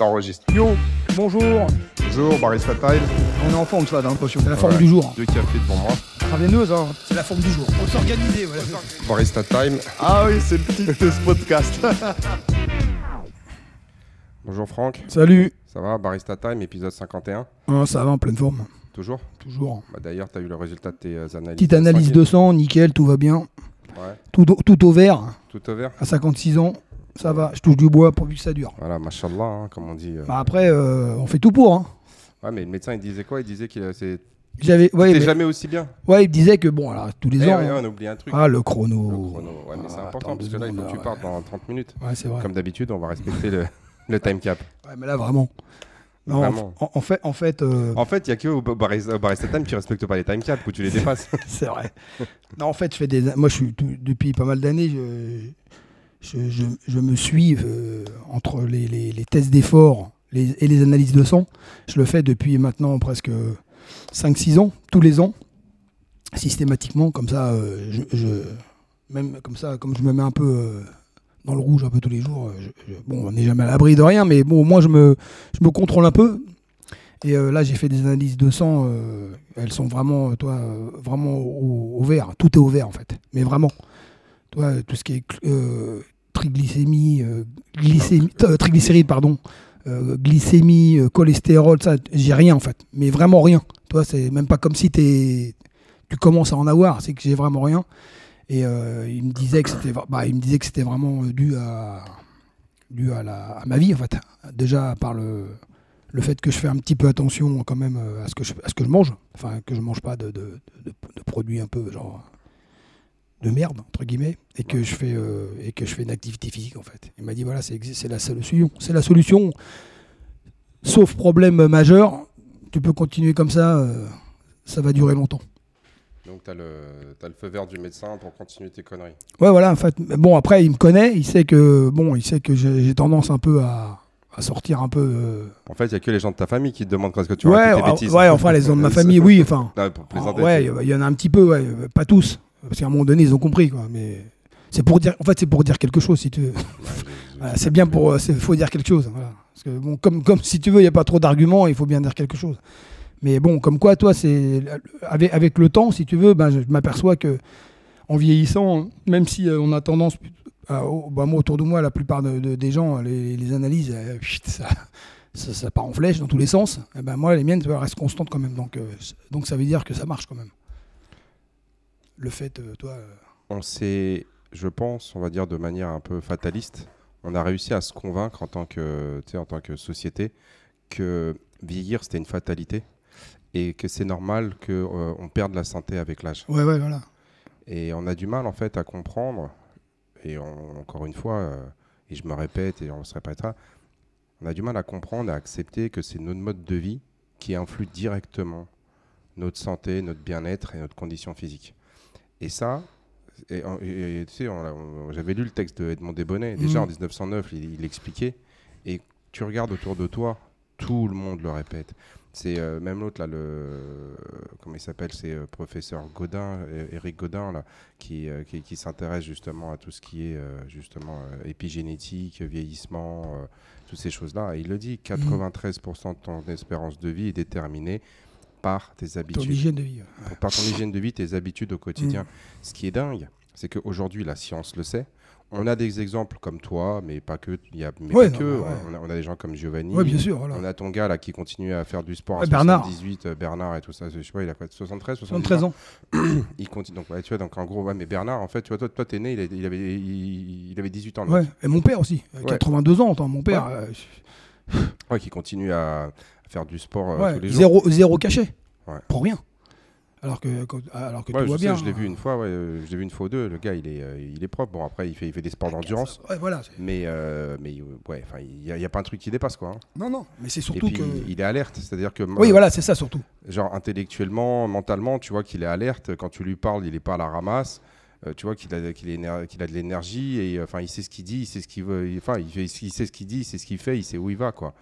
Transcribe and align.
Ça 0.00 0.06
enregistre. 0.06 0.46
Yo, 0.54 0.68
bonjour. 1.14 1.42
Bonjour, 2.06 2.38
Barista 2.38 2.74
Time. 2.74 3.02
On 3.46 3.50
est 3.50 3.54
en 3.54 3.66
forme, 3.66 3.86
ça, 3.86 4.00
dans 4.00 4.08
l'impression. 4.08 4.40
C'est 4.42 4.48
la 4.48 4.54
Ouais. 4.54 4.58
forme 4.62 4.78
du 4.78 4.88
jour. 4.88 5.12
Deux 5.14 5.26
cafés 5.26 5.58
devant 5.58 5.76
moi. 5.76 5.90
Travailleuse, 6.20 6.72
hein. 6.72 6.86
C'est 7.04 7.12
la 7.12 7.22
forme 7.22 7.40
du 7.40 7.50
jour. 7.50 7.66
Faut 7.66 7.86
s'organiser, 7.86 8.46
voilà. 8.46 8.62
Barista 9.06 9.42
Time. 9.42 9.76
Ah 10.00 10.24
oui, 10.26 10.40
c'est 10.40 10.56
le 10.56 10.64
titre 10.64 11.04
de 11.04 11.10
ce 11.10 11.20
podcast. 11.20 11.86
Bonjour 14.46 14.66
Franck. 14.66 15.04
Salut. 15.08 15.52
Ça 15.66 15.82
va 15.82 15.98
Barista 15.98 16.34
Time, 16.34 16.62
épisode 16.62 16.92
51. 16.92 17.46
Ah, 17.68 17.84
ça 17.84 18.02
va, 18.02 18.12
en 18.12 18.16
pleine 18.16 18.38
forme. 18.38 18.64
Toujours? 18.94 19.20
Toujours. 19.38 19.82
bah, 19.92 19.98
D'ailleurs, 20.02 20.30
tu 20.32 20.38
as 20.38 20.40
eu 20.40 20.48
le 20.48 20.56
résultat 20.56 20.92
de 20.92 20.96
tes 20.96 21.14
euh, 21.14 21.26
analyses. 21.34 21.56
Petite 21.56 21.74
analyse 21.74 22.10
de 22.10 22.24
sang, 22.24 22.54
nickel, 22.54 22.94
tout 22.94 23.04
va 23.04 23.18
bien. 23.18 23.36
Ouais, 23.98 24.14
Tout, 24.32 24.50
au- 24.50 24.62
tout 24.62 24.82
au 24.86 24.92
vert, 24.92 25.20
tout 25.50 25.68
au 25.68 25.74
vert? 25.74 25.90
à 26.00 26.06
56 26.06 26.56
ans. 26.56 26.72
Ça 27.16 27.32
va, 27.32 27.50
je 27.54 27.60
touche 27.60 27.76
du 27.76 27.88
bois 27.88 28.12
pourvu 28.12 28.34
que 28.36 28.40
ça 28.40 28.52
dure. 28.52 28.72
Voilà, 28.78 28.98
mashallah, 28.98 29.42
hein, 29.44 29.68
comme 29.70 29.88
on 29.88 29.94
dit. 29.94 30.14
euh. 30.16 30.24
Bah 30.26 30.38
après, 30.38 30.68
euh, 30.70 31.16
on 31.16 31.26
fait 31.26 31.38
tout 31.38 31.50
pour. 31.52 31.74
Hein. 31.74 31.86
Ouais, 32.42 32.50
mais 32.52 32.64
le 32.64 32.70
médecin, 32.70 32.94
il 32.94 33.00
disait 33.00 33.24
quoi? 33.24 33.40
Il 33.40 33.44
disait 33.46 33.68
que 33.68 33.92
c'est 33.92 34.18
J'avais, 34.58 34.94
ouais, 34.94 35.12
mais- 35.12 35.20
jamais 35.20 35.44
aussi 35.44 35.68
bien. 35.68 35.88
ouais, 36.06 36.24
il 36.24 36.28
me 36.28 36.32
disait 36.32 36.56
que 36.58 36.68
bon, 36.68 36.90
alors, 36.90 37.08
tous 37.20 37.28
les 37.30 37.42
Eh 37.42 37.52
ans. 37.52 37.58
ouais, 37.58 37.66
hein. 37.68 37.76
on 37.80 37.84
a 37.84 37.88
oublié 37.88 38.08
un 38.08 38.16
truc. 38.16 38.32
Ah, 38.36 38.48
le 38.48 38.62
chrono. 38.62 39.10
Le 39.10 39.16
chrono. 39.16 39.50
Ouais, 39.68 39.76
mais 39.76 39.88
c'est 39.88 39.96
Ah, 39.98 40.08
important 40.08 40.36
parce 40.36 40.48
que 40.48 40.56
là, 40.56 40.66
il 40.68 40.74
faut 40.76 40.82
que 40.82 40.90
tu 40.90 40.98
partes 40.98 41.22
dans 41.22 41.40
30 41.42 41.68
minutes. 41.68 41.94
Ouais, 42.00 42.14
c'est 42.14 42.28
vrai. 42.28 42.40
Comme 42.42 42.52
d'habitude, 42.52 42.90
on 42.90 42.98
va 42.98 43.08
respecter 43.08 43.50
le, 43.50 43.64
le 44.08 44.20
time 44.20 44.38
cap. 44.40 44.58
Ouais, 44.86 44.94
mais 44.96 45.06
là, 45.06 45.16
vraiment. 45.16 45.48
Non, 46.26 46.38
Vraiment. 46.40 46.74
En, 46.78 46.90
en 46.94 47.00
fait, 47.00 47.18
en 47.24 47.32
fait 47.32 47.62
euh, 47.62 47.92
En 47.96 48.04
fait, 48.04 48.28
il 48.28 48.30
n'y 48.30 48.34
a 48.34 48.36
que 48.36 48.48
au 48.48 48.60
Barista, 48.62 49.18
Barista 49.18 49.48
Time 49.48 49.64
qui 49.64 49.74
respecte 49.74 50.04
pas 50.06 50.16
les 50.16 50.22
time 50.24 50.42
caps, 50.42 50.64
où 50.66 50.70
tu 50.70 50.82
les 50.82 50.90
dépasses. 50.90 51.28
C'est 51.46 51.66
vrai. 51.66 51.90
non, 52.58 52.66
en 52.66 52.72
fait, 52.72 52.92
je 52.92 52.98
fais 52.98 53.06
des. 53.06 53.22
Moi, 53.36 53.48
je 53.48 53.54
suis 53.54 53.72
tout- 53.72 53.96
depuis 54.00 54.32
pas 54.32 54.44
mal 54.44 54.60
d'années, 54.60 54.88
je, 54.90 55.48
je, 56.22 57.00
me 57.00 57.16
suis 57.16 57.56
euh, 57.56 58.04
entre 58.30 58.62
les, 58.62 59.24
tests 59.30 59.50
d'effort 59.50 60.10
et 60.32 60.66
les 60.66 60.82
analyses 60.82 61.12
de 61.12 61.24
sang. 61.24 61.46
Je 61.88 61.98
le 61.98 62.04
fais 62.04 62.22
depuis 62.22 62.58
maintenant 62.58 62.98
presque 62.98 63.30
5-6 64.12 64.58
ans, 64.58 64.72
tous 64.92 65.00
les 65.00 65.20
ans, 65.20 65.34
systématiquement. 66.34 67.10
Comme 67.10 67.28
ça, 67.28 67.52
euh, 67.52 68.04
je, 68.12 68.26
même 69.08 69.40
comme 69.42 69.56
ça, 69.56 69.76
comme 69.78 69.96
je 69.96 70.02
me 70.02 70.12
mets 70.12 70.22
un 70.22 70.30
peu 70.30 70.44
euh, 70.44 70.80
dans 71.44 71.54
le 71.54 71.60
rouge 71.60 71.84
un 71.84 71.90
peu 71.90 72.00
tous 72.00 72.10
les 72.10 72.20
jours. 72.20 72.52
bon, 73.06 73.28
on 73.28 73.32
n'est 73.32 73.44
jamais 73.44 73.64
à 73.64 73.66
l'abri 73.66 73.94
de 73.96 74.02
rien, 74.02 74.24
mais 74.24 74.44
bon, 74.44 74.60
au 74.60 74.64
moins 74.64 74.80
je 74.80 74.88
me, 74.88 75.16
je 75.58 75.64
me 75.64 75.70
contrôle 75.70 76.04
un 76.04 76.12
peu. 76.12 76.44
Et 77.22 77.34
là, 77.34 77.62
j'ai 77.62 77.74
fait 77.74 77.90
des 77.90 78.00
analyses 78.00 78.38
de 78.38 78.50
sang. 78.50 78.90
elles 79.54 79.72
sont 79.72 79.86
vraiment, 79.86 80.34
toi, 80.36 80.58
vraiment 81.04 81.36
au, 81.36 82.02
vert. 82.02 82.30
Tout 82.38 82.48
est 82.48 82.56
au 82.58 82.68
vert 82.68 82.88
en 82.88 82.92
fait. 82.92 83.18
Mais 83.34 83.42
vraiment, 83.42 83.70
toi, 84.50 84.72
tout 84.86 84.96
ce 84.96 85.04
qui 85.04 85.22
triglycémie, 86.40 87.22
euh, 87.22 87.44
glycémie, 87.76 88.30
euh, 88.42 88.56
triglycérides, 88.56 89.06
pardon, 89.06 89.38
euh, 89.86 90.16
glycémie, 90.16 90.98
cholestérol, 91.12 91.82
ça, 91.82 91.96
j'ai 92.12 92.34
rien 92.34 92.54
en 92.54 92.60
fait. 92.60 92.76
Mais 92.94 93.10
vraiment 93.10 93.42
rien. 93.42 93.62
Toi, 93.88 94.04
c'est 94.04 94.30
même 94.30 94.46
pas 94.46 94.56
comme 94.58 94.74
si 94.74 94.90
tu 94.90 96.16
commences 96.18 96.52
à 96.52 96.56
en 96.56 96.66
avoir. 96.66 97.00
C'est 97.02 97.12
que 97.14 97.22
j'ai 97.22 97.34
vraiment 97.34 97.60
rien. 97.62 97.84
Et 98.48 98.60
il 98.60 99.22
me 99.24 99.32
disait 99.32 99.62
que 99.62 99.70
c'était, 99.70 99.92
bah, 99.92 100.24
vraiment 100.84 101.22
dû 101.24 101.54
à, 101.56 102.04
dû 102.90 103.12
à, 103.12 103.22
la, 103.22 103.58
à 103.62 103.66
ma 103.66 103.76
vie 103.78 103.94
en 103.94 103.96
fait. 103.98 104.16
Déjà 104.52 104.94
par 104.98 105.14
le 105.14 105.46
le 106.12 106.22
fait 106.22 106.40
que 106.40 106.50
je 106.50 106.58
fais 106.58 106.66
un 106.66 106.74
petit 106.76 106.96
peu 106.96 107.06
attention 107.06 107.62
quand 107.62 107.76
même 107.76 107.96
à 108.24 108.26
ce 108.26 108.34
que 108.34 108.42
je, 108.42 108.52
à 108.64 108.68
ce 108.68 108.74
que 108.74 108.82
je 108.82 108.88
mange, 108.88 109.12
enfin 109.36 109.60
que 109.64 109.76
je 109.76 109.80
mange 109.80 110.00
pas 110.00 110.16
de, 110.16 110.32
de- 110.32 110.58
de 110.84 111.22
produits 111.24 111.60
un 111.60 111.68
peu 111.68 111.88
genre 111.92 112.24
de 113.42 113.50
merde 113.50 113.78
entre 113.80 114.04
guillemets, 114.04 114.36
et 114.56 114.64
que 114.64 114.82
je 114.82 114.94
fais 114.94 115.12
euh, 115.14 115.46
et 115.62 115.72
que 115.72 115.86
je 115.86 115.94
fais 115.94 116.02
une 116.02 116.10
activité 116.10 116.50
physique 116.50 116.76
en 116.76 116.82
fait. 116.82 117.10
Il 117.18 117.24
m'a 117.24 117.34
dit 117.34 117.42
voilà 117.44 117.62
c'est 117.62 118.08
la 118.08 118.18
solution, 118.18 118.70
c'est 118.78 118.92
la 118.92 119.02
solution. 119.02 119.52
Sauf 120.82 121.14
problème 121.14 121.66
majeur, 121.66 122.26
tu 122.72 122.80
peux 122.80 122.92
continuer 122.92 123.34
comme 123.34 123.50
ça, 123.50 123.78
euh, 123.78 124.06
ça 124.64 124.80
va 124.80 124.92
durer 124.92 125.14
longtemps. 125.14 125.40
Donc, 126.26 126.44
tu 126.44 126.50
as, 126.50 126.54
le 126.54 127.34
feu 127.38 127.48
vert 127.48 127.66
du 127.66 127.78
médecin 127.78 128.16
pour 128.18 128.32
continuer 128.34 128.70
tes 128.70 128.82
conneries. 128.82 129.12
Ouais 129.40 129.50
voilà 129.50 129.72
en 129.72 129.76
fait. 129.76 129.94
Bon 129.98 130.36
après 130.36 130.64
il 130.64 130.70
me 130.70 130.76
connaît, 130.76 131.12
il 131.16 131.24
sait 131.24 131.44
que 131.44 131.90
bon 131.90 132.14
il 132.14 132.22
sait 132.22 132.40
que 132.40 132.54
j'ai 132.54 132.94
tendance 132.94 133.30
un 133.30 133.38
peu 133.38 133.60
à, 133.62 134.00
à 134.34 134.42
sortir 134.42 134.80
un 134.80 134.88
peu. 134.88 135.00
euh, 135.00 135.46
En 135.68 135.74
fait, 135.74 135.86
il 135.86 135.90
n'y 135.90 135.96
a 135.96 136.00
que 136.00 136.10
les 136.10 136.20
gens 136.20 136.30
de 136.30 136.36
ta 136.36 136.46
famille 136.46 136.72
qui 136.72 136.84
te 136.86 136.90
demandent 136.90 137.12
quand 137.12 137.20
est-ce 137.22 137.28
que 137.28 137.34
tu 137.34 137.48
ouais, 137.48 137.74
tes 137.74 137.80
ah, 137.84 137.90
bêtises. 137.90 138.14
ouais 138.14 138.28
enfin 138.28 138.52
les 138.52 138.60
gens 138.62 138.76
de 138.76 138.80
ma 138.82 138.90
famille 139.00 139.18
oui 139.18 139.40
enfin. 139.42 139.72
Ah, 139.76 139.88
ouais, 140.38 140.70
il 140.82 140.88
y 140.88 140.94
en 140.94 141.00
a 141.02 141.06
un 141.06 141.12
petit 141.14 141.28
peu, 141.30 141.42
ouais, 141.42 141.64
pas 141.94 142.04
tous. 142.04 142.38
Parce 142.68 142.78
qu'à 142.78 142.86
un 142.86 142.90
moment 142.90 143.04
donné, 143.04 143.22
ils 143.22 143.34
ont 143.34 143.38
compris, 143.38 143.70
quoi. 143.70 143.86
Mais 143.90 144.24
c'est 144.70 144.82
pour 144.82 145.00
dire, 145.00 145.14
en 145.20 145.24
fait, 145.24 145.38
c'est 145.40 145.46
pour 145.46 145.64
dire 145.64 145.78
quelque 145.78 146.00
chose, 146.00 146.20
si 146.20 146.30
tu 146.30 146.40
veux. 146.42 146.52
Voilà, 147.38 147.56
c'est 147.56 147.70
bien 147.70 147.86
pour, 147.86 148.14
il 148.16 148.34
faut 148.34 148.54
dire 148.54 148.68
quelque 148.68 148.86
chose. 148.86 149.08
voilà. 149.10 149.32
Parce 149.54 149.62
que 149.62 149.70
bon, 149.70 149.96
comme, 149.96 150.22
comme 150.22 150.40
si 150.42 150.60
tu 150.60 150.70
veux, 150.70 150.80
il 150.80 150.84
n'y 150.84 150.88
a 150.88 150.92
pas 150.92 151.04
trop 151.04 151.18
d'arguments, 151.18 151.66
il 151.66 151.74
faut 151.74 151.86
bien 151.86 152.02
dire 152.02 152.14
quelque 152.14 152.36
chose. 152.36 152.58
Mais 153.22 153.40
bon, 153.40 153.60
comme 153.60 153.78
quoi, 153.78 153.96
toi, 153.96 154.12
c'est 154.12 154.62
avec, 155.02 155.32
avec 155.32 155.58
le 155.58 155.70
temps, 155.70 155.90
si 155.90 156.04
tu 156.04 156.16
veux, 156.16 156.34
ben, 156.34 156.50
je 156.50 156.60
m'aperçois 156.68 157.16
que 157.16 157.38
en 158.08 158.16
vieillissant, 158.18 158.90
même 159.08 159.26
si 159.26 159.48
euh, 159.48 159.58
on 159.58 159.72
a 159.72 159.80
tendance, 159.80 160.16
à- 160.68 160.84
au- 160.84 161.08
bah, 161.08 161.24
moi 161.24 161.38
autour 161.40 161.56
de 161.56 161.62
moi, 161.62 161.80
la 161.80 161.90
plupart 161.90 162.22
de- 162.22 162.38
de- 162.40 162.56
des 162.56 162.72
gens, 162.72 163.00
les, 163.00 163.36
les 163.38 163.52
analyses, 163.54 163.90
euh, 163.94 164.18
ça, 164.44 164.68
ça, 165.32 165.54
ça 165.54 165.70
part 165.70 165.86
en 165.86 165.92
flèche 165.94 166.18
dans 166.18 166.26
tous 166.26 166.36
les 166.38 166.46
sens. 166.46 166.78
Eh 166.98 167.00
ben, 167.00 167.16
moi, 167.16 167.34
les 167.36 167.44
miennes 167.44 167.62
vois, 167.62 167.78
restent 167.80 167.94
constantes 167.94 168.28
quand 168.28 168.38
même. 168.38 168.52
Donc, 168.54 168.76
euh, 168.76 168.84
donc 169.30 169.46
ça 169.46 169.56
veut 169.56 169.64
dire 169.64 169.82
que 169.84 169.94
ça 169.94 170.04
marche 170.04 170.26
quand 170.26 170.34
même. 170.36 170.50
Le 172.20 172.28
fait, 172.30 172.58
euh, 172.58 172.74
toi. 172.76 172.92
euh, 172.92 173.14
On 173.48 173.62
s'est, 173.62 174.26
je 174.52 174.68
pense, 174.68 175.16
on 175.16 175.20
va 175.20 175.30
dire 175.30 175.46
de 175.46 175.56
manière 175.56 175.88
un 175.88 176.00
peu 176.00 176.20
fataliste, 176.20 176.86
on 177.24 177.34
a 177.34 177.42
réussi 177.42 177.72
à 177.74 177.80
se 177.80 177.92
convaincre 177.92 178.42
en 178.42 178.46
tant 178.46 178.66
que, 178.66 179.22
en 179.34 179.44
tant 179.46 179.60
que 179.60 179.74
société 179.76 180.32
que 180.90 181.34
vieillir, 181.62 182.02
c'était 182.04 182.18
une 182.18 182.26
fatalité 182.26 182.84
et 183.54 183.72
que 183.74 183.88
c'est 183.88 184.04
normal 184.04 184.54
qu'on 184.64 185.16
on 185.18 185.28
perde 185.28 185.54
la 185.54 185.64
santé 185.64 185.98
avec 185.98 186.22
l'âge. 186.22 186.44
Ouais, 186.48 186.62
ouais, 186.62 186.78
voilà. 186.78 187.00
Et 187.66 187.92
on 187.94 188.06
a 188.06 188.14
du 188.14 188.26
mal 188.26 188.46
en 188.46 188.52
fait 188.52 188.76
à 188.76 188.84
comprendre, 188.84 189.50
et 190.22 190.36
on- 190.38 190.78
encore 190.78 191.06
une 191.06 191.14
fois, 191.14 191.38
euh, 191.38 191.66
et 192.10 192.14
je 192.14 192.26
me 192.26 192.34
répète 192.34 192.82
et 192.82 192.90
on 192.90 193.02
se 193.04 193.14
répétera, 193.14 193.54
on 194.42 194.46
a 194.46 194.52
du 194.54 194.62
mal 194.62 194.76
à 194.76 194.82
comprendre 194.82 195.30
et 195.30 195.32
à 195.32 195.36
accepter 195.36 195.88
que 195.90 196.02
c'est 196.02 196.18
notre 196.18 196.40
mode 196.40 196.64
de 196.64 196.76
vie 196.76 197.00
qui 197.38 197.54
influe 197.54 197.86
directement 197.86 198.68
notre 199.38 199.58
santé, 199.58 200.02
notre 200.02 200.20
bien-être 200.20 200.74
et 200.74 200.78
notre 200.78 200.94
condition 200.96 201.34
physique. 201.34 201.74
Et 202.40 202.48
ça, 202.48 202.82
et, 203.48 203.62
et- 203.82 204.26
j'avais 205.10 205.34
lu 205.34 205.44
le 205.44 205.50
texte 205.50 205.80
de 205.82 205.90
Edmond 205.90 206.12
Desbonnets, 206.12 206.56
déjà 206.56 206.78
Mhm. 206.80 206.84
en 206.84 206.86
1909, 206.88 207.52
il, 207.52 207.74
il 207.74 207.84
expliquait, 207.84 208.34
et 208.86 209.00
tu 209.32 209.44
regardes 209.44 209.72
autour 209.72 209.96
de 209.96 210.06
toi, 210.06 210.38
tout 210.76 211.08
le 211.08 211.14
monde 211.14 211.42
le 211.42 211.50
répète. 211.50 211.92
C'est 212.32 212.60
euh, 212.60 212.78
même 212.78 213.00
l'autre 213.00 213.20
là, 213.20 213.26
le 213.26 214.14
comment 214.62 214.76
il 214.76 214.80
s'appelle, 214.80 215.12
c'est 215.12 215.32
euh, 215.32 215.46
professeur 215.50 216.06
Godin, 216.14 216.60
euh, 216.68 216.86
Eric 216.92 217.16
Godin 217.16 217.50
là, 217.50 217.64
qui, 217.98 218.28
euh, 218.28 218.44
qui, 218.44 218.62
qui 218.62 218.76
s'intéresse 218.76 219.24
justement 219.24 219.72
à 219.72 219.76
tout 219.76 219.90
ce 219.90 220.00
qui 220.00 220.30
est 220.32 220.38
justement 220.68 221.22
épigénétique, 221.44 222.40
vieillissement, 222.42 223.46
toutes 223.88 223.98
ces 223.98 224.10
choses-là. 224.10 224.54
Et 224.56 224.60
il 224.60 224.68
le 224.68 224.78
dit, 224.78 225.00
93% 225.04 226.12
de 226.14 226.18
ton 226.22 226.40
espérance 226.46 226.98
de 227.00 227.08
vie 227.10 227.28
est 227.28 227.32
déterminée 227.32 228.00
par 228.60 228.94
tes 228.96 229.08
Ton 229.08 229.20
habitudes, 229.20 229.50
hygiène 229.50 229.74
de 229.74 229.82
vie. 229.82 230.00
ouais. 230.00 230.36
par 230.40 230.50
ton 230.50 230.62
hygiène 230.62 230.92
de 230.92 230.98
vie, 230.98 231.12
tes 231.12 231.34
habitudes 231.34 231.72
au 231.72 231.78
quotidien. 231.78 232.22
Mm. 232.22 232.26
Ce 232.62 232.72
qui 232.74 232.86
est 232.86 232.90
dingue, 232.92 233.28
c'est 233.54 233.68
qu'aujourd'hui 233.68 234.24
la 234.24 234.36
science 234.36 234.76
le 234.76 234.82
sait. 234.82 235.06
On 235.52 235.66
a 235.66 235.74
des 235.74 236.00
exemples 236.00 236.38
comme 236.40 236.60
toi, 236.60 237.02
mais 237.04 237.20
pas 237.20 237.36
que. 237.36 237.58
Il 237.72 237.80
y 237.80 237.84
a, 237.84 237.90
mais 237.98 238.14
Ouais, 238.14 238.26
pas 238.30 238.34
non, 238.34 238.38
que. 238.38 238.44
mais 238.44 238.60
ouais. 238.60 238.66
On, 238.88 238.94
a, 238.94 238.98
on 239.00 239.10
a 239.10 239.14
des 239.14 239.24
gens 239.24 239.34
comme 239.34 239.56
Giovanni. 239.56 239.92
Ouais, 239.96 240.04
bien 240.04 240.16
sûr, 240.16 240.38
voilà. 240.38 240.54
On 240.56 240.62
a 240.62 240.72
ton 240.74 240.90
gars 240.90 241.08
là 241.08 241.18
qui 241.18 241.32
continue 241.32 241.72
à 241.74 241.84
faire 241.84 242.04
du 242.04 242.14
sport 242.14 242.40
à 242.40 242.46
Bernard. 242.46 242.84
78, 242.84 243.26
euh, 243.26 243.34
Bernard 243.34 243.74
et 243.74 243.80
tout 243.80 243.90
ça. 243.92 244.08
Je 244.08 244.22
sais 244.22 244.30
pas, 244.30 244.44
il 244.44 244.48
a 244.48 244.54
quoi 244.54 244.68
73, 244.70 245.18
70 245.18 245.44
73 245.48 245.64
ans. 245.64 245.74
Il 246.58 246.68
continue. 246.68 246.94
Donc, 246.98 247.06
tu 247.24 247.28
vois, 247.30 247.38
donc 247.38 247.58
en 247.58 247.64
gros, 247.64 247.82
mais 247.92 248.06
Bernard, 248.06 248.40
en 248.40 248.46
fait, 248.46 248.62
tu 248.62 248.68
vois, 248.68 248.78
toi, 248.78 248.88
toi 248.88 249.04
t'es 249.04 249.18
né, 249.18 249.32
il, 249.32 249.66
avait, 249.66 249.98
il, 249.98 250.70
il 250.70 250.78
avait 250.78 250.88
18 250.88 251.18
ans. 251.18 251.26
Ouais. 251.26 251.42
Et 251.64 251.66
mon 251.66 251.80
père 251.80 251.98
aussi. 251.98 252.22
euh, 252.36 252.42
Ouais. 252.42 252.50
82 252.50 253.00
ans, 253.00 253.12
attends, 253.12 253.26
mon 253.26 253.42
père. 253.42 253.66
Ouais. 253.66 253.72
euh, 254.74 254.84
Ouais, 255.10 255.18
qui 255.18 255.30
continue 255.30 255.72
à 255.72 256.12
faire 256.50 256.66
du 256.66 256.78
sport 256.78 257.10
euh, 257.12 257.18
ouais, 257.18 257.34
tous 257.36 257.40
les 257.40 257.48
jours. 257.48 257.56
zéro, 257.58 257.82
zéro 257.90 258.18
cachet. 258.18 258.54
Ouais. 258.86 258.98
Pour 259.08 259.22
rien. 259.22 259.38
Alors 260.22 260.38
que, 260.38 260.48
alors 260.92 261.24
que 261.24 261.32
Ouais, 261.32 261.46
va 261.46 261.56
sais, 261.56 261.64
bien. 261.64 261.74
je 261.76 261.82
l'ai 261.84 261.92
vu 261.92 262.04
une 262.04 262.16
fois, 262.16 262.36
ouais, 262.36 262.46
euh, 262.46 262.84
je 262.84 262.90
l'ai 262.90 262.98
vu 262.98 263.02
une 263.04 263.08
fois 263.10 263.24
ou 263.24 263.28
deux. 263.30 263.48
Le 263.48 263.56
gars, 263.56 263.72
il 263.72 263.86
est, 263.88 264.02
euh, 264.02 264.20
il 264.20 264.44
est 264.44 264.48
propre. 264.48 264.70
Bon, 264.70 264.84
après, 264.84 265.08
il 265.08 265.14
fait, 265.14 265.26
il 265.26 265.32
fait 265.32 265.40
des 265.40 265.48
sports 265.48 265.70
d'endurance. 265.70 266.20
Ouais, 266.28 266.36
voilà. 266.36 266.60
Mais, 266.78 267.04
euh, 267.06 267.56
mais 267.58 267.74
ouais, 268.06 268.22
enfin, 268.26 268.38
il 268.40 268.74
n'y 268.74 268.84
a, 268.84 268.88
pas 268.90 268.98
un 268.98 269.02
truc 269.02 269.18
qui 269.18 269.30
dépasse, 269.30 269.56
quoi. 269.56 269.70
hein. 269.70 269.80
Non, 269.96 270.10
non. 270.10 270.26
Mais 270.42 270.50
c'est 270.50 270.60
Et 270.60 270.62
surtout 270.62 270.88
puis, 270.88 270.96
que. 270.96 271.02
il 271.26 271.40
est 271.40 271.44
alerte. 271.44 271.76
C'est-à-dire 271.76 272.12
que. 272.12 272.22
Oui, 272.24 272.48
euh, 272.48 272.50
voilà, 272.50 272.68
c'est 272.68 272.82
ça 272.82 272.94
surtout. 272.94 273.22
genre 273.48 273.72
intellectuellement, 273.74 274.68
mentalement, 274.68 275.18
tu 275.18 275.32
vois 275.32 275.42
qu'il 275.42 275.62
est 275.62 275.66
alerte. 275.66 276.14
Quand 276.16 276.28
tu 276.28 276.44
lui 276.44 276.56
parles, 276.56 276.84
il 276.86 276.94
est 276.94 277.00
pas 277.00 277.14
à 277.14 277.18
la 277.18 277.26
ramasse. 277.28 277.80
Euh, 278.26 278.34
tu 278.36 278.44
vois 278.44 278.54
qu'il 278.54 278.74
a, 278.74 278.92
qu'il 278.92 279.06
qu'il 279.48 279.62
a 279.62 279.66
de 279.66 279.72
l'énergie 279.72 280.38
et 280.38 280.60
enfin, 280.62 280.82
il 280.82 280.88
sait 280.88 281.00
ce 281.00 281.08
qu'il 281.08 281.24
dit, 281.24 281.38
il 281.40 281.46
sait 281.46 281.62
ce 281.62 281.68
qu'il 281.68 281.84
veut. 281.84 282.06
Enfin, 282.18 282.38
il, 282.38 282.50
fait- 282.50 282.64
il 282.64 282.90
sait 282.92 283.06
ce 283.06 283.12
qu'il 283.12 283.26
dit, 283.26 283.38
il 283.38 283.44
sait 283.44 283.56
ce 283.56 283.64
qu'il 283.64 283.78
fait, 283.78 283.96
il 283.96 284.04
sait 284.04 284.18
où 284.18 284.28
il 284.28 284.36
va, 284.36 284.52
quoi. 284.52 284.74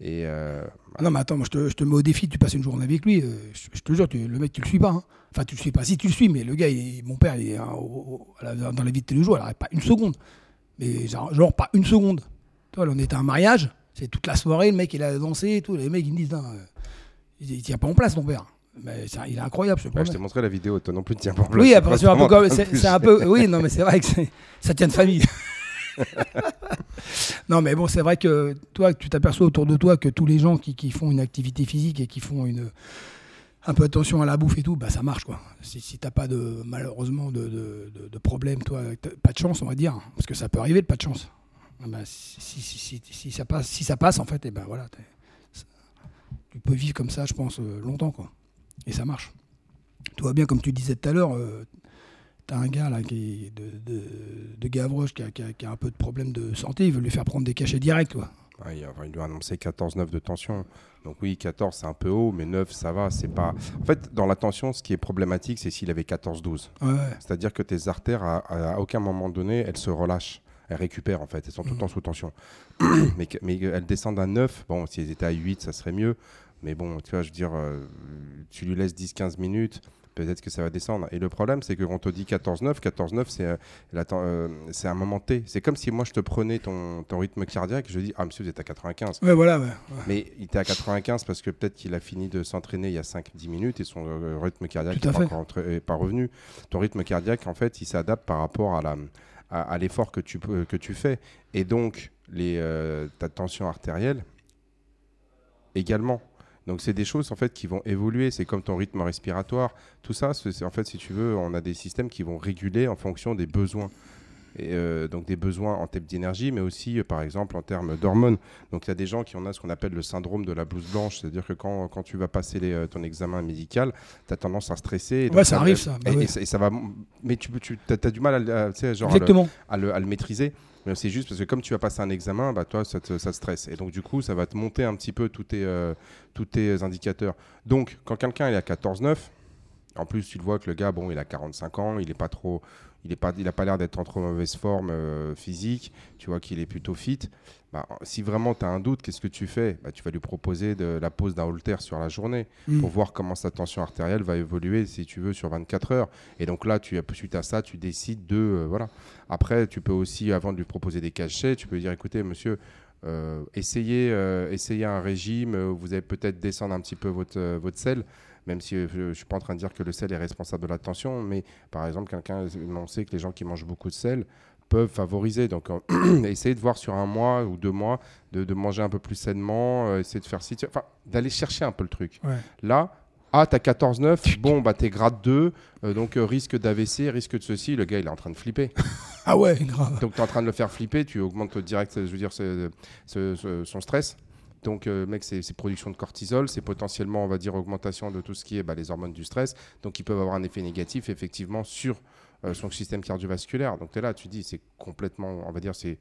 Et 0.00 0.24
euh, 0.26 0.64
Ah 0.96 1.02
non, 1.02 1.10
mais 1.10 1.20
attends, 1.20 1.36
moi, 1.36 1.44
je, 1.46 1.50
te, 1.50 1.68
je 1.68 1.74
te 1.74 1.84
mets 1.84 1.94
au 1.94 2.02
défi, 2.02 2.28
tu 2.28 2.36
passes 2.38 2.54
une 2.54 2.62
journée 2.62 2.84
avec 2.84 3.04
lui. 3.04 3.22
euh, 3.22 3.36
je, 3.52 3.68
je 3.72 3.80
te 3.80 3.92
jure, 3.92 4.08
tu- 4.08 4.26
le 4.26 4.38
mec, 4.38 4.52
tu 4.52 4.60
le 4.60 4.66
suis 4.66 4.78
pas. 4.78 4.90
hein. 4.90 5.02
Enfin, 5.32 5.44
tu 5.44 5.54
le 5.54 5.60
suis 5.60 5.72
pas. 5.72 5.84
Si 5.84 5.96
tu 5.96 6.08
le 6.08 6.12
suis, 6.12 6.28
mais 6.28 6.44
le 6.44 6.54
gars, 6.54 6.68
il- 6.68 7.02
mon 7.04 7.16
père, 7.16 7.36
il 7.36 7.48
est 7.50 7.56
hein, 7.56 7.68
au- 7.74 8.34
au- 8.42 8.72
dans 8.72 8.82
la 8.84 8.90
vie 8.90 9.00
de 9.00 9.06
tous 9.06 9.14
les 9.14 9.22
jours, 9.22 9.36
il 9.36 9.40
n'arrête 9.40 9.58
pas 9.58 9.68
une 9.72 9.80
seconde. 9.80 10.16
Mais 10.78 11.06
genre, 11.06 11.32
genre, 11.34 11.52
pas 11.52 11.70
une 11.72 11.84
seconde. 11.84 12.20
Tu 12.72 12.76
vois, 12.76 12.86
là, 12.86 12.92
on 12.94 12.98
était 12.98 13.14
à 13.14 13.20
un 13.20 13.22
mariage. 13.22 13.70
C'est 13.94 14.08
toute 14.08 14.26
la 14.26 14.34
soirée, 14.34 14.70
le 14.72 14.76
mec, 14.76 14.92
il 14.94 15.02
a 15.04 15.16
dansé 15.18 15.56
et 15.56 15.62
tout. 15.62 15.76
Les 15.76 15.88
mecs, 15.88 16.04
ils 16.06 16.12
me 16.12 16.16
disent, 16.18 16.32
non, 16.32 16.38
euh, 16.44 16.64
il, 17.40 17.52
il 17.52 17.62
tient 17.62 17.78
pas 17.78 17.86
en 17.86 17.94
place, 17.94 18.14
ton 18.16 18.24
père. 18.24 18.44
Mais 18.82 19.06
il 19.28 19.36
est 19.36 19.40
incroyable, 19.40 19.80
ce 19.80 19.86
Ouais, 19.86 20.04
je 20.04 20.10
t'ai 20.10 20.18
montré 20.18 20.42
la 20.42 20.48
vidéo, 20.48 20.80
toi 20.80 20.92
non 20.92 21.04
plus, 21.04 21.14
tiens 21.14 21.32
pas 21.32 21.42
en 21.42 21.46
place. 21.46 21.62
Oui, 21.62 21.68
C'est 21.70 21.74
après, 21.76 21.96
c'est 21.96 22.06
un 22.06 22.16
peu 22.16 22.24
vraiment- 22.24 22.26
comme. 22.28 22.48
C'est 22.50 22.76
c'est 22.76 22.88
un 22.88 22.98
peu. 22.98 23.24
Oui, 23.24 23.46
non, 23.46 23.60
mais 23.62 23.68
c'est 23.68 23.82
vrai 23.82 24.00
que 24.00 24.06
ça 24.60 24.74
tient 24.74 24.88
de 24.88 24.92
famille. 24.92 25.22
non, 27.48 27.62
mais 27.62 27.74
bon, 27.74 27.86
c'est 27.86 28.00
vrai 28.00 28.16
que 28.16 28.54
toi, 28.72 28.94
tu 28.94 29.08
t'aperçois 29.08 29.46
autour 29.46 29.66
de 29.66 29.76
toi 29.76 29.96
que 29.96 30.08
tous 30.08 30.26
les 30.26 30.38
gens 30.38 30.56
qui, 30.56 30.90
font 30.90 31.10
une 31.10 31.20
activité 31.20 31.64
physique 31.64 32.00
et 32.00 32.06
qui 32.06 32.20
font 32.20 32.46
un 33.66 33.74
peu 33.74 33.84
attention 33.84 34.22
à 34.22 34.26
la 34.26 34.36
bouffe 34.36 34.58
et 34.58 34.62
tout, 34.62 34.76
bah 34.76 34.90
ça 34.90 35.02
marche 35.02 35.24
quoi. 35.24 35.40
Si, 35.62 35.80
si 35.80 35.98
t'as 35.98 36.10
pas 36.10 36.28
de 36.28 36.62
malheureusement 36.64 37.30
de, 37.30 38.18
problème, 38.22 38.62
toi, 38.62 38.82
pas 39.22 39.32
de 39.32 39.38
chance, 39.38 39.62
on 39.62 39.66
va 39.66 39.74
dire, 39.74 39.98
parce 40.16 40.26
que 40.26 40.34
ça 40.34 40.48
peut 40.48 40.58
arriver 40.58 40.82
de 40.82 40.86
pas 40.86 40.96
de 40.96 41.02
chance. 41.02 41.30
Ah 41.82 41.86
bah, 41.88 41.98
si, 42.04 43.30
ça 43.30 43.44
passe, 43.44 43.66
si 43.66 43.84
ça 43.84 43.96
passe 43.96 44.18
en 44.18 44.24
fait, 44.24 44.46
et 44.46 44.50
ben 44.50 44.64
voilà, 44.66 44.86
tu 46.50 46.60
peux 46.60 46.74
vivre 46.74 46.94
comme 46.94 47.10
ça, 47.10 47.26
je 47.26 47.34
pense, 47.34 47.58
euh, 47.58 47.80
longtemps 47.80 48.12
quoi. 48.12 48.30
Et 48.86 48.92
ça 48.92 49.04
marche. 49.04 49.32
Tout 50.16 50.26
va 50.26 50.32
bien, 50.32 50.46
comme 50.46 50.60
tu 50.60 50.72
disais 50.72 50.94
tout 50.94 51.08
à 51.08 51.12
l'heure, 51.12 51.34
euh, 51.34 51.66
t'as 52.46 52.56
un 52.58 52.68
gars 52.68 52.90
là 52.90 53.02
qui 53.02 53.46
est 53.46 53.50
de, 53.56 53.70
de, 53.84 54.02
de 54.58 54.68
Gavroche 54.68 55.14
qui 55.14 55.22
a, 55.22 55.30
qui 55.30 55.42
a- 55.42 55.52
qui 55.52 55.66
a 55.66 55.70
un 55.70 55.76
peu 55.76 55.90
de 55.90 55.96
problème 55.96 56.32
de 56.32 56.54
santé, 56.54 56.86
il 56.86 56.92
veut 56.92 57.00
lui 57.00 57.10
faire 57.10 57.24
prendre 57.24 57.44
des 57.44 57.54
cachets 57.54 57.78
directs 57.80 58.12
quoi. 58.12 58.30
Ouais, 58.64 58.78
il, 59.04 59.10
doit 59.10 59.24
annoncer 59.24 59.56
14-9 59.56 60.10
de 60.10 60.18
tension. 60.20 60.64
Donc 61.04 61.16
oui, 61.22 61.36
14 61.36 61.74
c'est 61.74 61.86
un 61.86 61.92
peu 61.92 62.08
haut, 62.08 62.30
mais 62.30 62.44
9 62.46 62.70
ça 62.70 62.92
va. 62.92 63.10
C'est 63.10 63.26
pas. 63.28 63.52
En 63.80 63.84
fait, 63.84 64.14
dans 64.14 64.26
la 64.26 64.36
tension, 64.36 64.72
ce 64.72 64.80
qui 64.82 64.92
est 64.92 64.96
problématique, 64.96 65.58
c'est 65.58 65.70
s'il 65.72 65.90
avait 65.90 66.02
14-12. 66.02 66.70
Ouais, 66.80 66.92
ouais. 66.92 66.96
C'est-à-dire 67.18 67.52
que 67.52 67.62
tes 67.64 67.88
artères, 67.88 68.22
à, 68.22 68.36
à 68.74 68.78
aucun 68.78 69.00
moment 69.00 69.28
donné, 69.28 69.64
elles 69.66 69.76
se 69.76 69.90
relâchent. 69.90 70.40
Elles 70.68 70.76
récupèrent 70.76 71.20
en 71.20 71.26
fait. 71.26 71.42
Elles 71.46 71.52
sont 71.52 71.64
tout 71.64 71.74
le 71.74 71.78
temps 71.78 71.88
sous 71.88 72.00
tension. 72.00 72.32
mais, 73.18 73.28
mais 73.42 73.58
elles 73.58 73.84
descendent 73.86 74.20
à 74.20 74.26
9. 74.26 74.66
Bon, 74.68 74.86
si 74.86 75.00
elles 75.00 75.10
étaient 75.10 75.26
à 75.26 75.30
8, 75.30 75.60
ça 75.62 75.72
serait 75.72 75.92
mieux. 75.92 76.16
Mais 76.62 76.76
bon, 76.76 77.00
tu 77.00 77.10
vois, 77.10 77.22
je 77.22 77.28
veux 77.28 77.34
dire, 77.34 77.50
euh, 77.54 77.84
tu 78.50 78.64
lui 78.66 78.76
laisses 78.76 78.94
10-15 78.94 79.38
minutes. 79.40 79.82
Peut-être 80.14 80.40
que 80.40 80.48
ça 80.50 80.62
va 80.62 80.70
descendre. 80.70 81.08
Et 81.10 81.18
le 81.18 81.28
problème, 81.28 81.60
c'est 81.62 81.74
que 81.74 81.82
quand 81.82 81.94
on 81.94 81.98
te 81.98 82.08
dit 82.08 82.22
14-9, 82.24 82.80
14-9, 82.80 83.24
c'est 83.26 83.44
euh, 83.46 83.56
euh, 84.12 84.48
c'est 84.70 84.86
un 84.86 84.94
moment 84.94 85.18
T. 85.18 85.42
C'est 85.46 85.60
comme 85.60 85.74
si 85.74 85.90
moi, 85.90 86.04
je 86.04 86.12
te 86.12 86.20
prenais 86.20 86.60
ton, 86.60 87.02
ton 87.02 87.18
rythme 87.18 87.44
cardiaque. 87.46 87.86
Je 87.88 87.98
dis, 87.98 88.14
ah, 88.16 88.24
monsieur, 88.24 88.44
vous 88.44 88.50
êtes 88.50 88.60
à 88.60 88.64
95. 88.64 89.18
Ouais, 89.22 89.32
voilà, 89.34 89.58
ouais. 89.58 89.66
Mais 90.06 90.26
il 90.38 90.44
était 90.44 90.58
à 90.58 90.64
95 90.64 91.24
parce 91.24 91.42
que 91.42 91.50
peut-être 91.50 91.74
qu'il 91.74 91.94
a 91.94 92.00
fini 92.00 92.28
de 92.28 92.44
s'entraîner 92.44 92.88
il 92.88 92.94
y 92.94 92.98
a 92.98 93.02
5-10 93.02 93.48
minutes 93.48 93.80
et 93.80 93.84
son 93.84 94.04
euh, 94.06 94.38
rythme 94.40 94.68
cardiaque 94.68 95.04
n'est 95.04 95.80
pas, 95.80 95.94
revenu. 95.96 96.30
Ton 96.70 96.78
rythme 96.78 97.02
cardiaque, 97.02 97.46
en 97.48 97.54
fait, 97.54 97.80
il 97.80 97.86
s'adapte 97.86 98.24
par 98.24 98.38
rapport 98.38 98.76
à 98.76 98.82
la 98.82 98.96
à, 99.50 99.60
à 99.62 99.78
l'effort 99.78 100.10
que 100.12 100.20
tu, 100.20 100.38
peux- 100.38 100.64
que 100.64 100.76
tu 100.76 100.94
fais. 100.94 101.18
Et 101.52 101.64
donc, 101.64 102.12
les, 102.32 102.56
euh, 102.58 103.08
ta 103.18 103.28
tension 103.28 103.68
artérielle 103.68 104.24
également. 105.74 106.20
Donc, 106.66 106.80
c'est 106.80 106.94
des 106.94 107.04
choses 107.04 107.30
en 107.30 107.36
fait 107.36 107.52
qui 107.52 107.66
vont 107.66 107.82
évoluer. 107.84 108.30
C'est 108.30 108.44
comme 108.44 108.62
ton 108.62 108.76
rythme 108.76 109.00
respiratoire. 109.00 109.74
Tout 110.02 110.12
ça, 110.12 110.30
en 110.30 110.70
fait, 110.70 110.86
si 110.86 110.98
tu 110.98 111.12
veux, 111.12 111.36
on 111.36 111.54
a 111.54 111.60
des 111.60 111.74
systèmes 111.74 112.08
qui 112.08 112.22
vont 112.22 112.38
réguler 112.38 112.88
en 112.88 112.96
fonction 112.96 113.34
des 113.34 113.46
besoins. 113.46 113.90
Et, 114.56 114.72
euh, 114.72 115.08
donc 115.08 115.26
des 115.26 115.36
besoins 115.36 115.74
en 115.74 115.86
termes 115.88 116.04
d'énergie, 116.04 116.52
mais 116.52 116.60
aussi 116.60 116.98
euh, 117.00 117.04
par 117.04 117.22
exemple 117.22 117.56
en 117.56 117.62
termes 117.62 117.96
d'hormones. 117.96 118.36
Donc 118.70 118.86
il 118.86 118.88
y 118.88 118.92
a 118.92 118.94
des 118.94 119.06
gens 119.06 119.24
qui 119.24 119.36
ont 119.36 119.52
ce 119.52 119.60
qu'on 119.60 119.70
appelle 119.70 119.92
le 119.92 120.02
syndrome 120.02 120.44
de 120.44 120.52
la 120.52 120.64
blouse 120.64 120.86
blanche, 120.92 121.20
c'est-à-dire 121.20 121.44
que 121.44 121.54
quand, 121.54 121.88
quand 121.88 122.02
tu 122.04 122.16
vas 122.16 122.28
passer 122.28 122.60
les, 122.60 122.72
euh, 122.72 122.86
ton 122.86 123.02
examen 123.02 123.42
médical, 123.42 123.92
tu 124.28 124.32
as 124.34 124.36
tendance 124.36 124.70
à 124.70 124.76
stresser. 124.76 125.28
et 125.30 125.34
Ouais, 125.34 125.44
ça 125.44 125.56
arrive, 125.60 125.76
ça. 125.76 125.98
Bah 126.04 126.12
Et, 126.12 126.16
ouais. 126.16 126.24
et 126.24 126.26
ça, 126.28 126.40
et 126.40 126.46
ça 126.46 126.58
va, 126.58 126.70
mais 127.22 127.36
tu, 127.36 127.50
tu 127.60 127.78
as, 127.90 128.10
du 128.10 128.20
mal 128.20 128.34
à, 128.34 128.38
le- 128.38 128.52
à, 128.52 128.92
genre, 128.94 129.10
à 129.12 129.18
le- 129.18 129.24
à 129.68 129.76
le, 129.76 129.94
à 129.94 129.98
le 130.00 130.06
maîtriser. 130.06 130.52
Mais 130.86 130.94
c'est 130.94 131.08
juste 131.10 131.28
parce 131.30 131.40
que 131.40 131.44
comme 131.46 131.62
tu 131.62 131.72
vas 131.72 131.78
passer 131.78 132.02
un 132.02 132.10
examen, 132.10 132.52
bah 132.52 132.64
toi, 132.66 132.84
ça 132.84 133.00
te, 133.00 133.16
ça 133.18 133.30
te 133.30 133.36
stresse. 133.36 133.68
Et 133.68 133.74
donc, 133.76 133.90
du 133.90 134.02
coup, 134.02 134.20
ça 134.20 134.34
va 134.34 134.44
te 134.46 134.54
monter 134.56 134.84
un 134.84 134.94
petit 134.94 135.12
peu 135.12 135.30
tous 135.30 135.44
tes, 135.44 135.64
euh, 135.64 135.94
tous 136.34 136.44
tes 136.44 136.82
indicateurs. 136.82 137.34
Donc, 137.64 137.98
quand 138.04 138.16
quelqu'un 138.16 138.48
est 138.50 138.54
à 138.54 138.60
14,9, 138.60 139.16
en 139.96 140.06
plus, 140.06 140.26
tu 140.28 140.38
le 140.38 140.44
vois 140.44 140.58
que 140.58 140.68
le 140.68 140.74
gars, 140.74 140.92
bon, 140.92 141.10
il 141.10 141.18
a 141.18 141.24
45 141.24 141.78
ans, 141.78 141.98
il 141.98 142.10
est 142.10 142.14
pas 142.14 142.28
trop, 142.28 142.60
il 143.04 143.12
est 143.12 143.16
pas, 143.16 143.32
il 143.36 143.46
a 143.48 143.52
pas 143.52 143.64
l'air 143.64 143.76
d'être 143.78 143.98
en 143.98 144.04
trop 144.04 144.20
mauvaise 144.20 144.56
forme 144.56 144.90
euh, 144.90 145.34
physique. 145.34 145.92
Tu 146.18 146.30
vois 146.30 146.40
qu'il 146.40 146.58
est 146.58 146.66
plutôt 146.66 146.94
fit. 146.94 147.18
Bah, 147.72 147.86
si 148.02 148.22
vraiment 148.22 148.54
tu 148.54 148.64
as 148.64 148.68
un 148.68 148.78
doute, 148.80 149.02
qu'est-ce 149.02 149.20
que 149.20 149.26
tu 149.28 149.46
fais? 149.46 149.78
Bah, 149.82 149.90
Tu 149.92 150.02
vas 150.02 150.10
lui 150.10 150.20
proposer 150.20 150.74
de 150.74 150.98
la 151.02 151.10
pose 151.10 151.34
d'un 151.34 151.48
halter 151.48 151.76
sur 151.80 151.98
la 151.98 152.08
journée 152.08 152.46
Mm. 152.68 152.80
pour 152.80 152.88
voir 152.90 153.12
comment 153.12 153.34
sa 153.34 153.50
tension 153.50 153.82
artérielle 153.82 154.22
va 154.22 154.36
évoluer, 154.36 154.86
si 154.86 155.04
tu 155.04 155.20
veux, 155.20 155.32
sur 155.32 155.48
24 155.48 155.92
heures. 155.92 156.08
Et 156.38 156.46
donc 156.46 156.64
là, 156.64 156.78
tu, 156.78 156.98
suite 157.12 157.34
à 157.34 157.42
ça, 157.42 157.62
tu 157.62 157.76
décides 157.76 158.26
de. 158.26 158.36
euh, 158.36 158.66
voilà. 158.68 158.88
Après, 159.28 159.66
tu 159.66 159.80
peux 159.80 159.92
aussi, 159.92 160.32
avant 160.32 160.52
de 160.52 160.58
lui 160.58 160.64
proposer 160.64 161.00
des 161.00 161.10
cachets, 161.10 161.56
tu 161.56 161.66
peux 161.66 161.74
lui 161.74 161.82
dire 161.82 161.92
écoutez, 161.92 162.22
monsieur, 162.22 162.58
euh, 163.04 163.44
essayez, 163.54 164.08
essayez 164.50 164.84
un 164.86 165.00
régime, 165.00 165.56
vous 165.72 165.92
allez 165.92 166.00
peut-être 166.00 166.38
descendre 166.38 166.74
un 166.74 166.80
petit 166.80 166.96
peu 166.96 167.08
votre, 167.08 167.38
votre 167.58 167.78
sel. 167.78 168.04
Même 168.46 168.60
si 168.60 168.76
euh, 168.76 168.86
je 168.92 169.00
ne 169.00 169.12
suis 169.14 169.24
pas 169.24 169.36
en 169.36 169.40
train 169.40 169.54
de 169.54 169.58
dire 169.60 169.72
que 169.72 169.82
le 169.82 169.92
sel 169.92 170.12
est 170.12 170.16
responsable 170.18 170.64
de 170.64 170.68
la 170.68 170.78
tension, 170.78 171.22
mais 171.22 171.44
par 171.70 171.86
exemple, 171.86 172.10
quelqu'un, 172.10 172.46
on 172.76 172.86
sait 172.86 173.04
que 173.04 173.12
les 173.12 173.18
gens 173.18 173.32
qui 173.32 173.44
mangent 173.44 173.64
beaucoup 173.64 173.88
de 173.88 173.94
sel 173.94 174.26
peuvent 174.68 174.88
favoriser. 174.90 175.48
Donc, 175.48 175.68
essayez 176.24 176.54
de 176.54 176.60
voir 176.60 176.76
sur 176.76 176.94
un 176.94 177.06
mois 177.06 177.44
ou 177.44 177.56
deux 177.56 177.70
mois 177.70 178.00
de, 178.32 178.44
de 178.44 178.54
manger 178.54 178.82
un 178.82 178.88
peu 178.88 178.98
plus 178.98 179.14
sainement, 179.14 179.88
euh, 179.88 180.00
essayer 180.00 180.20
de 180.20 180.26
faire 180.26 180.42
ci, 180.42 180.56
enfin, 180.66 180.82
d'aller 181.06 181.30
chercher 181.30 181.64
un 181.64 181.72
peu 181.72 181.84
le 181.84 181.90
truc. 181.90 182.20
Ouais. 182.24 182.36
Là, 182.62 182.94
ah, 183.36 183.46
t'as 183.46 183.58
14,9, 183.58 184.38
bon, 184.38 184.60
bah 184.60 184.74
t'es 184.74 184.90
grade 184.90 185.16
2, 185.24 185.52
euh, 185.82 185.92
donc 185.94 186.16
euh, 186.16 186.24
risque 186.24 186.56
d'AVC, 186.56 187.10
risque 187.10 187.36
de 187.36 187.42
ceci, 187.42 187.74
le 187.74 187.84
gars 187.84 187.98
il 187.98 188.06
est 188.06 188.10
en 188.10 188.14
train 188.16 188.30
de 188.30 188.36
flipper. 188.36 188.70
Ah 189.26 189.38
ouais, 189.38 189.56
grave. 189.58 189.98
donc 190.00 190.12
tu 190.12 190.18
es 190.20 190.22
en 190.22 190.26
train 190.26 190.42
de 190.42 190.46
le 190.46 190.52
faire 190.52 190.70
flipper, 190.70 191.06
tu 191.06 191.18
augmentes 191.18 191.56
direct, 191.56 191.94
je 191.96 192.00
veux 192.10 192.18
dire, 192.18 192.30
ce- 192.30 192.70
ce- 193.06 193.34
ce- 193.34 193.64
son 193.64 193.80
stress. 193.80 194.18
Donc, 194.64 194.86
euh, 194.86 195.06
mec, 195.06 195.22
c'est 195.22 195.52
production 195.52 195.90
de 195.90 195.96
cortisol, 195.96 196.48
c'est 196.48 196.62
potentiellement, 196.62 197.22
on 197.24 197.28
va 197.28 197.38
dire, 197.38 197.54
augmentation 197.54 198.10
de 198.10 198.20
tout 198.20 198.34
ce 198.34 198.44
qui 198.44 198.58
est 198.58 198.62
bah, 198.62 198.74
les 198.74 198.90
hormones 198.90 199.12
du 199.12 199.22
stress. 199.24 199.54
Donc, 199.82 199.98
ils 199.98 200.02
peuvent 200.02 200.18
avoir 200.20 200.34
un 200.34 200.42
effet 200.42 200.62
négatif, 200.62 201.08
effectivement, 201.10 201.62
sur 201.62 202.00
euh, 202.44 202.54
son 202.54 202.70
système 202.70 203.02
cardiovasculaire. 203.02 203.76
Donc, 203.78 203.92
tu 203.92 203.98
es 203.98 204.02
là, 204.02 204.14
tu 204.14 204.26
dis, 204.26 204.42
c'est 204.42 204.60
complètement, 204.78 205.44
on 205.46 205.52
va 205.52 205.60
dire, 205.60 205.74
c'est. 205.74 205.98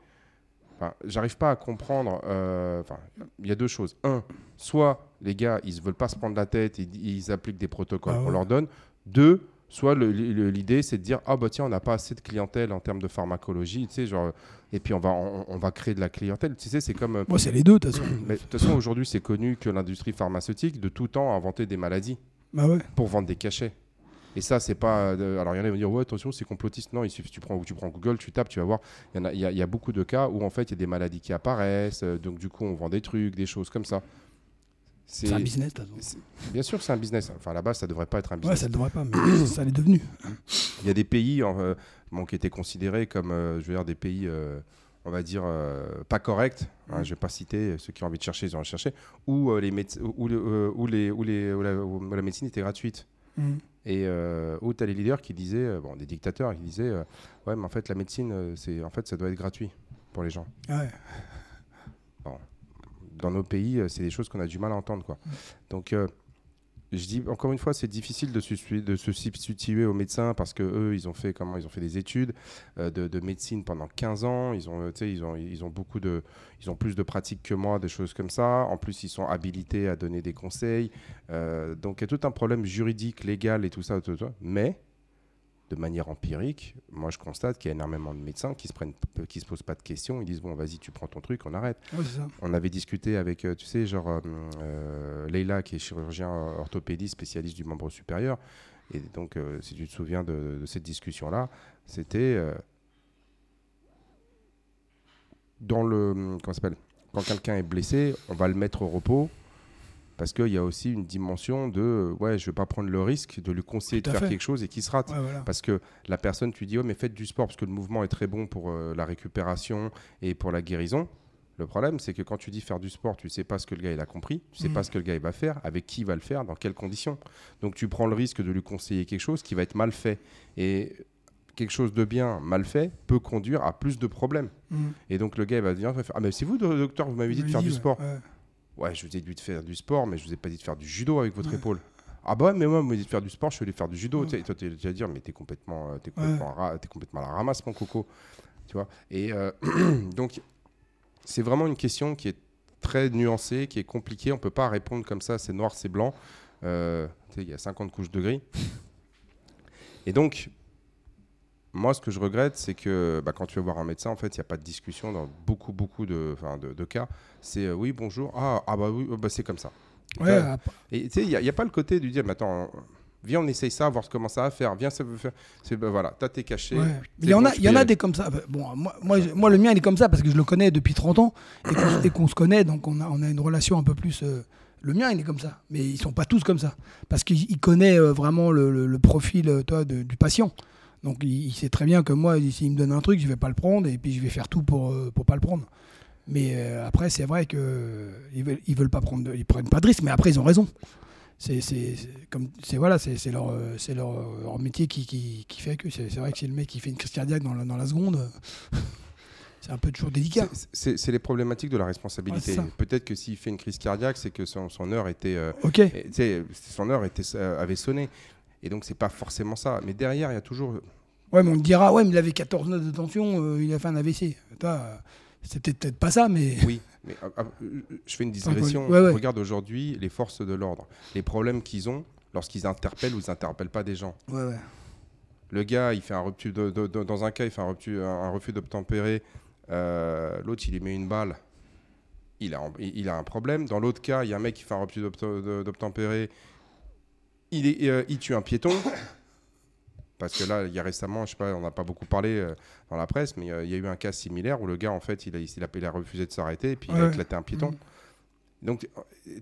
Enfin, 0.76 0.94
j'arrive 1.04 1.38
pas 1.38 1.52
à 1.52 1.56
comprendre. 1.56 2.22
euh, 2.26 2.80
Enfin, 2.80 2.98
il 3.40 3.48
y 3.48 3.52
a 3.52 3.56
deux 3.56 3.68
choses. 3.68 3.96
Un, 4.04 4.24
soit 4.58 5.08
les 5.22 5.36
gars, 5.36 5.60
ils 5.64 5.76
ne 5.76 5.82
veulent 5.82 5.94
pas 5.94 6.08
se 6.08 6.16
prendre 6.16 6.36
la 6.36 6.46
tête, 6.46 6.80
ils, 6.80 7.06
ils 7.06 7.32
appliquent 7.32 7.60
des 7.60 7.68
protocoles 7.68 8.16
Ah 8.18 8.24
qu'on 8.24 8.32
leur 8.32 8.46
donne. 8.46 8.68
Deux, 9.06 9.42
soit 9.74 9.96
l'idée, 9.96 10.82
c'est 10.84 10.98
de 10.98 11.04
dire, 11.04 11.20
ah 11.26 11.36
bah 11.36 11.50
tiens, 11.50 11.66
on 11.66 11.70
n'a 11.70 11.80
pas 11.80 11.94
assez 11.94 12.14
de 12.16 12.22
clientèle 12.22 12.72
en 12.72 12.80
termes 12.80 13.02
de 13.02 13.08
pharmacologie, 13.08 13.88
tu 13.88 13.94
sais, 13.96 14.06
genre, 14.06 14.32
et 14.72 14.80
puis 14.80 14.94
on 14.94 15.00
va, 15.00 15.10
on, 15.10 15.46
on 15.48 15.58
va 15.58 15.72
créer 15.72 15.94
de 15.94 16.00
la 16.00 16.10
clientèle. 16.10 16.56
Tu 16.56 16.70
sais, 16.70 16.80
c'est 16.82 16.94
comme. 16.94 17.16
euh, 17.18 17.24
Moi, 17.28 17.40
c'est 17.40 17.52
les 17.52 17.64
deux, 17.64 17.80
de 17.80 17.90
toute 17.90 17.96
façon. 17.98 18.04
mais 18.28 18.36
de 18.36 18.40
toute 18.40 18.52
façon, 18.52 18.74
aujourd'hui, 18.76 19.06
c'est 19.06 19.20
connu 19.22 19.58
que 19.58 19.70
l'industrie 19.70 20.14
pharmaceutique, 20.14 20.80
de 20.80 20.90
tout 20.90 21.08
temps, 21.08 21.32
a 21.32 21.36
inventé 21.36 21.66
des 21.66 21.78
maladies 21.78 22.18
Bah 22.54 22.68
ouais. 22.68 22.80
pour 22.96 23.08
vendre 23.08 23.28
des 23.28 23.36
cachets. 23.36 23.74
Et 24.36 24.42
ça, 24.42 24.60
c'est 24.60 24.74
pas. 24.76 25.12
euh, 25.14 25.40
alors, 25.40 25.54
il 25.56 25.60
y 25.60 25.62
en 25.62 25.64
a 25.64 25.68
qui 25.68 25.72
vont 25.72 25.78
dire, 25.78 25.92
ouais, 25.92 26.02
attention, 26.02 26.32
c'est 26.32 26.46
complotiste. 26.46 26.92
Non, 26.94 27.04
il 27.04 27.10
suffit, 27.12 27.30
tu 27.30 27.40
prends, 27.40 27.60
tu 27.60 27.76
prends 27.76 27.90
Google, 27.90 28.18
tu 28.18 28.32
tapes, 28.32 28.50
tu 28.50 28.58
vas 28.60 28.66
voir. 28.66 28.80
Il 29.14 29.18
y, 29.18 29.22
en 29.22 29.26
a, 29.26 29.34
il 29.34 29.40
y 29.40 29.46
a- 29.46 29.52
il 29.52 29.58
y 29.58 29.62
a 29.62 29.68
beaucoup 29.68 29.92
de 29.92 30.02
cas 30.02 30.28
où, 30.28 30.44
en 30.44 30.50
fait, 30.50 30.64
il 30.64 30.72
y 30.72 30.74
a 30.74 30.78
des 30.78 30.88
maladies 30.88 31.20
qui 31.20 31.34
apparaissent. 31.34 32.02
euh, 32.04 32.18
donc, 32.18 32.40
du 32.40 32.50
coup, 32.50 32.66
on 32.66 32.74
vend 32.74 32.90
des 32.90 33.02
trucs, 33.02 33.36
des 33.36 33.46
choses 33.46 33.70
comme 33.70 33.86
ça. 33.86 34.02
C'est 35.06 35.32
un 35.32 35.40
business, 35.40 35.74
de 35.74 35.84
c'est- 36.00 36.18
Bien 36.52 36.64
sûr, 36.64 36.82
c'est 36.82 36.92
un 36.94 36.98
business. 36.98 37.32
Enfin, 37.36 37.52
à 37.52 37.54
la 37.54 37.62
base, 37.62 37.78
ça 37.80 37.88
devrait 37.88 38.06
pas 38.08 38.20
être 38.20 38.32
un 38.32 38.36
Ouais, 38.36 38.42
business. 38.42 38.60
ça 38.62 38.68
ne 38.68 38.74
devrait 38.74 38.90
pas, 38.90 39.04
mais 39.04 39.12
ça 39.46 39.64
l'est 39.64 39.72
devenu. 39.72 40.02
Il 40.82 40.88
y 40.88 40.90
a 40.90 40.94
des 40.94 41.04
pays 41.04 41.44
en, 41.44 41.60
euh, 41.60 41.76
bon, 42.12 42.26
qui 42.26 42.36
étaient 42.36 42.50
considérés 42.50 43.06
comme, 43.06 43.32
euh, 43.32 43.60
je 43.62 43.66
veux 43.68 43.74
dire, 43.76 43.86
des 43.86 43.96
pays, 43.96 44.26
euh, 44.28 44.60
on 45.06 45.12
va 45.12 45.22
dire, 45.22 45.44
euh, 45.46 46.04
pas 46.10 46.20
corrects. 46.20 46.64
hein, 46.90 47.02
Mm. 47.02 47.04
je 47.06 47.10
vais 47.12 47.16
pas 47.20 47.30
citer 47.30 47.78
ceux 47.78 47.94
qui 47.94 48.04
ont 48.04 48.08
envie 48.08 48.18
de 48.18 48.24
chercher, 48.24 48.48
ils 48.48 48.56
ont. 48.58 48.64
Où, 49.28 49.52
euh, 49.52 49.60
les 49.62 49.72
méde- 49.72 50.00
où, 50.02 50.28
le- 50.28 50.72
où 50.74 50.88
les, 50.88 51.12
où 51.12 51.22
les, 51.24 51.54
où 51.54 51.62
la, 51.62 51.76
où 51.76 52.14
la 52.16 52.22
médecine 52.22 52.48
était 52.48 52.62
gratuite. 52.62 53.06
Mm. 53.38 53.54
Et 53.86 54.08
où 54.62 54.74
tu 54.74 54.82
as 54.84 54.88
les 54.88 54.94
leaders 54.94 55.22
qui 55.22 55.34
disaient, 55.34 55.78
bon, 55.80 55.96
des 55.98 56.06
dictateurs 56.06 56.54
qui 56.56 56.62
disaient, 56.62 56.92
ouais, 57.46 57.56
mais 57.56 57.66
en 57.66 57.70
fait, 57.70 57.90
la 57.90 57.96
médecine, 57.96 58.56
c'est, 58.56 58.82
en 58.84 58.90
fait, 58.90 59.06
ça 59.08 59.18
doit 59.18 59.30
être 59.30 59.36
gratuit 59.36 59.70
pour 60.14 60.24
les 60.24 60.30
gens. 60.30 60.48
Ouais. 60.70 60.88
Dans 63.18 63.32
nos 63.32 63.44
pays, 63.44 63.80
euh, 63.80 63.88
c'est 63.88 64.04
des 64.04 64.10
choses 64.12 64.30
qu'on 64.30 64.40
a 64.40 64.48
du 64.48 64.60
mal 64.60 64.72
à 64.72 64.76
entendre, 64.76 65.04
quoi. 65.06 65.18
Donc, 65.70 65.94
euh, 65.94 66.08
je 66.92 67.08
dis 67.08 67.24
encore 67.28 67.52
une 67.52 67.58
fois, 67.58 67.74
c'est 67.74 67.88
difficile 67.88 68.32
de, 68.32 68.40
se- 68.40 68.76
de 68.76 68.96
se 68.96 69.12
substituer 69.12 69.84
aux 69.84 69.96
médecins 69.96 70.36
parce 70.36 70.54
que 70.54 70.62
eux, 70.62 70.94
ils 70.94 71.08
ont 71.10 71.14
fait 71.14 71.34
comment 71.34 71.58
Ils 71.58 71.66
ont 71.66 71.70
fait 71.70 71.82
des 71.82 71.98
études 71.98 72.34
euh, 72.78 72.92
de, 72.92 73.08
de 73.08 73.20
médecine 73.20 73.64
pendant 73.64 73.88
15 73.88 74.24
ans. 74.26 74.54
Ils 74.54 74.70
ont, 74.70 74.92
ils 75.02 75.24
ont, 75.26 75.36
ils 75.36 75.64
ont 75.64 75.70
beaucoup 75.70 76.00
de, 76.00 76.22
ils 76.62 76.70
ont 76.70 76.76
plus 76.76 76.96
de 76.96 77.02
pratiques 77.02 77.42
que 77.42 77.56
moi, 77.56 77.80
des 77.80 77.88
choses 77.88 78.14
comme 78.14 78.30
ça. 78.30 78.68
En 78.70 78.78
plus, 78.78 79.04
ils 79.04 79.10
sont 79.10 79.26
habilités 79.26 79.88
à 79.90 79.96
donner 79.96 80.22
des 80.22 80.34
conseils. 80.34 80.92
Euh, 81.32 81.74
donc, 81.74 82.02
il 82.02 82.04
y 82.04 82.14
a 82.14 82.16
tout 82.18 82.28
un 82.28 82.32
problème 82.32 82.64
juridique, 82.64 83.24
légal 83.24 83.66
et 83.66 83.72
tout 83.72 83.82
ça, 83.82 84.00
tout 84.00 84.16
ça. 84.18 84.32
Mais 84.40 84.78
de 85.76 85.80
manière 85.80 86.10
empirique, 86.10 86.76
moi, 86.92 87.10
je 87.10 87.18
constate 87.18 87.58
qu'il 87.58 87.70
y 87.70 87.72
a 87.72 87.76
énormément 87.76 88.14
de 88.14 88.20
médecins 88.20 88.54
qui 88.54 88.68
se 88.68 88.74
prennent, 88.74 88.94
qui 89.28 89.40
se 89.40 89.46
posent 89.46 89.64
pas 89.64 89.76
de 89.76 89.82
questions. 89.82 90.22
Ils 90.22 90.26
disent 90.26 90.42
bon, 90.42 90.54
vas-y, 90.56 90.80
tu 90.80 90.92
prends 90.92 91.08
ton 91.08 91.22
truc, 91.22 91.46
on 91.46 91.54
arrête 91.54 91.78
on 92.42 92.54
avait 92.54 92.70
discuté 92.70 93.18
avec, 93.18 93.46
euh, 93.46 93.56
tu 93.56 93.66
sais, 93.66 93.86
genre 93.86 94.10
euh, 94.10 94.20
euh, 94.62 95.28
Leïla, 95.28 95.64
qui 95.64 95.76
est 95.76 95.80
chirurgien 95.80 96.30
orthopédiste, 96.30 97.14
spécialiste 97.14 97.56
du 97.56 97.64
membre 97.64 97.90
supérieur. 97.90 98.38
Et 98.94 99.00
donc, 99.14 99.38
euh, 99.38 99.60
si 99.62 99.76
tu 99.76 99.88
te 99.88 99.92
souviens 99.92 100.24
de, 100.24 100.60
de 100.62 100.66
cette 100.66 100.84
discussion-là, 100.84 101.50
c'était 101.86 102.18
euh, 102.20 102.54
dans 105.62 105.84
le. 105.84 106.38
Comment 106.44 106.54
s'appelle? 106.54 106.76
Quand 107.14 107.24
quelqu'un 107.24 107.58
est 107.58 107.64
blessé, 107.64 108.16
on 108.28 108.34
va 108.34 108.48
le 108.48 108.56
mettre 108.56 108.82
au 108.82 108.88
repos 108.88 109.30
parce 110.18 110.34
qu'il 110.34 110.48
y 110.48 110.58
a 110.58 110.64
aussi 110.64 110.92
une 110.94 111.06
dimension 111.06 111.68
de 111.68 112.14
ouais, 112.20 112.38
je 112.38 112.46
vais 112.48 112.52
pas 112.54 112.66
prendre 112.66 112.90
le 112.90 113.02
risque 113.02 113.42
de 113.42 113.52
lui 113.52 113.64
conseiller 113.64 114.02
de 114.02 114.10
faire 114.12 114.20
fait. 114.22 114.30
quelque 114.30 114.42
chose 114.42 114.64
et 114.64 114.68
qu'il 114.68 114.84
se 114.84 114.92
rate. 114.92 115.10
Ouais, 115.12 115.20
voilà. 115.20 115.42
Parce 115.42 115.62
que 115.62 115.80
la 116.08 116.18
personne, 116.18 116.54
tu 116.54 116.66
dis, 116.66 116.78
oh, 116.78 116.84
mais 116.84 116.94
faites 116.94 117.14
du 117.14 117.26
sport 117.26 117.48
parce 117.48 117.58
que 117.58 117.66
le 117.66 117.72
mouvement 117.72 118.04
est 118.04 118.08
très 118.10 118.28
bon 118.28 118.46
pour 118.48 118.70
euh, 118.70 118.94
la 118.96 119.06
récupération 119.06 119.92
et 120.22 120.34
pour 120.36 120.52
la 120.52 120.62
guérison. 120.62 121.08
Le 121.58 121.68
problème, 121.68 122.00
c'est 122.00 122.14
que 122.16 122.24
quand 122.24 122.38
tu 122.38 122.50
dis 122.50 122.62
faire 122.62 122.80
du 122.80 122.90
sport, 122.90 123.16
tu 123.16 123.30
sais 123.30 123.44
pas 123.44 123.60
ce 123.60 123.68
que 123.68 123.76
le 123.76 123.82
gars 123.84 123.92
il 123.92 124.00
a 124.00 124.06
compris, 124.08 124.42
tu 124.52 124.60
sais 124.60 124.70
Mm. 124.70 124.74
pas 124.74 124.84
ce 124.84 124.90
que 124.90 124.98
le 124.98 125.04
gars 125.04 125.14
il 125.14 125.22
va 125.22 125.32
faire, 125.32 125.60
avec 125.64 125.86
qui 125.86 126.02
il 126.02 126.08
va 126.08 126.16
le 126.16 126.22
faire, 126.22 126.46
dans 126.46 126.56
quelles 126.56 126.74
conditions. 126.74 127.18
Donc 127.62 127.76
tu 127.76 127.88
prends 127.88 128.08
le 128.08 128.16
risque 128.16 128.42
de 128.42 128.52
lui 128.52 128.64
conseiller 128.64 129.06
quelque 129.06 129.20
chose 129.20 129.44
qui 129.44 129.54
va 129.54 129.62
être 129.62 129.76
mal 129.76 129.92
fait. 129.92 130.20
Et 130.58 130.96
quelque 131.56 131.70
chose 131.70 131.94
de 131.94 132.04
bien 132.06 132.40
mal 132.40 132.66
fait 132.66 132.92
peut 133.06 133.20
conduire 133.20 133.62
à 133.64 133.78
plus 133.80 134.00
de 134.00 134.08
problèmes. 134.08 134.50
Mm. 134.72 134.78
Et 135.12 135.18
donc 135.20 135.38
le 135.38 135.46
gars 135.46 135.58
il 135.58 135.64
va 135.64 135.76
dire, 135.76 135.94
ah 136.16 136.20
mais 136.20 136.32
c'est 136.32 136.46
vous, 136.46 136.58
docteur, 136.58 137.08
vous 137.08 137.16
m'avez 137.16 137.36
dit 137.36 137.44
de 137.44 137.50
faire 137.50 137.62
du 137.62 137.70
ouais, 137.70 137.76
sport. 137.76 138.00
ouais. 138.00 138.18
Ouais, 138.78 138.94
je 138.96 139.06
vous 139.06 139.16
ai 139.16 139.22
dit 139.22 139.34
de 139.36 139.40
faire 139.40 139.62
du 139.64 139.76
sport, 139.76 140.08
mais 140.08 140.18
je 140.18 140.26
vous 140.26 140.34
ai 140.34 140.38
pas 140.38 140.50
dit 140.50 140.58
de 140.58 140.62
faire 140.64 140.76
du 140.76 140.88
judo 140.88 141.20
avec 141.20 141.36
votre 141.36 141.50
Ouais. 141.50 141.56
épaule. 141.56 141.80
Ah 142.26 142.36
bah 142.36 142.46
ouais, 142.46 142.54
mais 142.54 142.66
moi, 142.66 142.80
on 142.80 142.84
m'a 142.84 142.96
dit 142.96 143.04
de 143.04 143.10
faire 143.10 143.22
du 143.22 143.30
sport, 143.30 143.52
je 143.52 143.58
suis 143.58 143.64
allé 143.64 143.74
faire 143.74 143.88
du 143.88 143.98
judo. 143.98 144.26
Ouais. 144.26 144.40
Et 144.40 144.44
toi, 144.44 144.56
tu 144.56 144.70
vas 144.70 144.94
dire, 144.94 145.08
mais 145.10 145.20
t'es 145.20 145.32
complètement, 145.34 145.90
euh, 145.90 145.94
Ouais. 145.94 146.00
complètement, 146.12 146.54
ra- 146.54 146.78
t'es 146.80 146.88
complètement 146.88 147.20
à 147.22 147.24
la 147.28 147.32
ramasse, 147.34 147.66
mon 147.66 147.74
coco. 147.74 148.08
Tu 148.68 148.74
vois? 148.74 148.88
Et 149.12 149.32
euh, 149.34 149.52
donc, 150.16 150.42
c'est 151.26 151.42
vraiment 151.42 151.68
une 151.68 151.76
question 151.76 152.16
qui 152.16 152.30
est 152.30 152.38
très 152.82 153.10
nuancée, 153.10 153.68
qui 153.68 153.80
est 153.80 153.84
compliquée. 153.84 154.32
On 154.32 154.38
peut 154.38 154.50
pas 154.50 154.70
répondre 154.70 155.06
comme 155.06 155.22
ça, 155.22 155.38
c'est 155.38 155.54
noir, 155.54 155.74
c'est 155.74 155.90
blanc. 155.90 156.14
Euh, 156.64 157.08
tu 157.30 157.36
sais, 157.36 157.42
il 157.44 157.50
y 157.50 157.54
a 157.54 157.58
50 157.58 157.92
couches 157.92 158.10
de 158.12 158.22
gris. 158.22 158.42
Et 160.06 160.14
donc, 160.14 160.50
moi, 161.74 161.94
ce 161.94 162.02
que 162.02 162.12
je 162.12 162.20
regrette, 162.20 162.56
c'est 162.56 162.76
que 162.76 163.22
bah, 163.26 163.32
quand 163.36 163.46
tu 163.48 163.56
vas 163.56 163.64
voir 163.64 163.78
un 163.80 163.84
médecin, 163.84 164.10
en 164.12 164.16
fait, 164.16 164.36
il 164.36 164.40
n'y 164.40 164.42
a 164.42 164.46
pas 164.46 164.58
de 164.58 164.64
discussion 164.64 165.12
dans 165.12 165.28
beaucoup, 165.48 165.72
beaucoup 165.74 166.06
de, 166.06 166.36
de, 166.62 166.74
de 166.74 166.86
cas. 166.86 167.08
C'est 167.42 167.66
euh, 167.66 167.74
oui, 167.74 167.92
bonjour. 167.92 168.32
Ah, 168.36 168.62
ah 168.68 168.78
bah 168.78 168.90
oui, 168.92 169.08
euh, 169.12 169.18
bah, 169.18 169.30
c'est 169.30 169.44
comme 169.44 169.58
ça. 169.58 169.72
Ouais, 170.20 170.30
ap- 170.38 170.70
Et 170.92 171.04
tu 171.08 171.10
sais, 171.10 171.24
il 171.24 171.30
n'y 171.40 171.50
a, 171.50 171.54
pas 171.54 171.64
le 171.64 171.72
côté 171.72 172.00
de 172.00 172.08
dire, 172.08 172.24
mais 172.24 172.34
attends, 172.34 172.70
viens, 173.24 173.40
on 173.40 173.48
essaye 173.48 173.72
ça, 173.72 173.90
voir 173.90 174.08
comment 174.08 174.30
ça 174.30 174.44
va 174.44 174.52
faire. 174.52 174.76
Viens, 174.76 174.92
ça 174.92 175.04
veut 175.04 175.18
faire. 175.18 175.32
C'est, 175.64 175.76
bah, 175.76 175.90
voilà, 175.90 176.16
t'as 176.20 176.30
tes 176.30 176.44
cachets. 176.44 176.78
ouais. 176.78 177.02
Il 177.20 177.30
y 177.30 177.34
en 177.34 177.44
a, 177.44 177.56
il 177.56 177.64
y 177.64 177.70
en 177.70 177.76
a 177.76 177.86
des 177.86 177.96
comme 177.96 178.14
ça. 178.14 178.30
Bah, 178.30 178.42
Bon, 178.48 178.76
moi, 178.76 178.96
moi, 179.34 179.50
le 179.50 179.58
mien, 179.58 179.72
il 179.72 179.78
est 179.80 179.82
comme 179.82 179.98
ça 179.98 180.10
parce 180.10 180.22
que 180.22 180.30
je 180.30 180.38
le 180.38 180.44
connais 180.44 180.70
depuis 180.70 180.94
30 180.94 181.18
ans 181.18 181.34
et 182.04 182.10
qu'on, 182.12 182.28
se 182.28 182.36
connaît, 182.36 182.64
donc 182.64 182.88
on 182.88 183.02
a, 183.02 183.08
on 183.10 183.24
a 183.24 183.30
une 183.30 183.40
relation 183.40 183.80
un 183.80 183.84
peu 183.84 183.96
plus. 183.96 184.22
euh, 184.22 184.44
le 184.82 184.94
mien, 184.94 185.10
il 185.12 185.20
est 185.22 185.24
comme 185.24 185.40
ça, 185.40 185.62
mais 185.72 185.80
ils 185.80 185.98
sont 185.98 186.12
pas 186.12 186.26
tous 186.26 186.44
comme 186.44 186.60
ça 186.60 186.76
parce 187.10 187.24
qu'il 187.24 187.50
il 187.50 187.58
connaît 187.58 187.98
euh, 187.98 188.12
vraiment 188.12 188.52
le, 188.52 188.70
le- 188.70 188.86
le 188.86 189.00
profil 189.00 189.48
euh, 189.50 189.64
toi, 189.64 189.86
de- 189.86 190.04
du 190.04 190.18
patient. 190.18 190.52
Donc 191.04 191.18
il, 191.24 191.52
sait 191.52 191.70
très 191.70 191.86
bien 191.86 192.02
que 192.04 192.14
moi, 192.14 192.38
s'il 192.52 192.72
me 192.72 192.78
donne 192.78 192.92
un 192.92 193.02
truc, 193.02 193.20
je 193.20 193.28
vais 193.28 193.36
pas 193.36 193.50
le 193.50 193.54
prendre 193.56 193.88
et 193.90 193.98
puis 193.98 194.14
je 194.14 194.22
vais 194.22 194.30
faire 194.30 194.48
tout 194.48 194.64
pour 194.64 194.92
euh, 194.92 195.12
pour 195.14 195.26
pas 195.26 195.36
le 195.36 195.42
prendre. 195.42 195.66
Mais 196.28 196.54
euh, 196.56 196.88
après, 196.88 197.10
c'est 197.10 197.26
vrai 197.26 197.46
que 197.46 197.58
euh, 197.58 198.12
veulent, 198.38 198.60
ils 198.68 198.76
veulent 198.76 198.90
pas 198.90 199.02
prendre, 199.02 199.26
de- 199.26 199.36
ils 199.36 199.44
prennent 199.46 199.68
pas 199.68 199.82
de 199.82 199.88
risque. 199.88 200.02
Mais 200.04 200.12
après, 200.12 200.30
ils 200.30 200.40
ont 200.40 200.44
raison. 200.44 200.68
C'est 201.38 201.60
comme 202.30 202.48
c'est 202.64 202.78
voilà, 202.78 202.98
c'est 203.00 203.32
leur 203.32 203.54
c'est 203.78 203.94
leur, 203.94 204.14
leur 204.44 204.60
métier 204.60 204.88
qui, 204.88 205.06
qui, 205.06 205.46
qui 205.50 205.62
fait 205.62 205.76
que 205.76 205.90
c'est 205.90 206.10
c'est 206.10 206.20
vrai 206.22 206.32
que 206.32 206.38
si 206.38 206.48
le 206.48 206.54
mec 206.54 206.68
qui 206.68 206.80
fait 206.80 206.90
une 206.90 206.96
crise 206.96 207.12
cardiaque 207.12 207.44
dans 207.44 207.54
la, 207.54 207.66
dans 207.66 207.76
la 207.76 207.86
seconde, 207.86 208.32
c'est 209.60 209.72
un 209.72 209.78
peu 209.78 209.92
toujours 209.92 210.12
délicat. 210.12 210.48
C'est- 210.72 211.12
les 211.12 211.20
problématiques 211.20 211.70
de 211.70 211.78
la 211.78 211.86
responsabilité. 211.86 212.58
Ouais. 212.58 212.66
Peut-être 212.78 213.04
que 213.04 213.16
s'il 213.16 213.36
fait 213.36 213.50
une 213.50 213.58
crise 213.58 213.78
cardiaque, 213.78 214.16
c'est 214.16 214.32
que 214.32 214.46
son, 214.46 214.70
son 214.70 214.90
heure 214.94 215.10
était, 215.10 215.36
euh, 215.36 215.52
son 216.54 216.90
heure 216.90 217.04
était, 217.04 217.24
euh, 217.36 217.62
avait 217.62 217.76
sonné. 217.76 218.08
Et 218.64 218.70
donc 218.70 218.86
c'est 218.86 218.98
pas 218.98 219.10
forcément 219.10 219.56
ça. 219.56 219.80
Mais 219.86 219.94
derrière, 219.94 220.32
il 220.32 220.36
y 220.36 220.38
a 220.38 220.42
toujours. 220.42 220.74
Ouais, 221.32 221.44
mais 221.44 221.52
on 221.52 221.56
me 221.56 221.62
dira 221.62 221.92
ouais, 221.94 222.04
mais 222.04 222.10
il 222.12 222.18
avait 222.18 222.32
14 222.32 222.70
notes 222.70 222.84
de 222.86 222.92
tension, 222.92 223.44
euh, 223.44 223.64
il 223.64 223.74
a 223.74 223.80
fait 223.80 223.88
un 223.90 223.96
AVC. 223.96 224.36
Euh, 224.64 224.96
c'est 225.42 225.62
peut-être 225.62 225.98
pas 226.00 226.12
ça, 226.12 226.30
mais 226.30 226.58
Oui, 226.66 226.80
mais 227.04 227.16
euh, 227.24 227.30
euh, 227.62 227.82
je 228.06 228.16
fais 228.16 228.24
une 228.24 228.32
digression. 228.32 228.88
Ouais, 228.88 229.02
ouais. 229.02 229.12
Regarde 229.12 229.38
aujourd'hui 229.38 229.98
les 230.00 230.10
forces 230.10 230.46
de 230.46 230.54
l'ordre, 230.54 230.88
les 231.16 231.22
problèmes 231.22 231.62
qu'ils 231.62 231.90
ont 231.90 232.06
lorsqu'ils 232.34 232.66
interpellent 232.66 233.14
ou 233.16 233.20
ils 233.20 233.30
interpellent 233.30 233.70
pas 233.70 233.84
des 233.84 233.96
gens. 233.96 234.16
ouais, 234.32 234.44
ouais. 234.46 234.60
Le 235.52 235.62
gars, 235.64 235.94
il 235.94 236.02
fait 236.02 236.16
un 236.16 236.22
refus 236.22 236.52
de, 236.52 236.72
de- 236.72 236.88
de- 236.88 237.04
dans 237.04 237.24
un 237.26 237.30
cas, 237.30 237.46
il 237.46 237.52
fait 237.52 237.62
un 237.62 237.68
refus, 237.68 238.02
un, 238.02 238.30
refus 238.32 238.54
d'obtempérer. 238.54 239.22
Euh, 239.70 240.42
L'autre, 240.46 240.64
il 240.68 240.72
lui 240.72 240.80
met 240.80 240.96
une 240.96 241.08
balle. 241.08 241.36
Il 242.40 242.56
a, 242.56 242.62
il 242.80 243.08
a 243.08 243.16
un 243.18 243.24
problème. 243.24 243.68
Dans 243.68 243.80
l'autre 243.80 244.02
cas, 244.02 244.24
il 244.24 244.32
y 244.32 244.34
a 244.34 244.38
un 244.38 244.40
mec 244.40 244.56
qui 244.56 244.64
fait 244.64 244.74
un 244.74 244.80
refus 244.82 245.00
d'obtempérer. 245.02 246.30
Il, 247.54 247.68
est, 247.68 247.90
euh, 247.90 248.04
il 248.10 248.18
tue 248.20 248.34
un 248.36 248.42
piéton. 248.42 248.72
Parce 250.20 250.38
que 250.38 250.44
là, 250.48 250.64
il 250.64 250.74
y 250.74 250.80
a 250.80 250.84
récemment, 250.84 251.26
je 251.26 251.32
sais 251.32 251.36
pas, 251.38 251.54
on 251.54 251.62
n'a 251.62 251.72
pas 251.72 251.84
beaucoup 251.84 252.06
parlé 252.06 252.30
euh, 252.30 252.56
dans 252.90 252.96
la 252.98 253.08
presse, 253.08 253.36
mais 253.36 253.52
euh, 253.52 253.64
il 253.66 253.70
y 253.72 253.74
a 253.74 253.78
eu 253.78 253.88
un 253.88 253.96
cas 253.96 254.12
similaire 254.12 254.62
où 254.62 254.68
le 254.68 254.78
gars, 254.78 254.92
en 254.92 255.00
fait, 255.00 255.26
il 255.26 255.36
a, 255.36 255.40
il 255.40 255.64
a, 255.64 255.68
il 255.76 255.86
a 255.86 255.92
refusé 255.92 256.26
de 256.26 256.32
s'arrêter 256.32 256.72
et 256.72 256.76
puis 256.76 256.90
il 256.94 256.98
a 256.98 257.04
Ouais. 257.04 257.10
éclaté 257.10 257.36
un 257.36 257.42
piéton. 257.42 257.72
Mhm. 257.72 257.78
Donc, 258.62 258.88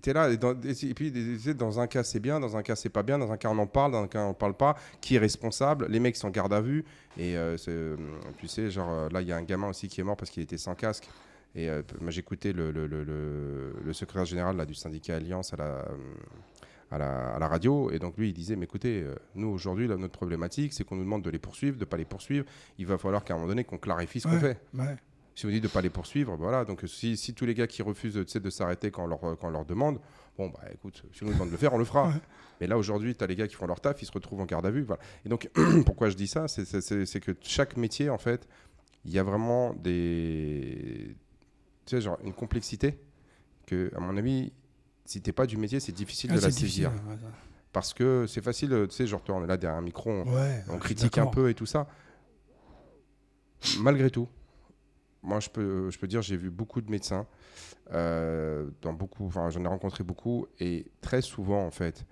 tu 0.02 0.10
es 0.10 0.12
là, 0.12 0.28
et, 0.30 0.36
dans- 0.36 0.60
et 0.60 0.94
puis 0.94 1.12
tu 1.12 1.38
sais, 1.38 1.54
dans 1.54 1.78
un 1.78 1.86
cas 1.86 2.02
c'est 2.02 2.18
bien, 2.18 2.40
dans 2.40 2.56
un 2.56 2.62
cas 2.64 2.74
c'est 2.74 2.88
pas 2.88 3.04
bien, 3.04 3.18
dans 3.20 3.30
un 3.30 3.36
cas 3.36 3.50
on 3.50 3.58
en 3.58 3.68
parle, 3.68 3.92
dans 3.92 4.02
un 4.02 4.08
cas 4.08 4.24
on 4.24 4.34
parle 4.34 4.54
pas. 4.56 4.76
Qui 5.00 5.14
est 5.14 5.18
responsable? 5.20 5.86
Les 5.88 6.00
mecs 6.00 6.16
sont 6.16 6.26
en 6.26 6.30
garde 6.30 6.52
à 6.52 6.60
vue. 6.60 6.84
Et 7.16 7.36
euh, 7.36 7.56
c'est, 7.56 7.70
euh, 7.70 7.96
tu 8.38 8.48
sais, 8.48 8.68
genre 8.68 8.90
euh, 8.90 9.08
là, 9.10 9.20
il 9.22 9.28
y 9.28 9.32
a 9.32 9.36
un 9.36 9.42
gamin 9.44 9.68
aussi 9.68 9.86
qui 9.86 10.00
est 10.00 10.04
mort 10.04 10.16
parce 10.16 10.30
qu'il 10.32 10.42
était 10.42 10.58
sans 10.58 10.74
casque. 10.74 11.08
Et 11.54 11.68
euh, 11.70 11.82
moi, 12.00 12.10
j'écoutais 12.10 12.52
le, 12.52 12.72
le, 12.72 12.88
le, 12.88 13.04
le- 13.04 13.74
le 13.84 13.92
secrétaire 13.92 14.24
général 14.24 14.56
là, 14.56 14.66
du 14.66 14.74
syndicat 14.74 15.14
Alliance 15.16 15.52
à 15.52 15.56
la, 15.58 15.64
euh, 15.66 15.86
à, 16.92 16.98
la, 16.98 17.34
à 17.34 17.38
la 17.38 17.48
radio. 17.48 17.90
Et 17.90 17.98
donc, 17.98 18.16
lui, 18.16 18.28
il 18.28 18.32
disait 18.34 18.56
Mais 18.56 18.64
écoutez, 18.64 19.02
euh, 19.02 19.14
nous, 19.34 19.48
aujourd'hui, 19.48 19.88
notre 19.88 20.12
problématique, 20.12 20.72
c'est 20.72 20.84
qu'on 20.84 20.96
nous 20.96 21.04
demande 21.04 21.22
de 21.22 21.30
les 21.30 21.38
poursuivre, 21.38 21.78
de 21.78 21.84
pas 21.84 21.96
les 21.96 22.04
poursuivre. 22.04 22.44
Il 22.78 22.86
va 22.86 22.98
falloir 22.98 23.24
qu'à 23.24 23.34
un 23.34 23.36
moment 23.38 23.48
donné, 23.48 23.64
qu'on 23.64 23.78
clarifie 23.78 24.20
ce 24.20 24.28
qu'on 24.28 24.38
fait. 24.38 24.60
ouais. 24.74 24.96
Si 25.34 25.46
on 25.46 25.48
dit 25.48 25.60
de 25.60 25.66
ne 25.66 25.72
pas 25.72 25.80
les 25.80 25.88
poursuivre, 25.88 26.36
voilà. 26.36 26.66
Donc 26.66 26.82
si, 26.86 27.16
si 27.16 27.32
tous 27.32 27.46
les 27.46 27.54
gars 27.54 27.66
qui 27.66 27.80
refusent 27.80 28.14
de 28.14 28.50
s'arrêter 28.50 28.90
quand 28.90 29.04
on, 29.04 29.06
leur, 29.06 29.18
quand 29.18 29.38
on 29.44 29.50
leur 29.50 29.64
demande, 29.64 29.98
bon, 30.36 30.48
bah 30.48 30.60
écoute, 30.74 31.02
si 31.14 31.22
on 31.22 31.26
nous 31.26 31.32
demande 31.32 31.48
de 31.48 31.52
le 31.52 31.58
faire, 31.58 31.72
on 31.72 31.78
le 31.78 31.86
fera. 31.86 32.08
Ouais. 32.08 32.14
Mais 32.60 32.66
là, 32.66 32.76
aujourd'hui, 32.76 33.14
tu 33.14 33.24
as 33.24 33.26
les 33.26 33.36
gars 33.36 33.48
qui 33.48 33.54
font 33.54 33.66
leur 33.66 33.80
taf, 33.80 34.02
ils 34.02 34.04
se 34.04 34.12
retrouvent 34.12 34.40
en 34.40 34.44
garde 34.44 34.66
à 34.66 34.70
vue. 34.70 34.82
Voilà. 34.82 35.00
Et 35.24 35.30
donc, 35.30 35.48
pourquoi 35.86 36.10
je 36.10 36.16
dis 36.16 36.26
ça 36.26 36.48
c'est 36.48 37.20
que 37.20 37.32
chaque 37.40 37.78
métier, 37.78 38.10
en 38.10 38.18
fait, 38.18 38.46
il 39.06 39.12
y 39.12 39.18
a 39.18 39.22
vraiment 39.22 39.72
des. 39.72 41.16
Tu 41.86 41.96
sais, 41.96 42.02
genre 42.02 42.18
une 42.24 42.34
complexité 42.34 42.98
que, 43.66 43.90
à 43.96 44.00
mon 44.00 44.16
avis, 44.18 44.52
si 45.04 45.20
t'es 45.20 45.32
pas 45.32 45.46
du 45.46 45.56
métier, 45.56 45.80
c'est 45.80 45.92
difficile 45.92 46.30
Ah, 46.32 46.36
de 46.36 46.40
la 46.42 46.50
saisir. 46.50 46.90
ouais, 46.90 47.16
Parce 47.72 47.92
que 47.94 48.26
c'est 48.26 48.42
facile, 48.42 48.86
tu 48.88 48.94
sais, 48.96 49.06
genre, 49.06 49.22
toi, 49.22 49.36
on 49.36 49.44
est 49.44 49.46
là 49.46 49.56
derrière 49.56 49.78
un 49.78 49.82
micro, 49.82 50.10
on, 50.10 50.24
ouais. 50.34 50.64
Critique 50.80 51.18
un 51.18 51.26
peu 51.26 51.50
et 51.50 51.54
tout 51.54 51.66
ça. 51.66 51.86
Malgré 53.80 54.10
tout, 54.10 54.28
moi 55.22 55.38
je 55.38 55.48
peux, 55.48 55.88
je 55.90 55.98
peux 55.98 56.08
dire, 56.08 56.20
j'ai 56.20 56.36
vu 56.36 56.50
beaucoup 56.50 56.80
de 56.80 56.90
médecins, 56.90 57.26
euh, 57.92 58.68
dans 58.80 58.92
beaucoup, 58.92 59.24
enfin 59.26 59.50
j'en 59.50 59.62
ai 59.64 59.68
rencontré 59.68 60.02
beaucoup, 60.02 60.46
et 60.58 60.86
très 61.00 61.22
souvent 61.22 61.64
en 61.64 61.70
fait, 61.70 62.04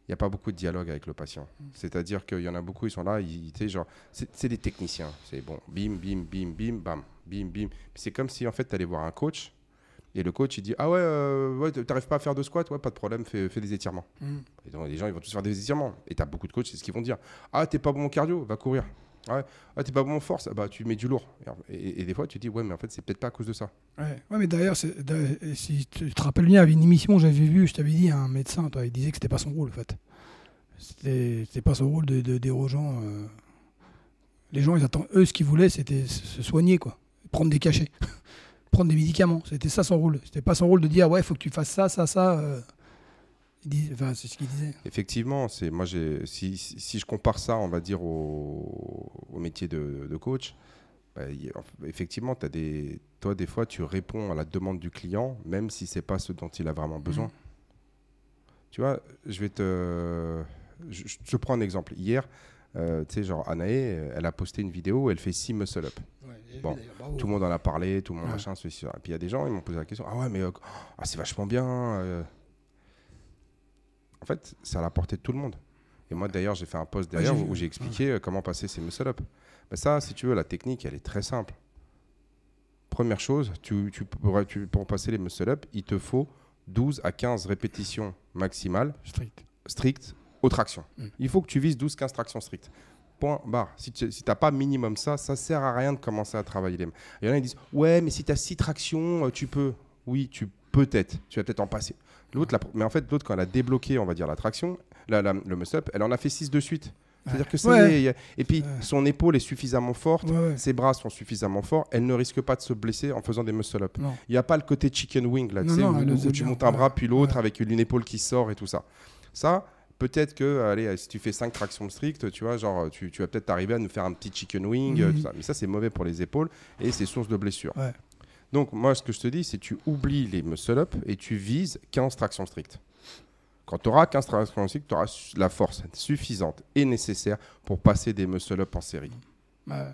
il 0.00 0.10
n'y 0.10 0.14
a 0.14 0.16
pas 0.16 0.28
beaucoup 0.28 0.50
de 0.50 0.56
dialogue 0.56 0.90
avec 0.90 1.06
le 1.06 1.14
patient. 1.14 1.46
C'est-à-dire 1.74 2.26
qu'il 2.26 2.40
y 2.40 2.48
en 2.48 2.56
a 2.56 2.60
beaucoup, 2.60 2.86
ils 2.86 2.90
sont 2.90 3.04
là, 3.04 3.20
ils, 3.20 3.52
tu 3.52 3.58
sais, 3.60 3.68
genre, 3.68 3.86
c'est 4.10 4.28
c'est 4.34 4.48
des 4.48 4.58
techniciens. 4.58 5.10
C'est 5.30 5.40
bon, 5.42 5.60
bim, 5.68 5.94
bim, 5.96 6.24
bim, 6.28 6.50
bim, 6.56 6.78
bam, 6.78 7.02
bim, 7.24 7.46
bim. 7.46 7.68
C'est 7.94 8.10
comme 8.10 8.28
si 8.28 8.46
en 8.48 8.52
fait 8.52 8.64
tu 8.64 8.74
allais 8.74 8.84
voir 8.84 9.04
un 9.04 9.12
coach, 9.12 9.52
et 10.16 10.22
le 10.22 10.32
coach 10.32 10.56
il 10.58 10.62
dit 10.62 10.74
Ah 10.78 10.88
ouais, 10.88 10.98
euh, 11.00 11.56
ouais 11.58 11.70
t'arrives 11.72 12.06
pas 12.08 12.16
à 12.16 12.18
faire 12.18 12.34
de 12.34 12.42
squat, 12.42 12.70
ouais, 12.70 12.78
pas 12.78 12.90
de 12.90 12.94
problème, 12.94 13.24
fais, 13.24 13.48
fais 13.48 13.60
des 13.60 13.72
étirements. 13.72 14.04
Mm. 14.20 14.36
Et 14.66 14.70
donc, 14.70 14.88
les 14.88 14.96
gens, 14.96 15.06
ils 15.06 15.12
vont 15.12 15.20
tous 15.20 15.30
faire 15.30 15.42
des 15.42 15.58
étirements. 15.58 15.94
Et 16.08 16.14
tu 16.14 16.22
as 16.22 16.26
beaucoup 16.26 16.46
de 16.46 16.52
coachs, 16.52 16.66
c'est 16.66 16.76
ce 16.76 16.82
qu'ils 16.82 16.94
vont 16.94 17.02
dire. 17.02 17.18
Ah, 17.52 17.66
t'es 17.66 17.78
pas 17.78 17.92
bon 17.92 18.04
en 18.04 18.08
cardio, 18.08 18.42
va 18.44 18.56
courir. 18.56 18.84
Ouais. 19.28 19.44
Ah, 19.76 19.82
t'es 19.82 19.90
pas 19.92 20.04
bon 20.04 20.12
en 20.12 20.20
force, 20.20 20.48
bah 20.54 20.68
tu 20.68 20.84
mets 20.84 20.94
du 20.94 21.08
lourd. 21.08 21.26
Et, 21.68 22.04
des 22.04 22.14
fois, 22.14 22.26
tu 22.28 22.38
dis, 22.38 22.48
ouais, 22.48 22.62
mais 22.62 22.72
en 22.74 22.78
fait, 22.78 22.90
c'est 22.92 23.02
peut-être 23.02 23.18
pas 23.18 23.26
à 23.26 23.30
cause 23.32 23.46
de 23.46 23.52
ça. 23.52 23.70
Ouais. 23.98 24.22
ouais, 24.30 24.38
mais 24.38 24.46
d'ailleurs, 24.46 24.76
si 24.76 25.86
tu 25.90 26.12
te 26.14 26.22
rappelles 26.22 26.44
bien, 26.46 26.54
il 26.54 26.58
y 26.58 26.62
avait 26.62 26.72
une 26.72 26.82
émission, 26.84 27.18
j'avais 27.18 27.32
vu, 27.32 27.66
je 27.66 27.74
t'avais 27.74 27.90
dit, 27.90 28.10
un 28.10 28.28
médecin, 28.28 28.68
toi, 28.70 28.86
il 28.86 28.92
disait 28.92 29.10
que 29.10 29.16
c'était 29.16 29.28
pas 29.28 29.38
son 29.38 29.50
rôle, 29.50 29.70
en 29.70 29.72
fait. 29.72 29.96
C'était 30.78 31.60
pas 31.60 31.74
son 31.74 31.90
rôle 31.90 32.06
de, 32.06 32.20
de 32.20 32.38
dire 32.38 32.56
aux 32.56 32.68
gens. 32.68 33.00
euh, 33.02 33.26
Les 34.52 34.62
gens, 34.62 34.76
ils 34.76 34.84
attendent, 34.84 35.08
eux, 35.14 35.24
ce 35.24 35.32
qu'ils 35.32 35.46
voulaient, 35.46 35.70
c'était 35.70 36.06
se 36.06 36.42
soigner, 36.42 36.78
quoi. 36.78 36.96
Prendre 37.32 37.50
des 37.50 37.58
cachets, 37.58 37.90
prendre 38.76 38.90
des 38.90 38.96
médicaments. 38.96 39.42
C'était 39.48 39.70
ça 39.70 39.82
son 39.82 39.98
rôle. 39.98 40.20
C'était 40.24 40.42
pas 40.42 40.54
son 40.54 40.66
rôle 40.66 40.80
de 40.82 40.88
dire, 40.88 41.10
ouais, 41.10 41.22
faut 41.22 41.34
que 41.34 41.38
tu 41.38 41.50
fasses 41.50 41.70
ça, 41.70 41.88
ça, 41.88 42.06
ça. 42.06 42.38
euh. 42.38 42.60
Il 43.64 43.92
Enfin, 43.94 44.14
c'est 44.14 44.28
ce 44.28 44.36
qu'il 44.36 44.46
disait. 44.46 44.74
Effectivement, 44.84 45.48
c'est 45.48 45.70
moi, 45.70 45.86
j'ai, 45.86 46.24
si, 46.26 46.56
si, 46.56 46.98
je 46.98 47.06
compare 47.06 47.38
ça, 47.38 47.56
on 47.56 47.68
va 47.68 47.80
dire, 47.80 48.02
au, 48.02 49.10
au 49.32 49.38
métier 49.40 49.66
de, 49.66 50.06
de 50.08 50.16
coach, 50.16 50.54
bah, 51.16 51.22
il 51.30 51.50
effectivement, 51.84 52.34
as 52.42 52.48
des, 52.48 53.00
toi, 53.18 53.34
des 53.34 53.46
fois, 53.46 53.64
tu 53.66 53.82
réponds 53.82 54.30
à 54.30 54.34
la 54.34 54.44
demande 54.44 54.78
du 54.78 54.90
client, 54.90 55.38
même 55.44 55.70
si 55.70 55.86
c'est 55.86 56.02
pas 56.02 56.18
ce 56.18 56.32
dont 56.32 56.48
il 56.48 56.68
a 56.68 56.72
vraiment 56.72 57.00
besoin. 57.00 57.28
Tu 58.70 58.82
vois, 58.82 59.00
je 59.24 59.40
vais 59.40 59.48
te. 59.48 60.42
Je, 60.90 61.04
je 61.08 61.16
te 61.24 61.36
prends 61.36 61.54
un 61.54 61.60
exemple. 61.62 61.94
Hier, 61.96 62.28
euh, 62.76 63.04
tu 63.08 63.14
sais, 63.14 63.22
genre, 63.24 63.48
Anaé, 63.48 64.10
elle 64.14 64.26
a 64.26 64.32
posté 64.32 64.60
une 64.62 64.70
vidéo 64.70 65.04
où 65.04 65.10
elle 65.10 65.18
fait 65.18 65.32
6 65.32 65.54
muscle-up. 65.54 65.98
Bon, 66.62 66.76
Tout 67.18 67.26
le 67.26 67.32
monde 67.32 67.42
en 67.44 67.50
a 67.50 67.58
parlé, 67.58 68.00
tout 68.02 68.12
le 68.14 68.18
monde 68.20 68.28
Ouais. 68.28 68.34
machin, 68.34 68.54
ceci. 68.54 68.86
Et 68.86 68.88
puis 69.02 69.10
il 69.10 69.12
y 69.12 69.14
a 69.14 69.18
des 69.18 69.28
gens, 69.28 69.46
ils 69.46 69.52
m'ont 69.52 69.60
posé 69.60 69.78
la 69.78 69.84
question 69.84 70.06
Ah 70.08 70.16
ouais, 70.16 70.28
mais 70.30 70.40
euh, 70.40 70.50
ah, 70.96 71.04
c'est 71.04 71.18
vachement 71.18 71.46
bien. 71.46 71.64
euh. 71.66 72.22
En 74.22 74.26
fait, 74.26 74.54
c'est 74.62 74.78
à 74.78 74.80
la 74.80 74.90
portée 74.90 75.16
de 75.16 75.20
tout 75.22 75.32
le 75.32 75.38
monde. 75.38 75.56
Et 76.10 76.14
moi, 76.14 76.28
d'ailleurs, 76.28 76.54
j'ai 76.54 76.66
fait 76.66 76.78
un 76.78 76.86
post 76.86 77.10
derrière 77.10 77.36
où, 77.36 77.54
j'ai 77.54 77.66
expliqué 77.66 78.12
euh, 78.12 78.18
comment 78.18 78.40
passer 78.42 78.68
ces 78.68 78.80
muscle-up. 78.80 79.20
Bah, 79.70 79.76
ça, 79.76 80.00
si 80.00 80.14
tu 80.14 80.26
veux, 80.26 80.34
la 80.34 80.44
technique, 80.44 80.84
elle 80.86 80.94
est 80.94 81.04
très 81.04 81.22
simple. 81.22 81.54
première 82.90 83.20
chose, 83.20 83.52
tu, 83.62 83.90
tu, 83.92 84.04
pour, 84.04 84.46
tu- 84.46 84.66
pour 84.66 84.86
passer 84.86 85.10
les 85.10 85.18
muscle-up, 85.18 85.66
il 85.74 85.82
te 85.82 85.98
faut 85.98 86.26
12 86.68 87.00
à 87.04 87.12
15 87.12 87.46
répétitions 87.46 88.14
maximales 88.34 88.94
Strict. 89.04 89.44
strictes 89.66 90.14
aux 90.42 90.48
tractions. 90.48 90.84
Mm. 90.98 91.06
Il 91.20 91.28
faut 91.28 91.40
que 91.40 91.46
tu 91.46 91.60
vises 91.60 91.76
12-15 91.76 92.12
tractions 92.12 92.40
strictes. 92.40 92.70
Point 93.18 93.40
barre. 93.46 93.70
Si 93.76 93.90
tu 93.92 94.08
n'as 94.26 94.34
pas 94.34 94.50
minimum 94.50 94.96
ça, 94.96 95.16
ça 95.16 95.36
sert 95.36 95.62
à 95.62 95.74
rien 95.74 95.92
de 95.94 95.98
commencer 95.98 96.36
à 96.36 96.42
travailler 96.42 96.76
les 96.76 96.86
mains. 96.86 96.92
Il 97.22 97.28
y 97.28 97.30
en 97.30 97.34
a 97.34 97.36
qui 97.36 97.42
disent 97.42 97.56
Ouais, 97.72 98.00
mais 98.02 98.10
si 98.10 98.22
tu 98.24 98.30
as 98.32 98.36
6 98.36 98.56
tractions, 98.56 99.24
euh, 99.26 99.30
tu 99.30 99.46
peux. 99.46 99.72
Oui, 100.06 100.28
tu 100.30 100.48
peut-être. 100.70 101.16
Tu 101.30 101.38
vas 101.40 101.44
peut-être 101.44 101.60
en 101.60 101.66
passer. 101.66 101.94
L'autre, 102.34 102.52
la- 102.52 102.60
mais 102.74 102.84
en 102.84 102.90
fait, 102.90 103.10
l'autre, 103.10 103.24
quand 103.24 103.32
elle 103.34 103.40
a 103.40 103.46
débloqué, 103.46 103.98
on 103.98 104.04
va 104.04 104.12
dire, 104.12 104.26
la 104.26 104.36
traction, 104.36 104.76
la- 105.08 105.22
la- 105.22 105.32
le 105.32 105.56
muscle-up, 105.56 105.88
elle 105.94 106.02
en 106.02 106.10
a 106.10 106.16
fait 106.18 106.28
6 106.28 106.50
de 106.50 106.60
suite. 106.60 106.92
C'est-à-dire 107.24 107.48
que 107.48 107.56
ça 107.56 107.70
Ouais. 107.70 108.02
y 108.02 108.06
est, 108.06 108.16
Et 108.38 108.44
puis, 108.44 108.62
son 108.80 109.04
épaule 109.06 109.34
est 109.34 109.40
suffisamment 109.40 109.94
forte, 109.94 110.30
Ouais, 110.30 110.36
ouais. 110.50 110.56
ses 110.58 110.72
bras 110.72 110.92
sont 110.94 111.08
suffisamment 111.10 111.60
forts, 111.62 111.88
elle 111.90 112.06
ne 112.06 112.14
risque 112.14 112.40
pas 112.40 112.54
de 112.54 112.60
se 112.60 112.72
blesser 112.72 113.10
en 113.10 113.20
faisant 113.22 113.42
des 113.42 113.50
muscle-up. 113.50 113.96
Il 114.28 114.32
n'y 114.32 114.36
a 114.36 114.42
pas 114.44 114.56
le 114.56 114.62
côté 114.62 114.90
chicken 114.92 115.26
wing, 115.26 115.52
là, 115.52 115.64
Non, 115.64 115.90
non, 115.92 116.12
où, 116.14 116.30
tu 116.30 116.44
montes 116.44 116.62
un 116.62 116.70
bras 116.70 116.94
puis 116.94 117.08
l'autre 117.08 117.36
avec 117.38 117.58
une 117.58 117.80
épaule 117.80 118.04
qui 118.04 118.18
sort 118.18 118.50
et 118.50 118.54
tout 118.54 118.66
ça. 118.68 118.84
Ça, 119.32 119.66
peut-être 119.98 120.34
que, 120.34 120.60
allez, 120.62 120.96
si 120.96 121.08
tu 121.08 121.18
fais 121.18 121.32
5 121.32 121.52
tractions 121.52 121.88
strictes, 121.88 122.30
tu 122.30 122.44
vois, 122.44 122.56
genre, 122.56 122.90
tu, 122.90 123.10
tu 123.10 123.22
vas 123.22 123.28
peut-être 123.28 123.50
arriver 123.50 123.74
à 123.74 123.78
nous 123.78 123.88
faire 123.88 124.04
un 124.04 124.12
petit 124.12 124.30
chicken 124.32 124.66
wing, 124.66 125.00
euh, 125.00 125.08
Mhm. 125.08 125.14
tout 125.14 125.20
ça. 125.22 125.32
Mais 125.34 125.42
ça, 125.42 125.54
c'est 125.54 125.66
mauvais 125.66 125.90
pour 125.90 126.04
les 126.04 126.22
épaules 126.22 126.48
et 126.80 126.92
c'est 126.92 127.06
source 127.06 127.28
de 127.28 127.36
blessures. 127.36 127.76
Ouais. 127.76 127.92
Donc, 128.52 128.72
moi, 128.72 128.94
ce 128.94 129.02
que 129.02 129.12
je 129.12 129.20
te 129.20 129.28
dis, 129.28 129.42
c'est 129.44 129.58
tu 129.58 129.76
oublies 129.86 130.26
les 130.28 130.42
muscle-up 130.42 130.94
et 131.06 131.16
tu 131.16 131.36
vises 131.36 131.80
15 131.90 132.14
tractions 132.16 132.46
strictes. 132.46 132.78
Quand 133.64 133.78
tu 133.78 133.88
auras 133.88 134.06
15 134.06 134.26
tractions 134.26 134.68
strictes, 134.68 134.86
tu 134.88 134.94
auras 134.94 135.32
la 135.36 135.48
force 135.48 135.82
suffisante 135.92 136.62
et 136.74 136.84
nécessaire 136.84 137.36
pour 137.64 137.80
passer 137.80 138.12
des 138.12 138.26
muscle-up 138.26 138.74
en 138.76 138.80
série. 138.80 139.10
Ouais. 139.66 139.92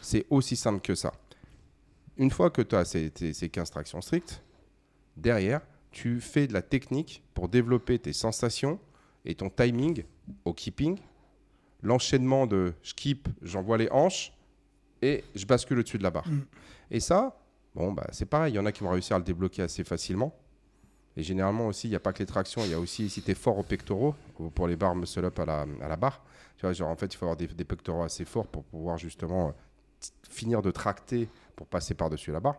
C'est 0.00 0.26
aussi 0.30 0.56
simple 0.56 0.80
que 0.80 0.96
ça. 0.96 1.12
Une 2.16 2.30
fois 2.32 2.50
que 2.50 2.62
tu 2.62 2.74
as 2.74 2.84
ces, 2.84 3.12
ces 3.32 3.48
15 3.48 3.70
tractions 3.70 4.00
strictes, 4.00 4.42
derrière, 5.16 5.60
tu 5.92 6.20
fais 6.20 6.46
de 6.48 6.52
la 6.52 6.62
technique 6.62 7.22
pour 7.34 7.48
développer 7.48 7.98
tes 8.00 8.12
sensations 8.12 8.78
et 9.24 9.34
ton 9.34 9.50
timing 9.50 10.04
au 10.44 10.52
keeping. 10.52 10.98
L'enchaînement 11.82 12.46
de 12.46 12.74
je 12.82 12.94
keep, 12.94 13.28
j'envoie 13.42 13.78
les 13.78 13.88
hanches 13.90 14.32
et 15.02 15.24
je 15.34 15.46
bascule 15.46 15.78
au-dessus 15.78 15.98
de 15.98 16.02
la 16.02 16.10
barre. 16.10 16.28
Mm. 16.28 16.42
Et 16.90 17.00
ça, 17.00 17.38
bon, 17.74 17.92
bah, 17.92 18.06
c'est 18.12 18.26
pareil. 18.26 18.52
Il 18.52 18.56
y 18.56 18.58
en 18.58 18.66
a 18.66 18.72
qui 18.72 18.82
vont 18.82 18.90
réussir 18.90 19.16
à 19.16 19.18
le 19.18 19.24
débloquer 19.24 19.62
assez 19.62 19.84
facilement. 19.84 20.34
Et 21.16 21.22
généralement 21.22 21.66
aussi, 21.66 21.88
il 21.88 21.90
n'y 21.90 21.96
a 21.96 22.00
pas 22.00 22.12
que 22.12 22.20
les 22.20 22.26
tractions, 22.26 22.62
il 22.64 22.70
y 22.70 22.74
a 22.74 22.78
aussi, 22.78 23.10
si 23.10 23.22
tu 23.22 23.30
es 23.30 23.34
fort 23.34 23.58
aux 23.58 23.62
pectoraux, 23.62 24.14
ou 24.38 24.50
pour 24.50 24.66
les 24.66 24.76
barres 24.76 24.94
muscle-up 24.94 25.38
à 25.40 25.44
la, 25.44 25.66
à 25.80 25.88
la 25.88 25.96
barre, 25.96 26.22
tu 26.56 26.66
vois, 26.66 26.72
genre 26.72 26.88
en 26.88 26.96
fait, 26.96 27.12
il 27.12 27.16
faut 27.16 27.24
avoir 27.24 27.36
des, 27.36 27.48
des 27.48 27.64
pectoraux 27.64 28.02
assez 28.02 28.24
forts 28.24 28.46
pour 28.46 28.64
pouvoir 28.64 28.96
justement 28.96 29.48
euh, 29.48 29.52
finir 30.28 30.62
de 30.62 30.70
tracter 30.70 31.28
pour 31.56 31.66
passer 31.66 31.94
par-dessus 31.94 32.30
la 32.30 32.40
barre. 32.40 32.56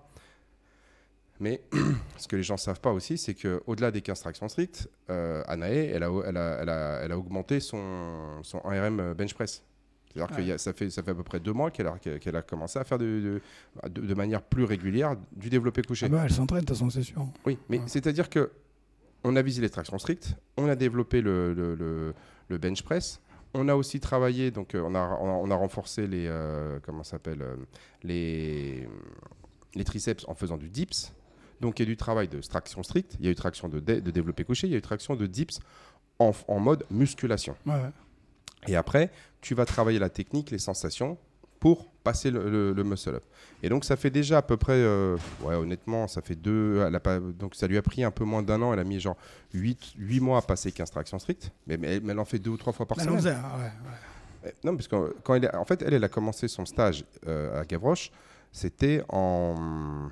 Mais 1.42 1.60
ce 2.18 2.28
que 2.28 2.36
les 2.38 2.44
gens 2.44 2.54
ne 2.54 2.60
savent 2.60 2.80
pas 2.80 2.92
aussi, 2.94 3.18
c'est 3.18 3.34
qu'au-delà 3.34 3.92
des 3.92 4.02
15 4.02 4.20
tractions 4.22 4.48
strictes, 4.48 4.88
euh, 5.10 5.44
Anae, 5.48 5.88
elle 5.88 6.04
a, 6.04 6.10
elle, 6.26 6.38
a, 6.38 6.58
elle, 6.62 6.70
a, 6.70 7.00
elle 7.04 7.12
a 7.12 7.18
augmenté 7.18 7.60
son, 7.60 8.42
son 8.44 8.60
1RM 8.60 9.14
bench 9.16 9.34
press. 9.34 9.64
C'est-à-dire 10.14 10.38
Ouais. 10.38 10.46
que 10.54 10.58
ça 10.58 10.74
fait, 10.74 10.90
ça 10.90 11.02
fait 11.04 11.12
à 11.12 11.16
peu 11.16 11.24
près 11.24 11.40
deux 11.40 11.54
mois 11.54 11.72
qu'elle 11.72 11.88
a, 11.88 11.98
qu'elle 11.98 12.36
a 12.36 12.42
commencé 12.42 12.78
à 12.78 12.84
faire 12.84 12.98
de, 13.00 13.40
de, 13.86 13.90
de- 13.90 14.02
de 14.08 14.14
manière 14.14 14.42
plus 14.44 14.66
régulière 14.66 15.16
du 15.36 15.50
développé 15.50 15.82
couché. 15.82 16.06
Ah 16.08 16.10
bah, 16.10 16.22
elle 16.26 16.32
s'entraîne, 16.32 16.62
de 16.62 16.66
toute 16.66 16.76
façon, 16.78 16.90
c'est 16.90 17.02
sûr. 17.04 17.26
Oui, 17.46 17.58
mais 17.70 17.80
Ouais. 17.80 17.84
c'est-à-dire 17.88 18.30
que 18.30 18.52
on 19.24 19.36
a 19.36 19.42
visé 19.42 19.62
les 19.62 19.70
tractions 19.70 19.98
strictes, 20.00 20.36
on 20.58 20.68
a 20.68 20.76
développé 20.76 21.22
le, 21.22 21.54
le- 21.54 21.76
le- 21.76 22.14
le 22.50 22.58
bench 22.58 22.84
press, 22.84 23.22
on 23.54 23.68
a 23.70 23.76
aussi 23.76 24.00
travaillé, 24.00 24.52
donc 24.52 24.76
euh, 24.76 24.82
on, 24.86 24.94
a, 24.96 25.18
on, 25.22 25.50
a, 25.50 25.56
renforcé 25.56 26.08
les, 26.08 26.26
euh, 26.28 26.80
comment 26.84 27.04
s'appelle, 27.04 27.42
euh, 27.42 27.56
les, 28.04 28.88
les 29.76 29.84
triceps 29.86 30.26
en 30.28 30.36
faisant 30.36 30.58
du 30.58 30.70
dips. 30.70 31.14
Donc 31.62 31.80
il 31.80 31.84
y 31.84 31.86
a 31.86 31.90
du 31.90 31.98
travail 31.98 32.28
de 32.28 32.42
traction 32.42 32.84
stricte, 32.84 33.16
il 33.20 33.26
y 33.26 33.30
a 33.30 33.32
eu 33.32 33.36
traction 33.36 33.70
de, 33.70 33.80
dé- 33.80 34.02
de 34.02 34.12
développé 34.12 34.44
couché, 34.44 34.68
il 34.68 34.72
y 34.72 34.74
a 34.74 34.78
eu 34.78 34.82
traction 34.82 35.16
de 35.16 35.26
dips 35.28 35.60
en, 36.20 36.32
en 36.48 36.60
mode 36.60 36.84
musculation. 36.92 37.56
Ouais. 37.66 37.82
Et 38.68 38.76
après, 38.76 39.10
tu 39.42 39.56
vas 39.56 39.66
travailler 39.66 40.00
la 40.00 40.10
technique, 40.10 40.52
les 40.52 40.60
sensations 40.60 41.18
pour 41.60 41.88
passer 42.04 42.32
le, 42.32 42.50
le- 42.50 42.74
le 42.74 42.84
muscle-up. 42.84 43.24
Et 43.62 43.70
donc, 43.70 43.86
ça 43.86 43.96
fait 43.96 44.10
déjà 44.10 44.40
à 44.40 44.42
peu 44.42 44.58
près, 44.58 44.74
euh, 44.74 45.16
ouais, 45.44 45.54
honnêtement, 45.56 46.08
ça 46.08 46.22
fait 46.22 46.34
deux. 46.36 46.84
elle 46.86 46.96
a 46.96 47.00
pas, 47.00 47.20
donc, 47.20 47.54
ça 47.54 47.68
lui 47.68 47.78
a 47.78 47.82
pris 47.84 48.04
un 48.04 48.10
peu 48.10 48.24
moins 48.24 48.42
d'un 48.42 48.60
an. 48.64 48.74
Elle 48.74 48.80
a 48.80 48.84
mis 48.84 49.00
genre 49.00 49.18
8, 49.54 49.96
mois 50.22 50.40
à 50.40 50.42
passer 50.42 50.72
15 50.72 50.90
tractions 50.90 51.20
strictes. 51.20 51.52
Mais, 51.68 51.78
mais 51.78 51.96
elle, 51.98 52.02
mais 52.04 52.14
elle 52.14 52.20
en 52.20 52.26
fait 52.26 52.40
deux 52.40 52.50
ou 52.50 52.58
trois 52.58 52.74
fois 52.74 52.88
par 52.88 52.98
semaine. 53.04 53.20
ah 53.44 53.58
ouais, 53.58 53.64
ouais. 53.64 54.50
Eh, 54.50 54.66
Non, 54.66 54.76
parce 54.76 54.88
que 54.88 55.16
quand 55.24 55.36
elle, 55.36 55.52
en 55.56 55.66
fait, 55.66 55.84
elle, 55.84 55.94
elle 55.94 56.04
a 56.04 56.10
commencé 56.10 56.48
son 56.48 56.66
stage 56.66 57.06
euh, 57.28 57.62
à 57.62 57.66
Gavroche, 57.66 58.12
c'était 58.52 59.04
en, 59.10 60.10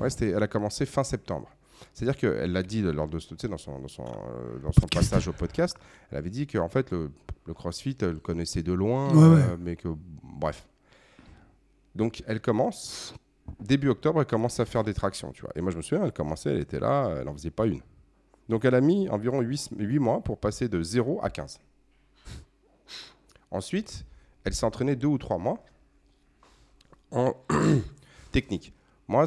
ouais, 0.00 0.08
elle 0.20 0.42
a 0.42 0.48
commencé 0.48 0.86
fin 0.86 1.04
septembre. 1.04 1.48
C'est-à-dire 1.92 2.16
qu'elle 2.16 2.52
l'a 2.52 2.62
dit 2.62 2.82
lors 2.82 3.08
de, 3.08 3.18
tu 3.18 3.34
sais, 3.38 3.48
dans 3.48 3.58
son, 3.58 3.78
dans 3.78 3.88
son, 3.88 4.04
euh, 4.04 4.58
dans 4.60 4.72
son 4.72 4.86
passage 4.86 5.28
au 5.28 5.32
podcast, 5.32 5.76
elle 6.10 6.18
avait 6.18 6.30
dit 6.30 6.46
qu'en 6.46 6.68
fait 6.68 6.90
le, 6.90 7.10
le 7.46 7.54
CrossFit, 7.54 7.96
elle 8.00 8.10
le 8.12 8.18
connaissait 8.20 8.62
de 8.62 8.72
loin, 8.72 9.08
Ouais, 9.14 9.34
ouais. 9.36 9.42
euh, 9.42 9.56
mais 9.60 9.76
que 9.76 9.88
bref. 10.22 10.66
Donc 11.94 12.22
elle 12.26 12.40
commence 12.40 13.14
début 13.60 13.88
octobre, 13.88 14.20
elle 14.20 14.26
commence 14.26 14.58
à 14.58 14.64
faire 14.64 14.82
des 14.82 14.94
tractions, 14.94 15.30
tu 15.32 15.42
vois. 15.42 15.52
Et 15.54 15.60
moi 15.60 15.70
je 15.70 15.76
me 15.76 15.82
souviens, 15.82 16.04
elle 16.04 16.12
commençait, 16.12 16.50
elle 16.50 16.60
était 16.60 16.80
là, 16.80 17.14
elle 17.18 17.26
n'en 17.26 17.32
faisait 17.34 17.50
pas 17.50 17.66
une. 17.66 17.80
Donc 18.48 18.64
elle 18.64 18.74
a 18.74 18.80
mis 18.80 19.08
environ 19.08 19.40
8, 19.40 19.70
mois 20.00 20.20
pour 20.20 20.38
passer 20.38 20.68
de 20.68 20.82
0 20.82 21.20
à 21.22 21.30
15. 21.30 21.60
Ensuite, 23.50 24.04
elle 24.44 24.54
s'est 24.54 24.66
entraînée 24.66 24.96
deux 24.96 25.06
ou 25.08 25.18
trois 25.18 25.38
mois 25.38 25.64
en 27.14 27.34
technique. 28.32 28.72
Moi, 29.08 29.24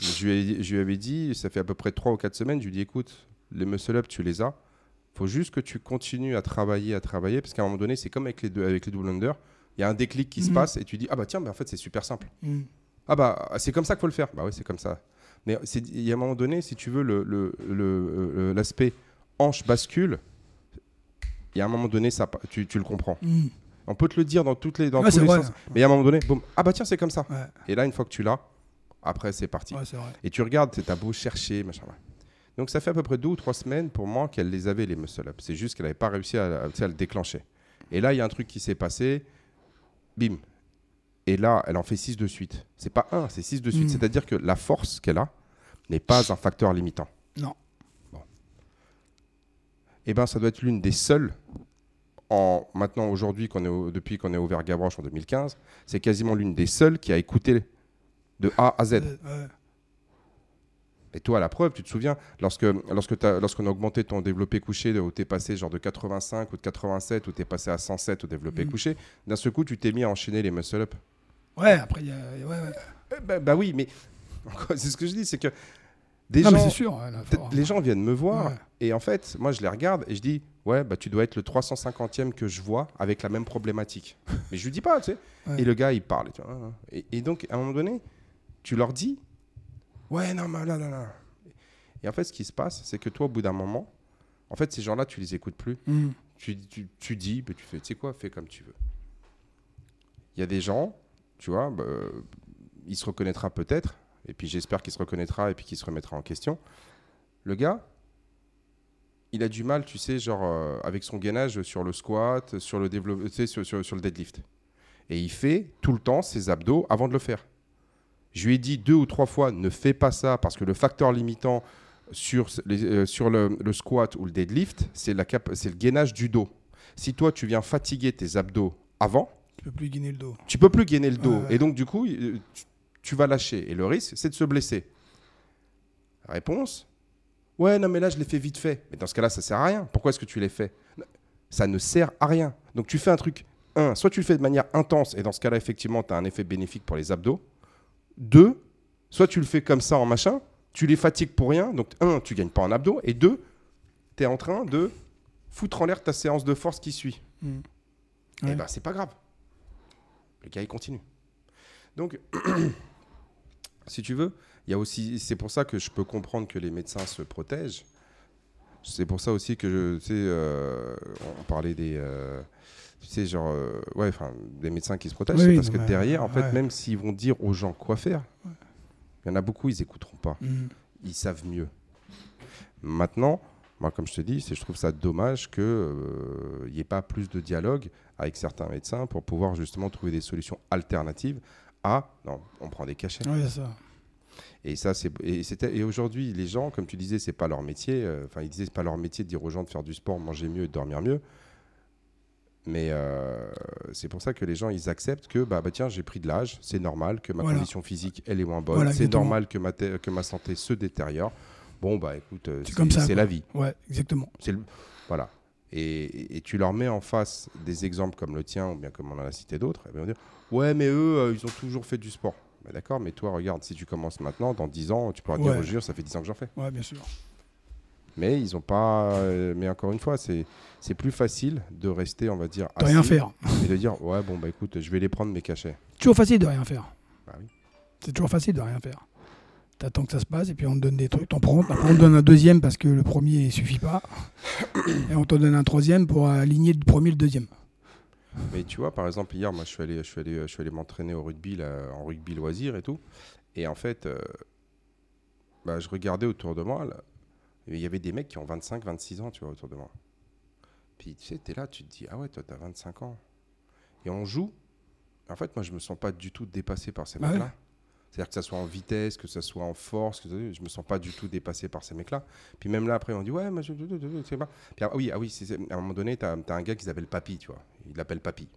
je 0.00 0.26
lui, 0.26 0.32
ai- 0.32 0.62
je 0.62 0.74
lui 0.74 0.80
avais 0.80 0.96
dit, 0.96 1.34
ça 1.34 1.50
fait 1.50 1.60
à 1.60 1.64
peu 1.64 1.74
près 1.74 1.92
trois 1.92 2.12
ou 2.12 2.16
quatre 2.16 2.34
semaines, 2.34 2.60
je 2.60 2.64
lui 2.66 2.72
ai 2.72 2.76
dit, 2.76 2.80
écoute, 2.82 3.26
les 3.52 3.66
muscle-up, 3.66 4.08
tu 4.08 4.22
les 4.22 4.40
as. 4.42 4.54
faut 5.14 5.26
juste 5.26 5.52
que 5.54 5.60
tu 5.60 5.78
continues 5.78 6.36
à 6.36 6.42
travailler, 6.42 6.94
à 6.94 7.00
travailler, 7.00 7.40
parce 7.40 7.54
qu'à 7.54 7.62
un 7.62 7.64
moment 7.66 7.78
donné, 7.78 7.96
c'est 7.96 8.10
comme 8.10 8.26
avec 8.26 8.42
les, 8.42 8.50
deux, 8.50 8.64
avec 8.66 8.84
les 8.86 8.92
double 8.92 9.08
under. 9.08 9.34
Il 9.78 9.80
y 9.80 9.84
a 9.84 9.88
un 9.88 9.94
déclic 9.94 10.28
qui 10.28 10.42
se 10.42 10.48
Mhm. 10.48 10.54
passe 10.54 10.76
et 10.76 10.84
tu 10.84 10.98
dis, 10.98 11.06
ah 11.10 11.16
bah 11.16 11.24
tiens, 11.26 11.40
mais 11.40 11.48
en 11.48 11.54
fait, 11.54 11.66
c'est 11.68 11.76
super 11.78 12.04
simple. 12.04 12.26
Mm. 12.42 12.60
Ah 13.08 13.16
bah, 13.16 13.50
c'est 13.58 13.72
comme 13.72 13.84
ça 13.86 13.94
qu'il 13.94 14.00
faut 14.02 14.06
le 14.08 14.12
faire. 14.12 14.28
Bah 14.34 14.42
oui, 14.44 14.50
c'est 14.52 14.64
comme 14.64 14.78
ça. 14.78 15.00
Mais 15.46 15.56
il 15.74 16.00
y 16.02 16.10
a 16.10 16.14
un 16.14 16.18
moment 16.18 16.34
donné, 16.34 16.60
si 16.60 16.76
tu 16.76 16.90
veux, 16.90 17.02
le- 17.02 18.52
l'aspect 18.54 18.92
hanche 19.38 19.64
bascule, 19.66 20.18
il 21.54 21.58
y 21.58 21.60
a 21.62 21.64
un 21.64 21.68
moment 21.68 21.88
donné, 21.88 22.10
ça, 22.10 22.30
tu, 22.50 22.66
tu 22.66 22.78
le 22.78 22.84
comprends. 22.84 23.16
Mm. 23.22 23.46
On 23.86 23.94
peut 23.94 24.08
te 24.08 24.16
le 24.18 24.24
dire 24.24 24.42
dans, 24.44 24.54
toutes 24.54 24.78
les, 24.78 24.90
dans 24.90 25.02
Ouais, 25.02 25.10
tous 25.10 25.20
les 25.20 25.26
vrai. 25.26 25.42
sens. 25.42 25.52
Mais 25.74 25.82
a 25.82 25.86
un 25.86 25.88
moment 25.88 26.02
donné, 26.02 26.18
boum, 26.20 26.40
ah 26.56 26.62
bah 26.62 26.72
tiens, 26.72 26.84
c'est 26.84 26.96
comme 26.96 27.10
ça. 27.10 27.24
Ouais, 27.30 27.36
Et 27.68 27.74
là, 27.74 27.84
une 27.84 27.92
fois 27.92 28.04
que 28.04 28.10
tu 28.10 28.22
l'as, 28.22 28.40
après, 29.02 29.32
c'est 29.32 29.46
parti. 29.46 29.74
ouais. 29.74 29.82
Et 30.24 30.30
tu 30.30 30.42
regardes, 30.42 30.70
tu 30.72 30.90
as 30.90 30.96
beau 30.96 31.12
chercher, 31.12 31.62
machin. 31.62 31.82
Donc 32.58 32.70
ça 32.70 32.80
fait 32.80 32.90
à 32.90 32.94
peu 32.94 33.02
près 33.02 33.18
deux 33.18 33.28
ou 33.28 33.36
trois 33.36 33.54
semaines 33.54 33.90
pour 33.90 34.06
moi 34.06 34.28
qu'elle 34.28 34.50
les 34.50 34.66
avait, 34.66 34.86
les 34.86 34.96
muscle-up. 34.96 35.36
C'est 35.40 35.54
juste 35.54 35.74
qu'elle 35.74 35.84
n'avait 35.84 35.94
pas 35.94 36.08
réussi 36.08 36.38
à, 36.38 36.62
à- 36.62 36.64
à 36.84 36.88
le 36.88 36.94
déclencher. 36.94 37.44
Et 37.92 38.00
là, 38.00 38.12
il 38.12 38.16
y 38.16 38.20
a 38.20 38.24
un 38.24 38.28
truc 38.28 38.46
qui 38.48 38.58
s'est 38.60 38.74
passé, 38.74 39.24
bim. 40.16 40.38
Et 41.26 41.36
là, 41.36 41.62
elle 41.66 41.76
en 41.76 41.82
fait 41.82 41.96
six 41.96 42.16
de 42.16 42.26
suite. 42.26 42.64
C'est 42.76 42.90
pas 42.90 43.06
un, 43.12 43.28
c'est 43.28 43.42
six 43.42 43.60
de 43.60 43.70
suite. 43.70 43.84
Mm. 43.86 43.88
C'est-à-dire 43.90 44.24
que 44.26 44.34
la 44.36 44.56
force 44.56 45.00
qu'elle 45.00 45.18
a 45.18 45.28
n'est 45.90 46.00
pas 46.00 46.32
un 46.32 46.36
facteur 46.36 46.72
limitant. 46.72 47.08
Non. 47.36 47.54
Bon. 48.12 48.20
Eh 50.06 50.14
ben, 50.14 50.26
ça 50.26 50.38
doit 50.38 50.48
être 50.48 50.62
l'une 50.62 50.80
des 50.80 50.92
seules, 50.92 51.32
en, 52.30 52.66
maintenant, 52.74 53.08
aujourd'hui, 53.08 53.48
qu'on 53.48 53.64
est 53.64 53.68
au- 53.68 53.90
depuis 53.90 54.18
qu'on 54.18 54.32
est 54.34 54.36
ouvert 54.36 54.62
Gavroche 54.64 54.98
en 54.98 55.02
2015, 55.02 55.56
c'est 55.86 56.00
quasiment 56.00 56.34
l'une 56.34 56.54
des 56.54 56.66
seules 56.66 56.98
qui 56.98 57.12
a 57.12 57.16
écouté 57.16 57.62
de 58.40 58.52
A 58.58 58.74
à 58.78 58.84
Z. 58.84 58.94
Euh, 58.94 58.98
ouais. 59.24 59.46
Et 61.14 61.20
toi, 61.20 61.38
à 61.38 61.40
la 61.40 61.48
preuve, 61.48 61.72
tu 61.72 61.82
te 61.82 61.88
souviens, 61.88 62.16
lorsque, 62.40 62.62
lorsque 62.90 63.22
lorsqu'on 63.22 63.66
a 63.66 63.70
augmenté 63.70 64.04
ton 64.04 64.20
développé 64.20 64.60
couché, 64.60 64.98
où 64.98 65.10
tu 65.10 65.22
es 65.22 65.24
passé 65.24 65.56
genre 65.56 65.70
de 65.70 65.78
85 65.78 66.52
ou 66.52 66.56
de 66.56 66.60
87, 66.62 67.26
où 67.26 67.32
tu 67.32 67.40
es 67.42 67.44
passé 67.46 67.70
à 67.70 67.78
107 67.78 68.24
au 68.24 68.26
développé 68.26 68.64
Mhm. 68.64 68.70
couché, 68.70 68.96
d'un 69.26 69.36
seul 69.36 69.52
coup, 69.52 69.64
tu 69.64 69.78
t'es 69.78 69.92
mis 69.92 70.04
à 70.04 70.10
enchaîner 70.10 70.42
les 70.42 70.50
muscle-up. 70.50 70.94
Ouais, 71.56 71.72
après, 71.72 72.02
il 72.02 72.08
y 72.08 72.10
a. 72.12 72.16
Ouais, 72.46 72.60
ouais. 72.60 72.72
Eh 73.16 73.20
ben- 73.22 73.42
bah, 73.42 73.56
oui, 73.56 73.72
mais 73.74 73.86
c'est 74.76 74.90
ce 74.90 74.96
que 74.96 75.06
je 75.06 75.12
dis, 75.14 75.24
c'est 75.24 75.38
que 75.38 75.48
des 76.28 76.42
non, 76.42 76.50
gens, 76.50 76.68
sûr. 76.68 76.94
ouais, 76.98 77.10
là, 77.10 77.22
les 77.52 77.64
gens 77.64 77.80
viennent 77.80 78.02
me 78.02 78.12
voir, 78.12 78.52
et 78.80 78.92
en 78.92 79.00
fait, 79.00 79.36
moi, 79.38 79.52
je 79.52 79.62
les 79.62 79.68
regarde 79.68 80.04
et 80.08 80.14
je 80.16 80.20
dis, 80.20 80.42
ouais, 80.66 80.84
bah, 80.84 80.96
tu 80.96 81.08
dois 81.08 81.24
être 81.24 81.36
le 81.36 81.42
350e 81.42 82.32
que 82.32 82.48
je 82.48 82.60
vois 82.60 82.88
avec 82.98 83.22
la 83.22 83.28
même 83.28 83.44
problématique. 83.44 84.18
mais 84.50 84.58
je 84.58 84.64
lui 84.64 84.72
dis 84.72 84.80
pas, 84.80 85.00
tu 85.00 85.12
sais. 85.12 85.18
Ouais. 85.46 85.62
Et 85.62 85.64
le 85.64 85.74
gars, 85.74 85.92
il 85.92 86.02
parle. 86.02 86.30
tu 86.32 86.42
vois, 86.42 86.72
et, 86.92 87.06
et 87.12 87.22
donc, 87.22 87.46
à 87.48 87.54
un 87.54 87.58
moment 87.58 87.72
donné, 87.72 88.02
tu 88.62 88.76
leur 88.76 88.92
dis, 88.92 89.18
ouais, 90.10 90.34
non, 90.34 90.48
mais 90.48 90.66
là, 90.66 90.76
là, 90.76 90.90
là. 90.90 91.12
Et 92.02 92.08
en 92.08 92.12
fait, 92.12 92.24
ce 92.24 92.32
qui 92.32 92.44
se 92.44 92.52
passe, 92.52 92.82
c'est 92.84 92.98
que 92.98 93.08
toi, 93.08 93.26
au 93.26 93.28
bout 93.28 93.42
d'un 93.42 93.52
moment, 93.52 93.90
en 94.50 94.56
fait, 94.56 94.72
ces 94.72 94.82
gens-là, 94.82 95.06
tu 95.06 95.20
les 95.20 95.34
écoutes 95.34 95.56
plus. 95.56 95.78
Mm. 95.86 96.10
Tu, 96.36 96.58
tu, 96.58 96.88
tu 96.98 97.16
dis, 97.16 97.40
bah, 97.42 97.54
tu 97.56 97.64
fais, 97.64 97.78
tu 97.78 97.86
sais 97.86 97.94
quoi, 97.94 98.12
fais 98.12 98.28
comme 98.28 98.46
tu 98.46 98.62
veux. 98.62 98.74
Il 100.36 100.40
y 100.40 100.42
a 100.42 100.46
des 100.46 100.60
gens, 100.60 100.94
tu 101.38 101.50
vois, 101.50 101.70
bah, 101.70 101.84
il 102.86 102.96
se 102.96 103.06
reconnaîtra 103.06 103.50
peut-être, 103.50 103.96
et 104.28 104.34
puis 104.34 104.46
j'espère 104.46 104.82
qu'il 104.82 104.92
se 104.92 104.98
reconnaîtra 104.98 105.50
et 105.50 105.54
puis 105.54 105.64
qu'il 105.64 105.78
se 105.78 105.84
remettra 105.84 106.16
en 106.16 106.22
question. 106.22 106.58
Le 107.44 107.54
gars, 107.54 107.86
il 109.36 109.42
a 109.42 109.48
du 109.48 109.62
mal, 109.64 109.84
tu 109.84 109.96
sais, 109.98 110.18
genre, 110.18 110.40
euh, 110.42 110.78
avec 110.82 111.04
son 111.04 111.16
gainage 111.18 111.62
sur 111.62 111.84
le 111.84 111.92
squat, 111.92 112.58
sur 112.58 112.78
le, 112.80 112.88
développe, 112.88 113.24
tu 113.24 113.30
sais, 113.30 113.46
sur, 113.46 113.64
sur- 113.64 113.84
sur 113.84 113.94
le 113.96 114.02
deadlift. 114.02 114.40
Et 115.08 115.18
il 115.20 115.30
fait 115.30 115.70
tout 115.80 115.92
le 115.92 115.98
temps 116.00 116.20
ses 116.22 116.50
abdos 116.50 116.84
avant 116.90 117.06
de 117.08 117.12
le 117.12 117.18
faire. 117.20 117.46
Je 118.32 118.48
lui 118.48 118.56
ai 118.56 118.58
dit 118.58 118.76
deux 118.76 118.94
ou 118.94 119.06
trois 119.06 119.26
fois, 119.26 119.50
ne 119.52 119.70
fais 119.70 119.94
pas 119.94 120.10
ça 120.10 120.36
parce 120.36 120.56
que 120.56 120.64
le 120.64 120.74
facteur 120.74 121.12
limitant 121.12 121.62
sur, 122.10 122.48
les- 122.66 122.84
euh, 122.84 123.06
sur 123.06 123.30
le, 123.30 123.56
le 123.64 123.72
squat 123.72 124.14
ou 124.16 124.24
le 124.26 124.30
deadlift, 124.32 124.88
c'est 124.92 125.14
le 125.14 125.22
gainage 125.76 126.12
du 126.12 126.28
dos. 126.28 126.48
Si 126.96 127.14
toi, 127.14 127.30
tu 127.32 127.46
viens 127.46 127.62
fatiguer 127.62 128.12
tes 128.12 128.36
abdos 128.36 128.74
avant, 129.00 129.30
Tu 129.58 129.64
peux 129.64 129.70
plus 129.70 129.88
guiner 129.90 130.10
le 130.12 130.18
dos. 130.18 130.36
tu 130.46 130.58
peux 130.58 130.68
plus 130.70 130.84
gainer 130.84 131.10
le 131.10 131.16
dos. 131.18 131.30
Ouais, 131.38 131.42
ouais. 131.46 131.54
Et 131.54 131.58
donc, 131.58 131.74
du 131.74 131.84
coup, 131.86 132.06
euh, 132.06 132.38
tu, 132.54 132.64
tu 133.02 133.14
vas 133.14 133.26
lâcher. 133.26 133.70
Et 133.70 133.74
le 133.74 133.86
risque, 133.86 134.12
c'est 134.16 134.28
de 134.30 134.34
se 134.34 134.44
blesser. 134.44 134.86
Réponse 136.28 136.86
Ouais, 137.58 137.78
non, 137.78 137.88
mais 137.88 138.00
là, 138.00 138.10
je 138.10 138.18
l'ai 138.18 138.24
fait 138.24 138.38
vite 138.38 138.58
fait. 138.58 138.82
Mais 138.90 138.96
dans 138.96 139.06
ce 139.06 139.14
cas-là, 139.14 139.30
ça 139.30 139.40
sert 139.40 139.58
à 139.58 139.64
rien. 139.64 139.88
Pourquoi 139.92 140.10
est-ce 140.10 140.18
que 140.18 140.24
tu 140.26 140.40
l'as 140.40 140.48
fait? 140.48 140.72
Ça 141.48 141.66
ne 141.66 141.78
sert 141.78 142.10
à 142.20 142.26
rien. 142.26 142.54
Donc, 142.74 142.86
tu 142.86 142.98
fais 142.98 143.10
un 143.10 143.16
truc. 143.16 143.44
Un, 143.74 143.94
soit 143.94 144.10
tu 144.10 144.20
le 144.20 144.26
fais 144.26 144.36
de 144.36 144.42
manière 144.42 144.64
intense, 144.72 145.14
et 145.14 145.22
dans 145.22 145.32
ce 145.32 145.40
cas-là, 145.40 145.56
effectivement, 145.56 146.02
tu 146.02 146.12
as 146.12 146.16
un 146.16 146.24
effet 146.24 146.44
bénéfique 146.44 146.84
pour 146.84 146.96
les 146.96 147.12
abdos. 147.12 147.40
Deux, 148.16 148.58
soit 149.10 149.26
tu 149.28 149.38
le 149.40 149.46
fais 149.46 149.62
comme 149.62 149.80
ça 149.80 149.96
en 149.98 150.06
machin, 150.06 150.40
tu 150.72 150.86
les 150.86 150.96
fatigues 150.96 151.30
pour 151.32 151.50
rien. 151.50 151.72
Donc, 151.72 151.88
un, 152.00 152.20
tu 152.20 152.34
gagnes 152.34 152.48
pas 152.50 152.62
en 152.62 152.72
abdos. 152.72 153.00
Et 153.04 153.14
deux, 153.14 153.42
tu 154.16 154.22
es 154.22 154.26
en 154.26 154.36
train 154.36 154.64
de 154.64 154.90
foutre 155.50 155.80
en 155.82 155.86
l'air 155.86 156.02
ta 156.02 156.12
séance 156.12 156.44
de 156.44 156.54
force 156.54 156.80
qui 156.80 156.92
suit. 156.92 157.20
Mm. 157.42 157.48
Et 158.42 158.46
Ouais. 158.46 158.54
ben, 158.54 158.66
c'est 158.66 158.82
pas 158.82 158.92
grave. 158.92 159.08
Le 160.42 160.50
gars, 160.50 160.60
il 160.62 160.68
continue. 160.68 161.00
Donc, 161.96 162.18
si 163.86 164.02
tu 164.02 164.14
veux, 164.14 164.32
il 164.66 164.70
y 164.72 164.74
a 164.74 164.78
aussi, 164.78 165.18
c'est 165.18 165.36
pour 165.36 165.50
ça 165.50 165.64
que 165.64 165.78
je 165.78 165.90
peux 165.90 166.04
comprendre 166.04 166.48
que 166.48 166.58
les 166.58 166.70
médecins 166.70 167.04
se 167.06 167.22
protègent. 167.22 167.84
C'est 168.82 169.06
pour 169.06 169.20
ça 169.20 169.32
aussi 169.32 169.56
que 169.56 169.68
je, 169.68 169.96
tu 169.98 170.06
sais, 170.06 170.12
euh, 170.14 170.94
on 171.40 171.42
parlait 171.44 171.74
des, 171.74 171.96
euh, 171.96 172.40
tu 173.00 173.08
sais, 173.08 173.26
genre, 173.26 173.50
euh, 173.50 173.80
ouais, 173.96 174.08
enfin, 174.08 174.32
des 174.60 174.70
médecins 174.70 174.96
qui 174.96 175.08
se 175.08 175.14
protègent, 175.14 175.40
Oui, 175.40 175.48
oui, 175.48 175.54
parce 175.56 175.70
que 175.70 175.78
derrière, 175.78 176.22
en 176.22 176.28
fait, 176.28 176.40
ouais. 176.42 176.52
même 176.52 176.70
s'ils 176.70 176.96
vont 176.98 177.12
dire 177.12 177.34
aux 177.42 177.52
gens 177.52 177.72
quoi 177.72 177.96
faire, 177.96 178.22
il 179.24 179.28
y 179.28 179.30
en 179.32 179.36
a 179.36 179.40
beaucoup, 179.40 179.68
ils 179.68 179.82
écouteront 179.82 180.16
pas 180.18 180.36
Mm. 180.40 180.66
ils 181.04 181.14
savent 181.14 181.44
mieux. 181.46 181.66
Maintenant, 182.82 183.40
moi, 183.80 183.90
comme 183.90 184.06
je 184.06 184.14
te 184.14 184.20
dis, 184.20 184.40
je 184.40 184.60
trouve 184.60 184.76
ça 184.76 184.92
dommage 184.92 185.50
qu'il 185.50 185.62
n'y 186.72 186.80
ait 186.80 186.84
pas 186.84 187.02
plus 187.02 187.28
de 187.28 187.40
dialogue 187.40 187.88
avec 188.18 188.36
certains 188.36 188.68
médecins 188.68 189.06
pour 189.06 189.22
pouvoir 189.22 189.54
justement 189.54 189.90
trouver 189.90 190.12
des 190.12 190.20
solutions 190.20 190.58
alternatives 190.70 191.40
à 191.82 192.08
non, 192.24 192.40
on 192.60 192.68
prend 192.68 192.86
des 192.86 192.94
cachets. 192.94 193.24
C'est 193.24 193.48
ça. 193.60 193.70
Et 194.68 194.74
ça, 194.74 194.94
c'est 194.94 195.12
et, 195.22 195.84
aujourd'hui, 195.84 196.32
les 196.32 196.46
gens, 196.48 196.70
comme 196.70 196.86
tu 196.86 196.96
disais, 196.96 197.18
c'est 197.20 197.32
pas 197.32 197.46
leur 197.46 197.62
métier. 197.62 198.02
euh, 198.04 198.24
Enfin, 198.26 198.42
ils 198.42 198.48
disaient 198.48 198.64
c'est 198.64 198.72
pas 198.74 198.82
leur 198.82 198.98
métier 198.98 199.22
de 199.24 199.28
dire 199.28 199.42
aux 199.44 199.48
gens 199.50 199.62
de 199.62 199.68
faire 199.70 199.82
du 199.84 199.94
sport, 199.94 200.18
manger 200.18 200.48
mieux 200.48 200.64
et 200.64 200.66
de 200.68 200.72
dormir 200.72 201.00
mieux. 201.00 201.20
Mais 202.68 202.88
euh, 202.90 203.48
c'est 203.92 204.08
pour 204.08 204.20
ça 204.20 204.34
que 204.34 204.44
les 204.44 204.56
gens, 204.56 204.70
ils 204.70 204.88
acceptent 204.88 205.28
que 205.28 205.44
bah, 205.44 205.60
bah 205.60 205.70
tiens, 205.70 205.88
j'ai 205.88 206.02
pris 206.02 206.18
de 206.18 206.26
l'âge, 206.26 206.58
c'est 206.62 206.80
normal 206.80 207.20
que 207.20 207.32
ma 207.32 207.44
Voilà. 207.44 207.58
condition 207.58 207.80
physique 207.80 208.24
elle 208.26 208.40
est 208.40 208.44
moins 208.44 208.60
bonne, 208.60 208.74
Voilà, 208.76 208.92
c'est 208.92 209.12
normal 209.12 209.46
que 209.46 209.56
ma 209.58 209.70
que 209.72 210.10
ma 210.10 210.24
santé 210.24 210.56
se 210.56 210.72
détériore. 210.72 211.30
Bon 211.80 211.96
bah 211.96 212.16
écoute, 212.16 212.48
euh, 212.48 212.62
C'est 212.66 212.74
comme 212.74 212.90
ça, 212.90 213.02
c'est 213.02 213.08
quoi. 213.14 213.14
la 213.22 213.26
vie. 213.26 213.44
Ouais, 213.54 213.72
exactement. 213.88 214.28
Le- 214.48 214.58
voilà. 215.06 215.30
Et, 215.70 216.36
et- 216.36 216.40
tu 216.40 216.58
leur 216.58 216.72
mets 216.72 216.88
en 216.88 217.00
face 217.00 217.48
des 217.64 217.84
exemples 217.84 218.16
comme 218.16 218.34
le 218.34 218.42
tien, 218.42 218.70
ou 218.70 218.74
bien 218.74 218.90
comme 218.90 219.12
on 219.12 219.16
en 219.18 219.26
a 219.26 219.30
cité 219.32 219.58
d'autres, 219.60 219.82
et 219.88 219.92
bien 219.92 220.00
ils 220.02 220.06
vont 220.06 220.12
dire 220.12 220.20
Ouais, 220.50 220.74
mais 220.74 220.86
eux, 220.88 221.18
euh, 221.18 221.34
ils 221.38 221.44
ont 221.46 221.52
toujours 221.60 221.86
fait 221.86 221.98
du 221.98 222.10
sport. 222.10 222.34
Bah, 222.66 222.72
D'accord, 222.74 222.98
mais 223.00 223.12
toi, 223.12 223.30
regarde, 223.32 223.62
si 223.62 223.74
tu 223.74 223.86
commences 223.86 224.20
maintenant, 224.20 224.52
dans 224.52 224.66
10 224.66 224.90
ans, 224.92 225.12
tu 225.12 225.22
pourras 225.22 225.38
dire 225.38 225.46
Ouais. 225.52 225.56
oh, 225.60 225.62
jure, 225.62 225.82
ça 225.82 225.94
fait 225.94 226.02
10 226.02 226.16
ans 226.16 226.20
que 226.20 226.26
j'en 226.26 226.34
fais. 226.34 226.48
Ouais, 226.56 226.70
bien 226.70 226.82
sûr. 226.82 226.98
Mais 228.16 228.40
ils 228.40 228.56
ont 228.56 228.60
pas. 228.62 229.12
euh, 229.14 229.52
mais 229.56 229.68
encore 229.68 229.92
une 229.92 229.98
fois, 229.98 230.16
c'est 230.16 230.46
c'est 230.80 230.94
plus 230.94 231.10
facile 231.12 231.62
de 231.70 231.88
rester, 231.88 232.30
on 232.30 232.36
va 232.36 232.48
dire, 232.48 232.68
De 232.80 232.84
rien 232.86 233.00
assis 233.00 233.08
faire. 233.10 233.30
et 233.64 233.68
de 233.68 233.76
dire 233.76 234.00
Ouais, 234.02 234.22
bon, 234.22 234.38
bah 234.38 234.48
écoute, 234.48 234.80
je 234.80 234.90
vais 234.90 234.98
les 235.00 235.08
prendre 235.10 235.32
mes 235.32 235.42
cachets. 235.42 235.76
Toujours 235.98 236.16
facile 236.16 236.38
de 236.38 236.46
rien 236.46 236.64
faire. 236.64 236.84
Bah 237.26 237.34
oui. 237.38 237.46
C'est 238.00 238.12
toujours 238.12 238.30
facile 238.30 238.54
de 238.54 238.60
rien 238.62 238.78
faire. 238.82 239.06
T'attends 239.78 240.06
que 240.06 240.12
ça 240.12 240.20
se 240.20 240.24
passe 240.26 240.48
et 240.48 240.54
puis 240.54 240.66
on 240.66 240.74
te 240.74 240.78
donne 240.80 240.96
des 240.96 241.10
trucs. 241.10 241.28
T'en 241.28 241.38
prends, 241.40 241.60
après 241.60 241.90
on 241.90 241.94
te 241.94 242.00
donne 242.00 242.14
un 242.14 242.22
deuxième 242.22 242.62
parce 242.62 242.78
que 242.78 242.88
le 242.88 243.02
premier 243.02 243.32
il 243.32 243.52
suffit 243.52 243.78
pas. 243.78 244.02
Et 245.10 245.14
on 245.14 245.24
te 245.26 245.34
donne 245.34 245.54
un 245.54 245.64
troisième 245.64 246.06
pour 246.06 246.28
aligner 246.30 246.72
le 246.72 246.80
premier 246.80 247.08
et 247.08 247.12
le 247.12 247.18
deuxième. 247.18 247.46
Mais 248.52 248.64
tu 248.64 248.78
vois, 248.78 248.94
par 248.94 249.06
exemple, 249.06 249.34
hier, 249.36 249.52
moi, 249.52 249.64
je 249.64 249.70
suis 249.70 249.82
allé, 249.82 249.96
je 249.98 250.02
suis 250.02 250.20
allé, 250.20 250.40
je 250.42 250.46
suis 250.46 250.60
allé 250.60 250.70
m'entraîner 250.70 251.14
au 251.14 251.22
rugby, 251.22 251.56
là, 251.56 251.90
en 251.94 252.04
rugby 252.04 252.34
loisir 252.34 252.76
et 252.76 252.82
tout. 252.82 253.00
Et 253.54 253.66
en 253.66 253.74
fait, 253.74 254.06
euh, 254.06 254.18
bah, 255.64 255.80
je 255.80 255.88
regardais 255.88 256.26
autour 256.26 256.54
de 256.54 256.62
moi, 256.62 256.86
il 257.66 257.78
y 257.78 257.86
avait 257.86 257.98
des 257.98 258.12
mecs 258.12 258.28
qui 258.28 258.38
ont 258.38 258.44
25, 258.44 258.84
26 258.84 259.20
ans, 259.20 259.30
tu 259.30 259.40
vois, 259.40 259.50
autour 259.50 259.68
de 259.68 259.74
moi. 259.74 259.90
Puis, 260.98 261.14
tu 261.16 261.26
sais, 261.26 261.38
t'es 261.38 261.54
là, 261.54 261.66
tu 261.66 261.84
te 261.84 261.90
dis, 261.90 262.06
ah 262.10 262.16
ouais, 262.16 262.28
toi, 262.28 262.42
t'as 262.46 262.56
25 262.56 263.02
ans. 263.02 263.18
Et 264.04 264.10
on 264.10 264.24
joue. 264.24 264.52
En 265.28 265.36
fait, 265.36 265.54
moi, 265.56 265.62
je 265.62 265.72
me 265.72 265.78
sens 265.78 265.98
pas 265.98 266.12
du 266.12 266.30
tout 266.30 266.46
dépassé 266.46 266.92
par 266.92 267.08
ces 267.08 267.18
Bah 267.18 267.28
mecs-là. 267.30 267.44
ouais. 267.46 267.50
C'est-à-dire 268.16 268.28
que 268.30 268.34
ça 268.34 268.40
soit 268.40 268.56
en 268.56 268.64
vitesse, 268.64 269.18
que 269.18 269.26
ça 269.28 269.42
soit 269.42 269.62
en 269.62 269.74
force, 269.74 270.20
que 270.22 270.28
je 270.30 270.62
me 270.62 270.70
sens 270.70 270.82
pas 270.86 270.98
du 270.98 271.12
tout 271.12 271.28
dépassé 271.28 271.68
par 271.68 271.84
ces 271.84 271.94
mecs-là. 271.94 272.24
Puis 272.58 272.70
même 272.70 272.88
là, 272.88 272.94
après, 272.94 273.12
on 273.12 273.22
dit, 273.22 273.30
ouais, 273.30 273.50
mais 273.50 273.62
je 273.62 273.74
sais 274.24 274.38
pas. 274.38 274.48
Puis, 274.74 274.86
ah 274.86 274.90
oui, 274.96 275.10
ah 275.12 275.18
oui 275.18 275.30
à 275.70 275.74
un 275.74 275.80
moment 275.82 275.92
donné, 275.92 276.16
tu 276.16 276.24
as, 276.24 276.34
un 276.48 276.62
gars 276.62 276.74
qui 276.74 276.86
s'appelle 276.86 277.06
Papy, 277.06 277.36
tu 277.36 277.48
vois. 277.48 277.62
Il 277.86 277.94
l'appelle 277.94 278.20
Papy. 278.20 278.48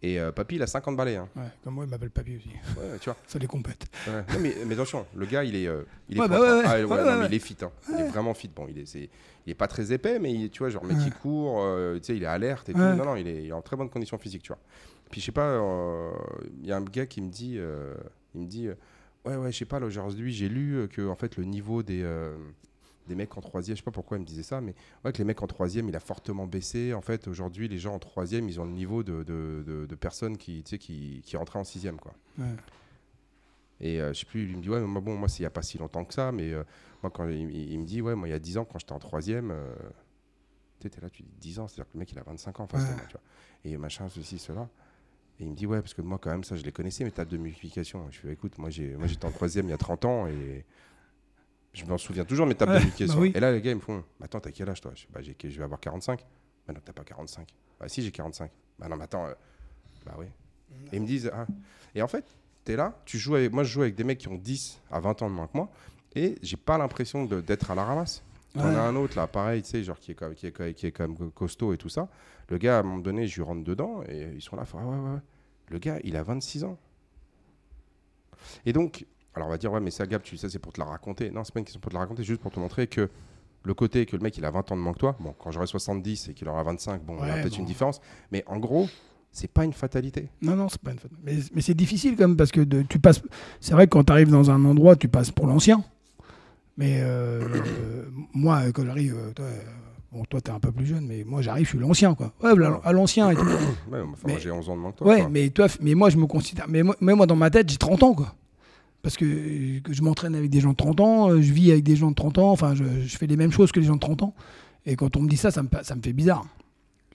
Et 0.00 0.18
euh, 0.18 0.32
Papy, 0.32 0.54
il 0.54 0.62
a 0.62 0.66
50 0.66 0.96
balais. 0.96 1.16
Hein. 1.16 1.28
Ouais, 1.36 1.42
comme 1.62 1.74
moi, 1.74 1.84
il 1.84 1.90
m'appelle 1.90 2.08
Papy 2.10 2.38
aussi. 2.38 2.48
Ouais, 2.48 2.98
tu 2.98 3.10
vois. 3.10 3.16
Ça 3.26 3.38
les 3.38 3.46
compète. 3.46 3.84
Ouais. 4.06 4.24
Non, 4.32 4.40
mais, 4.40 4.54
mais 4.66 4.72
attention, 4.72 5.04
le 5.14 5.26
gars, 5.26 5.44
il 5.44 5.54
est, 5.54 5.66
euh, 5.66 5.82
il 6.08 6.16
est 6.16 6.20
Ouais, 6.22 6.28
bah 6.28 6.38
hein. 6.40 6.62
Ah, 6.64 6.80
non, 6.80 7.18
mais 7.20 7.26
il 7.26 7.34
est 7.34 7.38
fit. 7.40 7.58
hein. 7.60 7.70
Il 7.90 8.00
est 8.00 8.08
vraiment 8.08 8.32
fit. 8.32 8.48
Bon, 8.48 8.66
il 8.70 8.78
est, 8.78 8.86
c'est- 8.86 9.10
il 9.46 9.50
est 9.50 9.54
pas 9.54 9.68
très 9.68 9.92
épais, 9.92 10.18
mais 10.18 10.32
il, 10.32 10.48
tu 10.48 10.60
vois, 10.60 10.70
genre, 10.70 10.84
il 10.88 11.12
court, 11.12 11.60
euh, 11.62 11.98
tu 11.98 12.04
sais, 12.06 12.16
il 12.16 12.22
est 12.22 12.26
alerte 12.26 12.70
et 12.70 12.72
tout. 12.72 12.78
Non, 12.78 13.04
non, 13.04 13.16
il 13.16 13.28
est, 13.28 13.42
il 13.44 13.48
est 13.48 13.52
en 13.52 13.60
très 13.60 13.76
bonne 13.76 13.90
condition 13.90 14.16
physique, 14.16 14.42
tu 14.42 14.48
vois. 14.48 14.58
Puis, 15.10 15.20
je 15.20 15.26
sais 15.26 15.32
pas, 15.32 15.42
euh, 15.50 16.10
il 16.62 16.66
y 16.66 16.72
a 16.72 16.78
un 16.78 16.82
gars 16.84 17.04
qui 17.04 17.20
me 17.20 17.28
dit, 17.28 17.58
il 18.34 18.40
me 18.42 18.46
dit, 18.46 18.68
euh, 18.68 18.74
ouais, 19.24 19.36
ouais, 19.36 19.52
je 19.52 19.58
sais 19.58 19.64
pas, 19.64 19.80
là, 19.80 19.86
aujourd'hui, 19.86 20.32
j'ai 20.32 20.48
lu 20.48 20.74
euh, 20.76 20.86
que, 20.86 21.06
en 21.08 21.14
fait, 21.16 21.36
le 21.36 21.44
niveau 21.44 21.82
des, 21.82 22.02
euh, 22.02 22.36
des 23.08 23.14
mecs 23.14 23.36
en 23.36 23.40
troisième, 23.40 23.76
je 23.76 23.80
sais 23.80 23.84
pas 23.84 23.90
pourquoi 23.90 24.16
il 24.16 24.20
me 24.20 24.26
disait 24.26 24.42
ça, 24.42 24.60
mais 24.60 24.74
ouais, 25.04 25.12
que 25.12 25.18
les 25.18 25.24
mecs 25.24 25.42
en 25.42 25.46
troisième, 25.46 25.88
il 25.88 25.96
a 25.96 26.00
fortement 26.00 26.46
baissé. 26.46 26.94
En 26.94 27.00
fait, 27.02 27.26
aujourd'hui, 27.28 27.68
les 27.68 27.78
gens 27.78 27.94
en 27.94 27.98
troisième, 27.98 28.48
ils 28.48 28.60
ont 28.60 28.64
le 28.64 28.72
niveau 28.72 29.02
de, 29.02 29.22
de, 29.24 29.62
de- 29.66 29.86
de 29.86 29.94
personnes 29.96 30.36
qui, 30.36 30.62
tu 30.62 30.70
sais, 30.70 30.78
qui, 30.78 31.20
qui 31.24 31.36
rentraient 31.36 31.58
en 31.58 31.64
sixième, 31.64 31.98
quoi. 31.98 32.14
Ouais. 32.38 32.46
Et 33.80 34.00
euh, 34.00 34.12
je 34.12 34.20
sais 34.20 34.26
plus, 34.26 34.48
il 34.48 34.56
me 34.56 34.62
dit, 34.62 34.70
ouais, 34.70 34.80
mais 34.80 34.86
moi, 34.86 35.00
bon, 35.00 35.16
moi, 35.16 35.28
c'est 35.28 35.38
il 35.40 35.42
n'y 35.42 35.46
a 35.46 35.50
pas 35.50 35.62
si 35.62 35.76
longtemps 35.78 36.04
que 36.04 36.14
ça, 36.14 36.30
mais 36.30 36.52
euh, 36.52 36.62
moi, 37.02 37.10
quand 37.10 37.26
il, 37.28 37.46
me 37.78 37.84
dit, 37.84 38.00
ouais, 38.00 38.14
moi, 38.14 38.28
il 38.28 38.30
y 38.30 38.34
a 38.34 38.38
10 38.38 38.56
ans, 38.58 38.64
quand 38.64 38.78
j'étais 38.78 38.92
en 38.92 39.00
troisième, 39.00 39.50
euh, 39.50 39.74
tu 40.78 40.84
sais, 40.84 40.90
t'es 40.90 41.00
là, 41.00 41.10
tu 41.10 41.22
dis 41.24 41.32
10 41.40 41.58
ans, 41.58 41.66
c'est-à-dire 41.66 41.90
que 41.90 41.94
le 41.96 41.98
mec, 42.00 42.12
il 42.12 42.18
a 42.18 42.22
25 42.22 42.60
ans 42.60 42.64
en 42.64 42.66
face 42.68 42.84
de 42.84 42.88
Ouais. 42.90 42.94
moi, 42.96 43.04
tu 43.08 43.12
vois. 43.14 43.22
Et 43.64 43.76
machin, 43.76 44.08
ceci, 44.08 44.38
cela. 44.38 44.68
Et 45.40 45.44
il 45.44 45.48
me 45.50 45.54
dit, 45.54 45.66
ouais, 45.66 45.80
parce 45.80 45.94
que 45.94 46.02
moi, 46.02 46.18
quand 46.20 46.30
même, 46.30 46.44
ça, 46.44 46.56
je 46.56 46.62
les 46.62 46.72
connaissais, 46.72 47.04
mes 47.04 47.10
tables 47.10 47.30
de 47.30 47.36
multiplication. 47.36 48.06
Je 48.10 48.18
fais, 48.20 48.32
écoute, 48.32 48.58
moi, 48.58 48.70
j'ai, 48.70 48.94
moi, 48.96 49.06
j'étais 49.06 49.24
en 49.26 49.30
troisième 49.30 49.66
il 49.66 49.70
y 49.70 49.74
a 49.74 49.78
30 49.78 50.04
ans 50.04 50.26
et 50.26 50.64
je 51.72 51.84
m'en 51.86 51.98
souviens 51.98 52.24
toujours, 52.24 52.46
mes 52.46 52.54
tables 52.54 52.72
Ouais, 52.72 52.78
de 52.78 52.84
multiplication. 52.84 53.16
bah 53.16 53.22
oui. 53.22 53.32
Et 53.34 53.40
là, 53.40 53.50
les 53.52 53.60
gars, 53.60 53.70
ils 53.70 53.76
me 53.76 53.80
font, 53.80 54.04
attends, 54.22 54.40
t'as 54.40 54.50
quel 54.50 54.68
âge, 54.68 54.80
toi? 54.80 54.92
Je, 54.94 55.04
bah, 55.10 55.20
je 55.22 55.48
vais 55.58 55.64
avoir 55.64 55.80
45. 55.80 56.20
Bah, 56.66 56.74
non, 56.74 56.80
t'as 56.84 56.92
pas 56.92 57.02
45. 57.04 57.48
Bah, 57.80 57.88
si, 57.88 58.02
j'ai 58.02 58.10
45. 58.10 58.50
Bah, 58.78 58.88
non, 58.88 58.96
mais 58.96 59.04
attends, 59.04 59.26
euh, 59.26 59.32
bah, 60.04 60.14
oui. 60.18 60.26
Et 60.92 60.96
ils 60.96 61.02
me 61.02 61.06
disent, 61.06 61.30
ah. 61.34 61.46
Et 61.94 62.02
en 62.02 62.08
fait, 62.08 62.24
tu 62.64 62.72
es 62.72 62.76
là, 62.76 62.94
tu 63.04 63.18
joues 63.18 63.34
avec, 63.34 63.52
moi 63.52 63.64
je 63.64 63.72
joue 63.72 63.82
avec 63.82 63.94
des 63.94 64.04
mecs 64.04 64.18
qui 64.18 64.28
ont 64.28 64.36
10 64.36 64.80
à 64.90 65.00
20 65.00 65.22
ans 65.22 65.28
de 65.28 65.34
moins 65.34 65.46
que 65.46 65.56
moi, 65.56 65.70
et 66.14 66.36
j'ai 66.42 66.56
pas 66.56 66.78
l'impression 66.78 67.24
d'être 67.24 67.70
à 67.70 67.74
la 67.74 67.84
ramasse. 67.84 68.22
T'en 68.54 68.68
Ouais. 68.68 68.74
as 68.76 68.82
un 68.82 68.96
autre 68.96 69.16
là, 69.16 69.26
pareil, 69.26 69.62
tu 69.62 69.70
sais, 69.70 69.82
genre 69.82 69.98
qui 69.98 70.12
est, 70.12 70.14
quand- 70.14 70.34
qui, 70.34 70.46
est, 70.46 70.74
qui 70.74 70.86
est 70.86 70.98
même 71.00 71.30
costaud 71.32 71.72
et 71.72 71.78
tout 71.78 71.88
ça. 71.88 72.08
Le 72.50 72.58
gars, 72.58 72.76
à 72.76 72.80
un 72.80 72.82
moment 72.82 72.98
donné, 72.98 73.26
je 73.26 73.36
lui 73.36 73.42
rentre 73.42 73.64
dedans, 73.64 74.02
et 74.08 74.28
ils 74.34 74.42
sont 74.42 74.56
là, 74.56 74.64
ah 74.72 74.76
ouais, 74.76 74.82
ouais, 74.84 75.10
ouais. 75.14 75.20
Le 75.70 75.78
gars, 75.78 75.98
il 76.04 76.16
a 76.16 76.22
26 76.22 76.64
ans. 76.64 76.76
Et 78.66 78.72
donc, 78.72 79.06
alors 79.34 79.48
on 79.48 79.50
va 79.50 79.58
dire, 79.58 79.72
ouais, 79.72 79.80
mais 79.80 79.90
ça, 79.90 80.06
Gab, 80.06 80.22
tu 80.22 80.36
sais, 80.36 80.48
c'est 80.48 80.58
pour 80.58 80.72
te 80.72 80.80
la 80.80 80.86
raconter. 80.86 81.30
Non, 81.30 81.44
c'est 81.44 81.52
pas 81.54 81.60
une 81.60 81.64
question 81.64 81.80
pour 81.80 81.90
te 81.90 81.94
la 81.94 82.00
raconter, 82.00 82.24
juste 82.24 82.40
pour 82.40 82.50
te 82.50 82.58
montrer 82.60 82.86
que 82.86 83.08
le 83.64 83.74
côté 83.74 84.04
que 84.06 84.16
le 84.16 84.22
mec, 84.22 84.36
il 84.36 84.44
a 84.44 84.50
20 84.50 84.70
ans 84.72 84.76
de 84.76 84.80
moins 84.82 84.92
que 84.92 84.98
toi, 84.98 85.16
bon, 85.20 85.34
quand 85.38 85.50
j'aurai 85.52 85.66
70 85.68 86.28
et 86.28 86.34
qu'il 86.34 86.48
aura 86.48 86.62
25, 86.64 87.02
bon, 87.02 87.16
il 87.22 87.28
y 87.28 87.30
a 87.30 87.34
peut-être 87.34 87.52
bon. 87.52 87.58
une 87.60 87.64
différence, 87.64 88.00
mais 88.32 88.42
en 88.46 88.58
gros, 88.58 88.88
c'est 89.30 89.50
pas 89.50 89.64
une 89.64 89.72
fatalité. 89.72 90.28
Non, 90.42 90.56
non, 90.56 90.68
c'est 90.68 90.80
pas 90.82 90.90
une 90.92 90.98
faute. 90.98 91.12
Mais, 91.22 91.36
mais 91.54 91.62
c'est 91.62 91.72
difficile 91.74 92.16
quand 92.16 92.26
même 92.28 92.36
parce 92.36 92.50
que 92.50 92.60
de- 92.60 92.82
tu 92.82 92.98
passes. 92.98 93.22
C'est 93.60 93.72
vrai 93.72 93.86
que 93.86 93.90
quand 93.90 94.04
tu 94.04 94.12
arrives 94.12 94.30
dans 94.30 94.50
un 94.50 94.62
endroit, 94.64 94.96
tu 94.96 95.08
passes 95.08 95.30
pour 95.30 95.46
l'ancien. 95.46 95.82
Mais 96.76 97.00
euh, 97.00 97.40
euh, 97.42 98.04
moi, 98.32 98.62
quand 98.72 98.84
j'arrive, 98.84 99.14
euh, 99.14 99.32
toi, 99.32 99.44
euh, 99.44 99.58
bon, 100.10 100.24
toi, 100.24 100.40
t'es 100.40 100.50
un 100.50 100.58
peu 100.60 100.72
plus 100.72 100.86
jeune, 100.86 101.06
mais 101.06 101.22
moi, 101.24 101.42
j'arrive, 101.42 101.64
je 101.64 101.70
suis 101.70 101.78
l'ancien, 101.78 102.14
quoi. 102.14 102.32
Ouais, 102.42 102.52
à 102.84 102.92
l'ancien 102.92 103.30
et 103.30 103.34
tout. 103.34 103.42
Ouais, 103.44 104.00
enfin, 104.00 104.22
Mais- 104.26 104.32
moi, 104.32 104.40
j'ai 104.40 104.50
11 104.50 104.68
ans 104.70 104.76
de 104.76 104.80
moins 104.80 104.92
que 104.92 104.98
toi. 104.98 105.06
Ouais, 105.08 105.20
quoi. 105.20 105.28
mais 105.28 105.50
toi, 105.50 105.66
mais 105.80 105.94
moi, 105.94 106.08
je 106.10 106.16
me 106.16 106.26
considère. 106.26 106.66
Mais 106.68 106.82
moi, 106.82 106.96
mais 107.00 107.14
moi, 107.14 107.26
dans 107.26 107.36
ma 107.36 107.50
tête, 107.50 107.68
j'ai 107.70 107.76
30 107.76 108.02
ans, 108.02 108.14
quoi. 108.14 108.34
Parce 109.02 109.16
que, 109.16 109.24
euh, 109.24 109.80
que 109.80 109.92
je 109.92 110.02
m'entraîne 110.02 110.34
avec 110.34 110.48
des 110.48 110.60
gens 110.60 110.70
de 110.70 110.76
30 110.76 111.00
ans, 111.00 111.30
euh, 111.30 111.42
je 111.42 111.52
vis 111.52 111.72
avec 111.72 111.84
des 111.84 111.96
gens 111.96 112.10
de 112.10 112.14
30 112.14 112.38
ans, 112.38 112.50
enfin, 112.52 112.74
je, 112.74 112.84
je 113.04 113.16
fais 113.18 113.26
les 113.26 113.36
mêmes 113.36 113.52
choses 113.52 113.72
que 113.72 113.80
les 113.80 113.86
gens 113.86 113.94
de 113.96 114.00
30 114.00 114.22
ans. 114.22 114.34
Et 114.86 114.96
quand 114.96 115.16
on 115.16 115.22
me 115.22 115.28
dit 115.28 115.36
ça, 115.36 115.50
ça 115.50 115.62
me, 115.62 115.68
ça 115.82 115.94
me 115.94 116.00
fait 116.02 116.12
bizarre. 116.12 116.46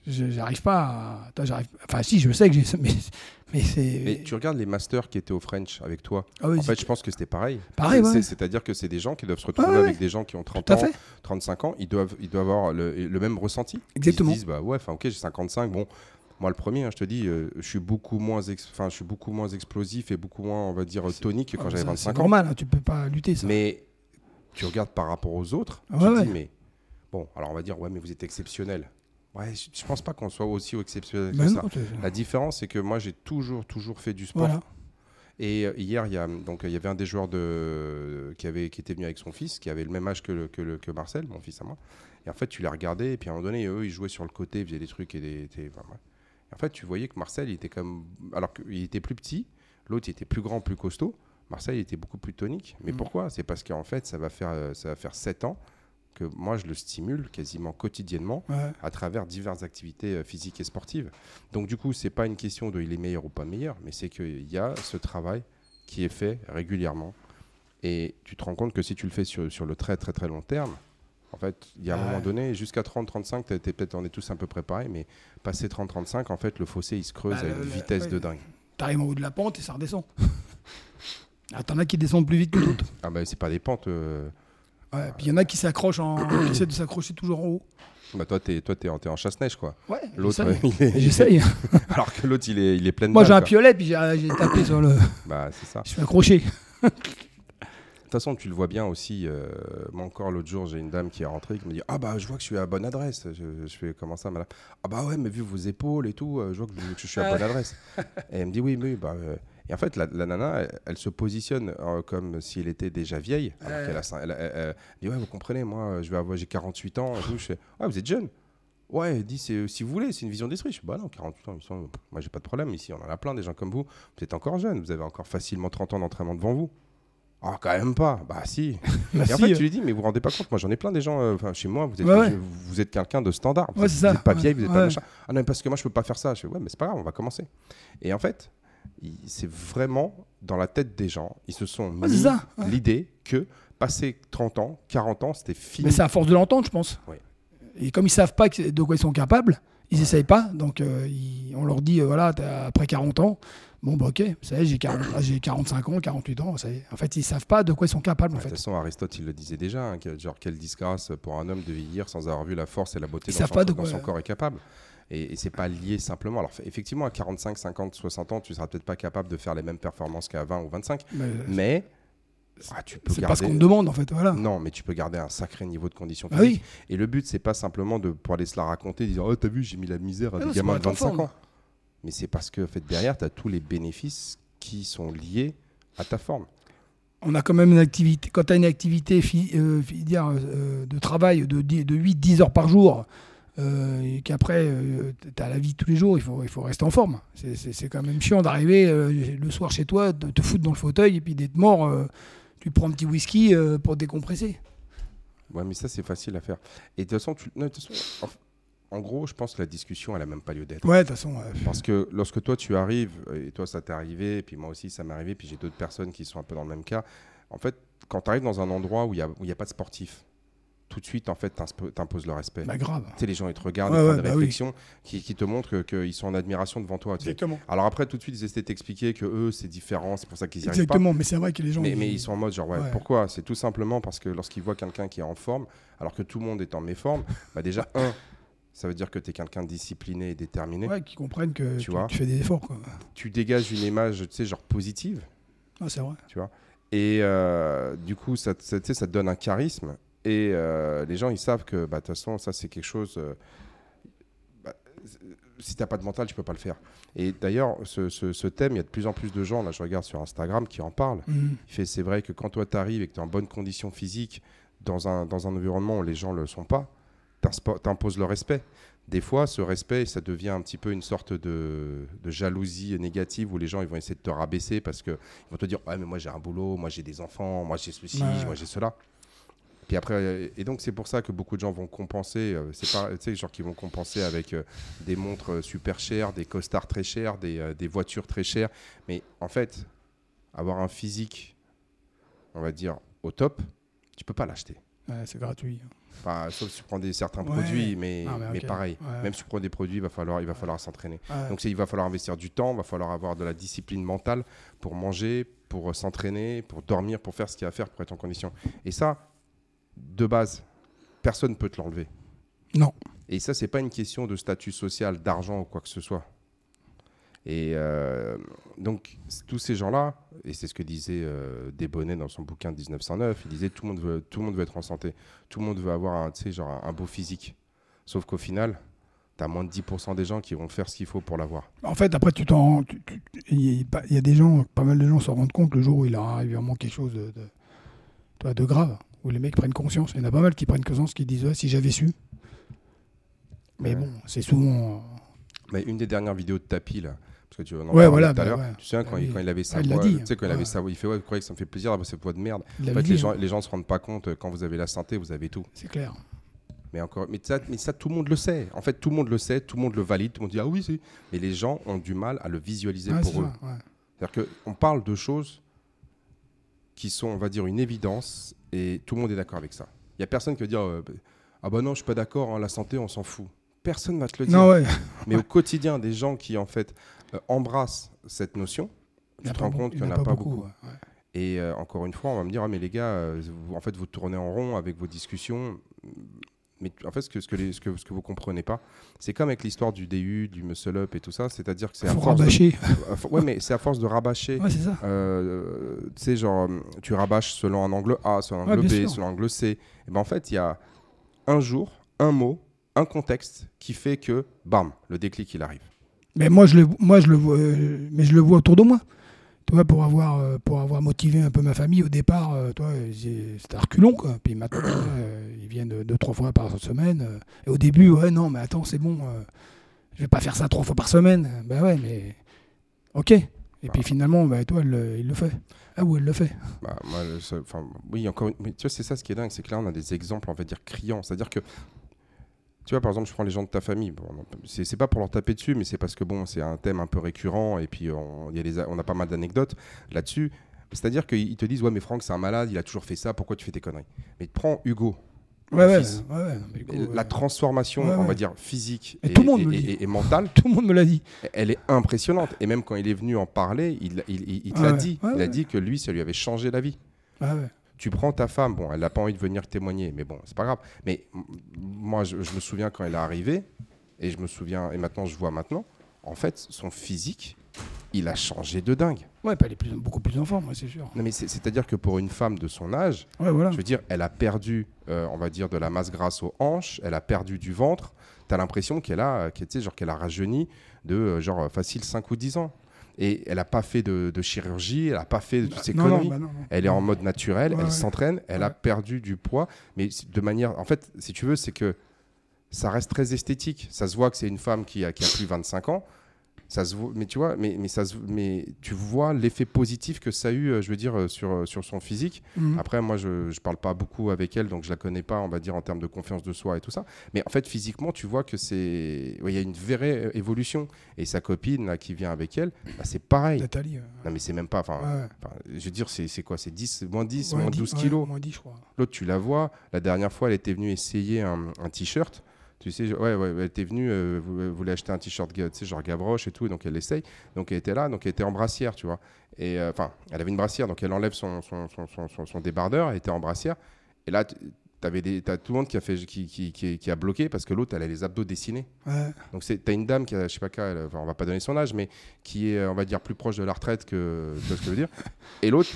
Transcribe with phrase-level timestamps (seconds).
[0.06, 1.42] J'arrive pas à.
[1.88, 2.90] Enfin, si, je sais que j'ai mais,
[3.52, 4.02] mais c'est.
[4.04, 6.24] Mais tu regardes les masters qui étaient au French avec toi.
[6.40, 7.60] Ah oui, En fait, je pense que c'était pareil.
[7.76, 8.22] Pareil, C'est- ouais.
[8.22, 9.84] C'est-à-dire que c'est des gens qui doivent se retrouver Ouais, ouais.
[9.84, 10.92] avec des gens qui ont 30 tout à ans, fait.
[11.22, 11.74] 35 ans.
[11.78, 13.80] Ils doivent, ils doivent avoir le, le même ressenti.
[13.96, 14.30] Exactement.
[14.30, 15.86] Ils se disent, bah ouais, enfin ok, j'ai 55, bon,
[16.40, 18.40] Moi, le premier, hein, je te dis, euh, je suis beaucoup moins,
[18.72, 21.64] enfin, je suis beaucoup moins explosif et beaucoup moins, on va dire, tonique que quand
[21.66, 22.22] Ah, j'avais ça, 25 C'est ans.
[22.22, 23.46] normal, hein, tu peux pas lutter ça.
[23.46, 23.82] Mais
[24.54, 26.24] tu regardes par rapport aux autres, Ah tu ouais, te ouais.
[26.26, 26.50] dis, mais
[27.12, 28.88] bon, alors on va dire, ouais, mais vous êtes exceptionnel.
[29.38, 31.62] Ouais, je, je pense pas qu'on soit aussi exceptionnel que Ben ça.
[31.62, 31.68] non,
[32.02, 34.46] La différence, c'est que moi, j'ai toujours, toujours fait du sport.
[34.46, 34.62] voilà.
[35.38, 38.46] Et euh, hier, il y, a, donc, il y avait un des joueurs de, qui,
[38.48, 40.60] avait, qui était venu avec son fils, qui avait le même âge que, le- que,
[40.62, 41.76] le- que Marcel, mon fils à moi.
[42.26, 44.08] Et en fait, tu les regardais, et puis à un moment donné, eux, ils jouaient
[44.08, 45.14] sur le côté, ils faisaient des trucs.
[45.14, 45.98] Et, des, des- enfin, ouais.
[46.50, 48.04] Et en fait, tu voyais que Marcel, il était comme.
[48.32, 49.46] Alors qu'il était plus petit,
[49.88, 51.14] l'autre, il était plus grand, plus costaud.
[51.50, 52.76] Marcel, il était beaucoup plus tonique.
[52.82, 52.96] Mais Mm.
[52.96, 53.30] pourquoi?
[53.30, 55.56] C'est parce qu'en fait, ça va, faire, euh, ça va faire 7 ans
[56.14, 58.72] que moi, je le stimule quasiment quotidiennement Ouais.
[58.82, 61.10] à travers diverses activités euh, physiques et sportives.
[61.52, 63.92] Donc du coup, c'est pas une question de il est meilleur ou pas meilleur, mais
[63.92, 65.42] c'est qu'il y a ce travail
[65.86, 67.14] qui est fait régulièrement.
[67.84, 70.12] Et tu te rends compte que si tu le fais sur, sur le très très
[70.12, 70.74] très long terme,
[71.32, 72.04] en fait, il y a un Ouais.
[72.06, 75.06] moment donné, jusqu'à 30-35, t'es- t'es peut-être on est tous un peu préparés, mais
[75.42, 78.08] passé 30-35, en fait, le fossé il se creuse Bah, à une le- vitesse ouais.
[78.10, 78.38] de dingue.
[78.76, 80.02] T'arrives en haut de la pente et ça redescend.
[81.54, 82.84] Ah, T'en as qui descendent plus vite que d'autres.
[83.02, 83.86] Ah ben c'est pas des pentes.
[83.88, 84.28] euh,
[84.92, 86.16] Ouais, puis il y en a qui s'accrochent en...
[86.46, 87.62] qui essaient de s'accrocher toujours en haut.
[88.14, 89.74] Bah toi t'es toi t'es en, chasse-neige quoi.
[89.86, 90.42] Ouais, L'autre
[90.96, 91.42] j'essaye.
[91.90, 94.28] alors que l'autre il est il est plein de Moi j'ai un piolet puis j'ai
[94.28, 94.96] tapé sur le.
[95.26, 95.82] Bah c'est ça.
[95.84, 96.42] Je suis accroché.
[98.08, 99.26] De toute façon, tu le vois bien aussi.
[99.26, 99.48] euh,
[99.92, 102.16] moi, encore l'autre jour, j'ai une dame qui est rentrée qui me dit Ah, bah,
[102.16, 103.26] je vois que je suis à bonne adresse.
[103.34, 104.46] Je, je fais Comment ça, madame?
[104.82, 107.20] Ah, bah, ouais, mais vu vos épaules et tout, euh, je vois que, je suis
[107.20, 107.76] à la bonne adresse.
[107.98, 109.14] et elle me dit Oui, oui, bah.
[109.14, 109.36] euh,
[109.68, 112.90] Et en fait, la, la nana, elle, elle se positionne euh, comme si elle était
[112.90, 113.52] déjà vieille.
[113.60, 114.22] Alors qu'elle a.
[114.22, 117.14] Elle, dit Ouais, vous comprenez, moi, je vais avoir, j'ai 48 ans.
[117.16, 117.36] Et tout.
[117.38, 118.28] Je fais Ouais, vous êtes jeune.
[118.90, 120.72] Ouais, elle dit c'est- si vous voulez, c'est une vision d'esprit.
[120.72, 122.96] Je dis bah non, 48 ans, ils sont- moi j'ai pas de problème ici, on
[123.04, 123.84] en a plein des gens comme vous.
[123.84, 126.70] Vous êtes encore jeune, vous avez encore facilement 30 ans d'entraînement devant vous.
[127.42, 128.18] Ah, quand même pas.
[128.26, 128.78] Bah si.
[129.14, 130.50] Bah, Et en si, fait, euh, tu lui dis, mais vous vous rendez pas compte,
[130.50, 132.30] moi j'en ai plein des gens, euh, chez moi, vous êtes, Ouais, ouais.
[132.30, 133.70] vous, vous êtes quelqu'un de standard.
[133.74, 135.02] Vous Ouais, êtes- c'est vous pas vieille, vous n'êtes pas machin.
[135.28, 136.32] Ah non, mais parce que moi je peux pas faire ça.
[136.34, 137.44] Je fais, ouais, mais c'est pas grave, on va commencer.
[138.02, 138.50] Et en fait,
[139.26, 142.32] c'est vraiment dans la tête des gens, ils se sont Ouais, mis ouais.
[142.68, 143.46] l'idée que
[143.78, 145.86] passer 30 ans, 40 ans, c'était fini.
[145.86, 147.00] Mais c'est à force de l'entendre, je pense.
[147.80, 149.60] Et comme ils savent pas de quoi ils sont capables,
[149.90, 150.50] ils essayent pas.
[150.52, 152.32] Donc euh, ils- on leur dit euh, voilà,
[152.66, 153.38] après 40 ans,
[153.82, 156.70] bon bah ok, ça y est, j'ai 40 ah, j'ai 45 ans, 48 ans, ça
[156.70, 156.84] y est.
[156.92, 158.56] En fait, ils savent pas de quoi ils sont capables en De toute fait.
[158.56, 161.72] façon, Aristote, il le disait déjà, hein, que, genre quelle disgrâce pour un homme de
[161.72, 163.72] vieillir sans avoir vu la force et la beauté Ils dont savent son, pas de
[163.72, 164.58] dont son corps est capable.
[165.10, 166.40] Et, et c'est pas lié simplement.
[166.40, 169.62] Alors effectivement, à 45, 50, 60 ans, tu seras peut-être pas capable de faire les
[169.62, 171.84] mêmes performances qu'à 20 ou 25, Mais, mais
[172.72, 173.36] ah, tu peux c'est pas garder.
[173.36, 174.32] ce qu'on te demande en fait, voilà.
[174.32, 176.62] Non, mais tu peux garder un sacré niveau de condition Bah physique.
[176.64, 179.36] oui, Et le but, c'est pas simplement de pour aller se la raconter, disant oh
[179.36, 181.06] t'as vu, j'ai mis la misère à Ah des non, gamins de être en 25
[181.06, 181.20] forme.
[181.20, 181.30] ans.
[182.04, 185.54] Mais c'est parce que en fait derrière, tu as tous les bénéfices qui sont liés
[185.96, 186.44] à ta forme.
[187.22, 188.28] on a quand même une activité.
[188.30, 189.20] Quand tu as une activité
[189.54, 193.06] euh, dire, euh, de travail de, de 8-10 heures par jour,
[193.58, 194.72] euh, et qu'après
[195.36, 197.20] tu as la vie de tous les jours, il faut, il faut rester en forme.
[197.34, 200.76] C'est- quand même chiant d'arriver euh, le soir chez toi, de te foutre dans le
[200.76, 201.86] fauteuil et puis d'être mort.
[201.86, 202.06] euh,
[202.60, 204.58] tu prends un petit whisky euh, pour te décompresser.
[205.54, 206.56] Ouais, mais ça c'est facile à faire.
[206.96, 207.50] Et de toute façon, tu...
[207.56, 208.26] non, de toute façon,
[208.90, 208.96] en...
[208.96, 210.86] en gros, je pense que la discussion, elle a même pas lieu d'être.
[210.86, 211.36] Ouais, de toute façon.
[211.38, 214.68] euh, Parce que lorsque toi tu arrives, et toi ça t'est arrivé, et puis moi
[214.70, 216.84] aussi ça m'est arrivé, puis j'ai d'autres personnes qui sont un peu dans le même
[216.84, 217.04] cas,
[217.50, 217.74] en fait,
[218.08, 220.24] quand tu arrives dans un endroit où il n'y a, a pas de sportif,
[220.88, 221.52] tout de suite, en fait,
[221.94, 222.64] t'imposes le respect.
[222.64, 223.04] bah, grave.
[223.14, 224.34] Tu sais, les gens, ils te regardent, Ouais, ils font ouais, des bah oui.
[224.36, 224.74] réflexions
[225.04, 227.14] qui, qui te montrent que- qu'ils sont en admiration devant toi.
[227.16, 227.60] Exactement.
[227.68, 230.38] Alors après, tout de suite, ils essaient de t'expliquer que eux, c'est différent, c'est pour
[230.38, 230.94] ça qu'ils y arrivent pas.
[230.94, 231.82] Exactement, mais c'est vrai que les gens.
[231.82, 232.90] Mais, mais ils sont en mode genre, ouais, Ouais.
[232.90, 233.28] pourquoi?
[233.28, 235.66] C'est tout simplement parce que lorsqu'ils voient quelqu'un qui est en forme,
[236.00, 237.22] alors que tout le monde est en méforme,
[237.54, 238.14] bah déjà, un,
[238.72, 240.86] ça veut dire que tu es quelqu'un de discipliné et déterminé.
[240.88, 242.06] Ouais, qui comprennent que Tu tu, vois?
[242.08, 242.60] tu fais des efforts.
[242.60, 242.78] Quoi.
[243.14, 245.20] Tu dégages une image, tu sais, genre positive,
[245.82, 246.14] Ah, c'est vrai.
[246.28, 246.50] tu vois?
[246.92, 249.96] Et euh, du coup, ça, ça, ça te donne un charisme.
[250.28, 253.14] Et euh, les gens, ils savent que, bah, de toute façon, ça, c'est quelque chose.
[253.16, 253.34] euh,
[254.64, 254.74] bah,
[255.58, 256.76] si t'as pas de mental, tu peux pas le faire.
[257.16, 259.62] Et d'ailleurs, ce, ce- ce thème, il y a de plus en plus de gens,
[259.62, 261.22] là, je regarde sur Instagram, qui en parlent.
[261.28, 263.48] Il fait, c'est vrai que quand toi, tu arrives et que tu es en bonne
[263.48, 264.42] condition physique
[264.82, 266.88] dans un, dans un environnement où les gens ne le sont pas,
[267.42, 268.62] tu imposes le respect.
[269.08, 273.50] Des fois, ce respect, ça devient un petit peu une sorte de, de jalousie négative
[273.52, 275.16] où les gens ils vont essayer de te rabaisser parce qu'ils
[275.50, 277.90] vont te dire Ouais, mais moi j'ai un boulot, moi j'ai des enfants, moi j'ai
[277.92, 278.44] ceci, Ouais.
[278.44, 278.94] moi j'ai cela.
[279.88, 282.92] Puis après, et donc c'est pour ça que beaucoup de gens vont compenser, euh, c'est
[282.92, 284.62] pas, tu sais, genre qui vont compenser avec euh,
[285.00, 288.68] des montres euh, super chères, des costards très chers, des, euh, des voitures très chères.
[289.08, 289.86] Mais en fait,
[290.52, 291.56] avoir un physique,
[292.54, 293.62] on va dire, au top,
[294.14, 294.76] tu peux pas l'acheter.
[295.08, 295.80] Ouais, c'est gratuit.
[296.20, 297.52] Enfin, sauf si tu prends des certains Ouais.
[297.52, 298.98] produits, mais, Ah, mais mais pareil.
[299.00, 299.22] Ouais.
[299.22, 301.18] Même si tu prends des produits, il va falloir, il va falloir s'entraîner.
[301.48, 304.44] Donc il va falloir investir du temps, il va falloir avoir de la discipline mentale
[304.80, 308.02] pour manger, pour s'entraîner, pour dormir, pour faire ce qu'il y a à faire pour
[308.02, 308.52] être en condition.
[308.84, 309.30] Et ça,
[310.16, 310.62] de base,
[311.22, 312.06] personne ne peut te l'enlever.
[312.74, 312.92] Non.
[313.28, 316.24] Et ça, c'est pas une question de statut social, d'argent ou quoi que ce soit.
[317.46, 318.36] Et euh,
[318.76, 322.76] donc, tous ces gens-là, et c'est ce que disait euh, Desbonnets dans son bouquin de
[322.76, 325.14] 1909, il disait tout le monde veut, tout le monde veut être en santé,
[325.48, 327.54] tout le monde veut avoir un, genre un, un beau physique.
[328.04, 328.78] Sauf qu'au final,
[329.38, 331.70] tu as moins de 10% des gens qui vont faire ce qu'il faut pour l'avoir.
[331.84, 332.82] En fait, après, tu t'en.
[333.48, 335.74] Il y, a- il y a des gens, pas mal de gens s'en rendent compte
[335.74, 339.56] le jour où il leur arrive vraiment quelque chose de, de grave, où les mecs
[339.56, 340.12] prennent conscience.
[340.14, 342.10] Il y en a pas mal qui prennent conscience, qui disent ouais, si j'avais su.
[343.80, 343.96] Mais Ouais.
[343.96, 345.02] bon, c'est souvent.
[345.72, 347.16] Mais une des dernières vidéos de Tapi, là,
[347.48, 348.72] parce que tu en Ouais, voilà, tout à bah l'heure, ouais.
[348.78, 350.18] tu sais, quand, Bah il, quand il avait sa Ah, il l'a voix, dit.
[350.18, 350.54] tu sais, quand il Ouais.
[350.54, 352.22] avait sa voix, il fait, ouais, vous croyez que ça me fait plaisir d'avoir cette
[352.22, 352.62] voix de merde?
[352.80, 353.36] Il En fait, les gens, hein.
[353.38, 355.64] les gens se rendent pas compte, euh, quand vous avez la santé, vous avez tout.
[355.74, 356.14] C'est clair.
[356.92, 358.68] Mais encore, mais ça, mais ça, tout le monde le sait.
[358.72, 360.52] En fait, tout le monde le sait, tout le monde le valide, tout le monde
[360.52, 360.98] dit ah oui, c'est.
[361.32, 363.44] Mais les gens ont du mal à le visualiser pour eux.
[363.44, 363.68] ouais.
[364.18, 365.60] C'est-à-dire qu'on parle de choses
[366.96, 369.88] qui sont, on va dire, une évidence et tout le monde est d'accord avec ça.
[370.18, 371.02] Il y a personne qui va dire euh,
[371.62, 373.46] ah bah non, je suis pas d'accord, hein, la santé, on s'en fout.
[373.82, 374.58] Personne va te le dire.
[374.58, 374.84] Non, ouais.
[375.26, 376.94] Mais au quotidien, des gens qui en fait
[377.34, 378.90] euh, embrassent cette notion,
[379.44, 380.62] tu te rends compte il qu'il n'y en a pas beaucoup, beaucoup.
[380.64, 380.94] ouais, ouais.
[381.34, 383.80] Et euh, encore une fois, on va me dire, ah, mais les gars, vous- en
[383.80, 385.78] fait, vous tournez en rond avec vos discussions.
[386.80, 388.80] Mais en fait, ce que, ce que, les- ce que, ce que vous comprenez pas,
[389.18, 392.06] c'est comme avec l'histoire du DU, du muscle up et tout ça, c'est-à-dire que c'est
[392.08, 392.70] à force de- rabâcher.
[393.16, 394.58] fo- ouais, mais c'est à force de rabâcher.
[394.60, 394.96] Ouais, c'est ça.
[395.04, 396.68] Euh, tu sais, genre,
[397.02, 399.10] tu rabâches selon un angle A, selon un angle B, sûr.
[399.10, 399.78] selon un angle C.
[400.06, 400.78] Et ben en fait, il y a
[401.46, 402.60] un jour, un mot,
[402.94, 405.80] un contexte qui fait que, bam, le déclic, il arrive.
[406.36, 408.82] Mais moi, je le, moi, je le vois, euh, mais je le vois autour de
[408.82, 409.00] moi.
[409.66, 412.72] Tu vois, pour avoir, euh, pour avoir motivé un peu ma famille au départ, euh,
[412.72, 414.38] toi, c'était reculons, quoi.
[414.42, 414.80] Puis maintenant,
[415.68, 417.20] ils viennent deux, trois fois par semaine.
[417.22, 419.42] euh, et au début, ouais, non, mais attends, c'est bon, euh,
[420.14, 421.48] je vais pas faire ça trois fois par semaine.
[421.66, 422.36] Ben ouais, mais
[423.14, 423.32] ok.
[423.32, 425.52] Et puis finalement, bah, toi, elle, le- il le fait.
[425.96, 426.50] Ah oui, elle le fait.
[426.82, 427.38] Bah, moi, le
[428.10, 429.78] oui, encore une- mais tu vois, c'est ça ce qui est dingue, c'est que là,
[429.78, 431.22] on a des exemples, on va dire, criants.
[431.22, 431.60] C'est-à-dire que,
[432.86, 434.10] tu vois, par exemple, je prends les gens de ta famille.
[434.12, 434.24] Bon,
[434.64, 437.06] c'est pas pour leur taper dessus, mais c'est parce que, bon, c'est un thème un
[437.06, 439.74] peu récurrent, et puis on, y a les on a pas mal d'anecdotes
[440.10, 440.50] là-dessus.
[440.92, 443.34] C'est-à-dire qu'ils te disent, ouais, mais Franck, c'est un malade, il a toujours fait ça,
[443.34, 444.06] pourquoi tu fais tes conneries?
[444.40, 445.16] Mais prends Hugo.
[445.70, 445.98] Ouais, ouais,
[446.30, 450.48] ouais, La transformation, on va dire, physique Et et, tout le monde et- et- mentale,
[450.54, 451.22] Tout le monde me l'a dit.
[451.52, 452.50] elle est impressionnante.
[452.60, 455.18] Et même quand il est venu en parler, il, il, il- il te l'a dit.
[455.34, 456.96] Il a dit que lui, ça lui avait changé la vie.
[457.40, 457.54] Ah.
[457.98, 460.56] Tu prends ta femme, bon, elle n'a pas envie de venir témoigner, mais bon, c'est
[460.56, 460.78] pas grave.
[461.04, 461.24] Mais
[461.76, 463.62] moi, je, je me souviens quand elle est arrivée,
[464.20, 465.84] et je me souviens, et maintenant je vois maintenant,
[466.22, 467.56] en fait, son physique,
[468.12, 469.20] il a changé de dingue.
[469.44, 471.10] Ouais, puis elle est plus, beaucoup plus en forme, ouais, c'est sûr.
[471.14, 473.70] Non, mais c'est- c'est-à-dire que pour une femme de son âge, Ouais, voilà.
[473.70, 476.54] je veux dire, elle a perdu, euh, on va dire, de la masse grasse aux
[476.58, 478.14] hanches, elle a perdu du ventre.
[478.48, 480.68] Tu as l'impression qu'elle a, euh, genre qu'elle a rajeuni
[481.04, 482.72] de euh, genre facile 5 ou 10 ans.
[483.20, 485.92] Et elle n'a pas fait de, de chirurgie, elle n'a pas fait de toutes ces
[485.92, 486.28] non, non, conneries.
[486.30, 486.50] bah non.
[486.70, 490.40] Elle est en mode naturel, Ouais, elle s'entraîne, elle a perdu du poids, mais de
[490.40, 490.78] manière.
[490.78, 491.96] En fait, si tu veux, c'est que
[492.70, 493.88] ça reste très esthétique.
[493.90, 496.04] Ça se voit que c'est une femme qui a, qui a plus 25 ans.
[496.70, 500.20] Ça se voit, mais tu vois, mais, mais, ça se- mais tu vois l'effet positif
[500.20, 502.42] que ça a eu, euh, je veux dire, euh, sur, euh, sur son physique.
[502.58, 502.78] Mhm.
[502.78, 505.48] Après, moi, je ne parle pas beaucoup avec elle, donc je la connais pas, on
[505.48, 507.06] va dire, en termes de confiance de soi et tout ça.
[507.32, 509.38] Mais en fait, physiquement, tu vois que c'est.
[509.40, 510.88] ouais, Il y a une vraie évolution.
[511.16, 513.60] Et sa copine, là, qui vient avec elle, bah, c'est pareil.
[513.62, 513.96] Nathalie.
[513.96, 514.80] euh, Non, mais c'est même pas.
[514.80, 515.28] Enfin, ouais.
[515.42, 517.98] enfin, je veux dire, c'est quoi C'est 10, moins 10, Ouais, moins dix- 12 ouais,
[518.00, 518.28] kilos.
[518.28, 518.74] Moins 10, je crois.
[518.98, 519.70] L'autre, tu la vois.
[519.94, 522.44] La dernière fois, elle était venue essayer un, un t-shirt.
[522.80, 525.62] Tu sais, ouais, ouais, elle était venue, euh, vou- elle voulait acheter un t-shirt, tu
[525.72, 527.22] sais, genre Gavroche et tout, donc elle essaye.
[527.56, 529.18] Donc elle était là, donc elle était en brassière, tu vois.
[529.56, 532.46] Et euh, enfin, elle avait une brassière, donc elle enlève son, son, son, son- son-
[532.46, 533.74] son débardeur, elle était en brassière.
[534.28, 534.54] Et là, tu
[535.02, 537.48] avais des, t'as tout le monde qui a, fait, qui, qui, qui, qui a bloqué
[537.48, 538.86] parce que l'autre, elle a les abdos dessinés.
[539.06, 539.32] Ouais.
[539.52, 541.34] Donc c'est- t'as une dame qui a, je sais pas quoi, elle- enfin, on va
[541.34, 542.08] pas donner son âge, mais
[542.44, 544.84] qui est, on va dire, plus proche de la retraite que, tu vois ce que
[544.86, 545.08] je veux dire.
[545.62, 545.90] Et l'autre,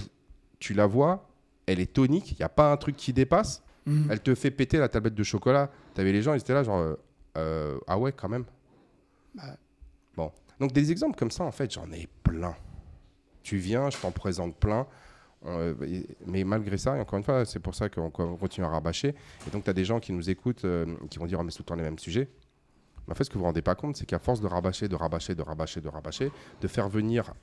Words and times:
tu 0.59 0.75
la 0.75 0.87
vois, 0.87 1.29
elle 1.67 1.79
est 1.79 1.93
tonique, 1.93 2.33
il 2.33 2.39
n'y 2.39 2.45
a 2.45 2.49
pas 2.49 2.73
un 2.73 2.77
truc 2.77 2.97
qui 2.97 3.13
dépasse. 3.13 3.63
Mhm. 3.87 4.09
Elle 4.11 4.21
te 4.21 4.35
fait 4.35 4.51
péter 4.51 4.79
la 4.79 4.89
tablette 4.89 5.15
de 5.15 5.23
chocolat. 5.23 5.71
T'avais 5.95 6.13
les 6.13 6.23
gens, 6.23 6.35
ils 6.35 6.41
étaient 6.41 6.55
là, 6.55 6.63
genre, 6.63 6.79
euh, 6.79 6.95
euh, 7.37 7.79
ah 7.87 7.99
ouais, 7.99 8.13
quand 8.13 8.29
même. 8.29 8.45
Bah. 9.35 9.57
Bon. 10.17 10.31
Donc 10.61 10.73
des 10.73 10.93
exemples 10.93 11.19
comme 11.19 11.31
ça, 11.31 11.45
en 11.45 11.53
fait, 11.53 11.73
j'en 11.73 11.91
ai 11.93 12.09
plein. 12.23 12.55
Tu 13.43 13.57
viens, 13.57 13.91
je 13.91 13.99
t'en 13.99 14.13
présente 14.13 14.57
plein. 14.57 14.87
Euh, 15.45 15.75
mais 16.27 16.45
malgré 16.45 16.79
ça, 16.79 16.97
et 16.97 17.01
encore 17.01 17.19
une 17.19 17.25
fois, 17.25 17.45
c'est 17.45 17.59
pour 17.59 17.75
ça 17.75 17.89
qu'on 17.89 18.11
continue 18.11 18.65
à 18.65 18.69
rabâcher. 18.69 19.15
Et 19.47 19.51
donc, 19.51 19.65
tu 19.65 19.71
as 19.71 19.73
des 19.73 19.85
gens 19.85 19.99
qui 19.99 20.13
nous 20.13 20.31
écoutent, 20.31 20.65
euh, 20.65 20.87
qui 21.11 21.19
vont 21.19 21.27
dire, 21.27 21.41
Ah, 21.41 21.43
mais 21.43 21.51
c'est 21.51 21.57
tout 21.57 21.63
le 21.63 21.67
temps 21.67 21.75
les 21.75 21.83
mêmes 21.83 21.99
sujets. 21.99 22.29
Mais 23.07 23.13
en 23.13 23.15
fait, 23.17 23.25
ce 23.25 23.31
que 23.31 23.35
vous 23.35 23.41
vous 23.41 23.47
rendez 23.47 23.63
pas 23.63 23.75
compte, 23.75 23.97
c'est 23.97 24.07
qu'à 24.07 24.21
force 24.21 24.41
de 24.41 24.47
rabâcher, 24.47 24.87
de 24.87 24.95
rabâcher, 24.95 25.35
de 25.35 25.43
rabâcher, 25.43 25.81
de 25.81 25.89
rabâcher, 25.89 26.31
de 26.61 26.69
faire 26.69 26.89
venir 26.89 27.35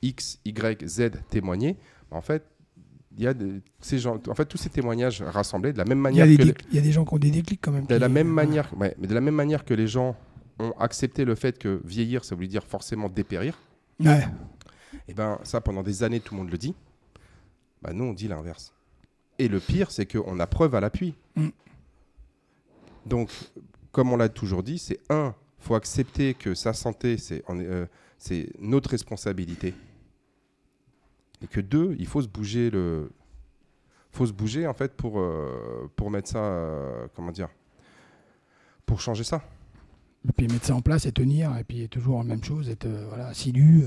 X, 0.00 0.40
Y, 0.46 0.86
Z 0.86 1.10
témoigner, 1.28 1.76
en 2.10 2.22
fait, 2.22 2.46
il 3.16 3.22
y 3.24 3.26
a 3.26 3.34
de- 3.34 3.60
ces 3.80 3.98
gens, 3.98 4.18
en 4.28 4.34
fait, 4.34 4.44
tous 4.46 4.56
ces 4.58 4.70
témoignages 4.70 5.22
rassemblés 5.22 5.72
de 5.72 5.78
la 5.78 5.84
même 5.84 5.98
Il 6.10 6.16
y, 6.16 6.20
a 6.20 6.24
manière 6.24 6.26
des 6.26 6.36
que 6.36 6.42
les- 6.42 6.52
déc- 6.52 6.64
il 6.70 6.76
y 6.76 6.78
a 6.78 6.82
des 6.82 6.92
gens 6.92 7.04
qui 7.04 7.14
ont 7.14 7.18
des 7.18 7.30
déclics 7.30 7.60
quand 7.62 7.72
même. 7.72 7.86
de 7.86 7.94
la 7.94 8.08
même 8.08 8.28
manière, 8.28 8.72
ouais, 8.76 8.94
mais 8.98 9.06
de 9.06 9.14
la 9.14 9.20
même 9.20 9.34
manière 9.34 9.64
que 9.64 9.74
les 9.74 9.86
gens 9.86 10.16
ont 10.58 10.72
accepté 10.78 11.24
le 11.24 11.34
fait 11.34 11.58
que 11.58 11.80
vieillir, 11.84 12.24
ça 12.24 12.34
voulait 12.34 12.48
dire 12.48 12.64
forcément 12.64 13.08
dépérir. 13.08 13.58
Ouais. 14.00 14.26
Et 15.08 15.14
ben 15.14 15.38
ça, 15.42 15.60
pendant 15.60 15.82
des 15.82 16.02
années, 16.02 16.20
tout 16.20 16.34
le 16.34 16.40
monde 16.40 16.50
le 16.50 16.58
dit. 16.58 16.74
Bah 17.82 17.92
nous, 17.92 18.04
on 18.04 18.12
dit 18.12 18.28
l'inverse. 18.28 18.72
Et 19.38 19.48
le 19.48 19.58
pire, 19.60 19.90
c'est 19.90 20.06
qu'on 20.06 20.38
a 20.40 20.46
preuve 20.46 20.74
à 20.74 20.80
l'appui. 20.80 21.14
Mm. 21.36 21.48
Donc, 23.06 23.30
comme 23.92 24.12
on 24.12 24.16
l'a 24.16 24.28
toujours 24.28 24.62
dit, 24.62 24.78
c'est 24.78 24.98
un, 25.10 25.34
faut 25.58 25.74
accepter 25.74 26.34
que 26.34 26.54
sa 26.54 26.72
santé, 26.72 27.16
c'est 27.18 27.42
euh, 27.50 27.86
c'est 28.18 28.48
notre 28.60 28.90
responsabilité. 28.90 29.74
Et 31.44 31.46
que 31.46 31.60
deux, 31.60 31.94
il 31.98 32.06
faut 32.06 32.22
se 32.22 32.28
bouger 32.28 32.70
le, 32.70 33.10
faut 34.10 34.26
se 34.26 34.32
bouger 34.32 34.66
en 34.66 34.74
fait 34.74 34.92
pour 34.94 35.18
euh, 35.20 35.90
pour 35.94 36.10
mettre 36.10 36.28
ça, 36.28 36.38
euh, 36.38 37.06
comment 37.14 37.30
dire, 37.32 37.48
pour 38.86 39.00
changer 39.00 39.22
ça. 39.24 39.42
Et 40.26 40.32
puis 40.32 40.48
mettre 40.48 40.64
ça 40.64 40.74
en 40.74 40.80
place 40.80 41.04
et 41.04 41.12
tenir, 41.12 41.54
et 41.58 41.64
puis 41.64 41.86
toujours 41.88 42.18
la 42.18 42.24
même 42.24 42.42
chose, 42.42 42.68
être 42.70 42.86
euh, 42.86 43.04
voilà, 43.08 43.26
assidu. 43.28 43.84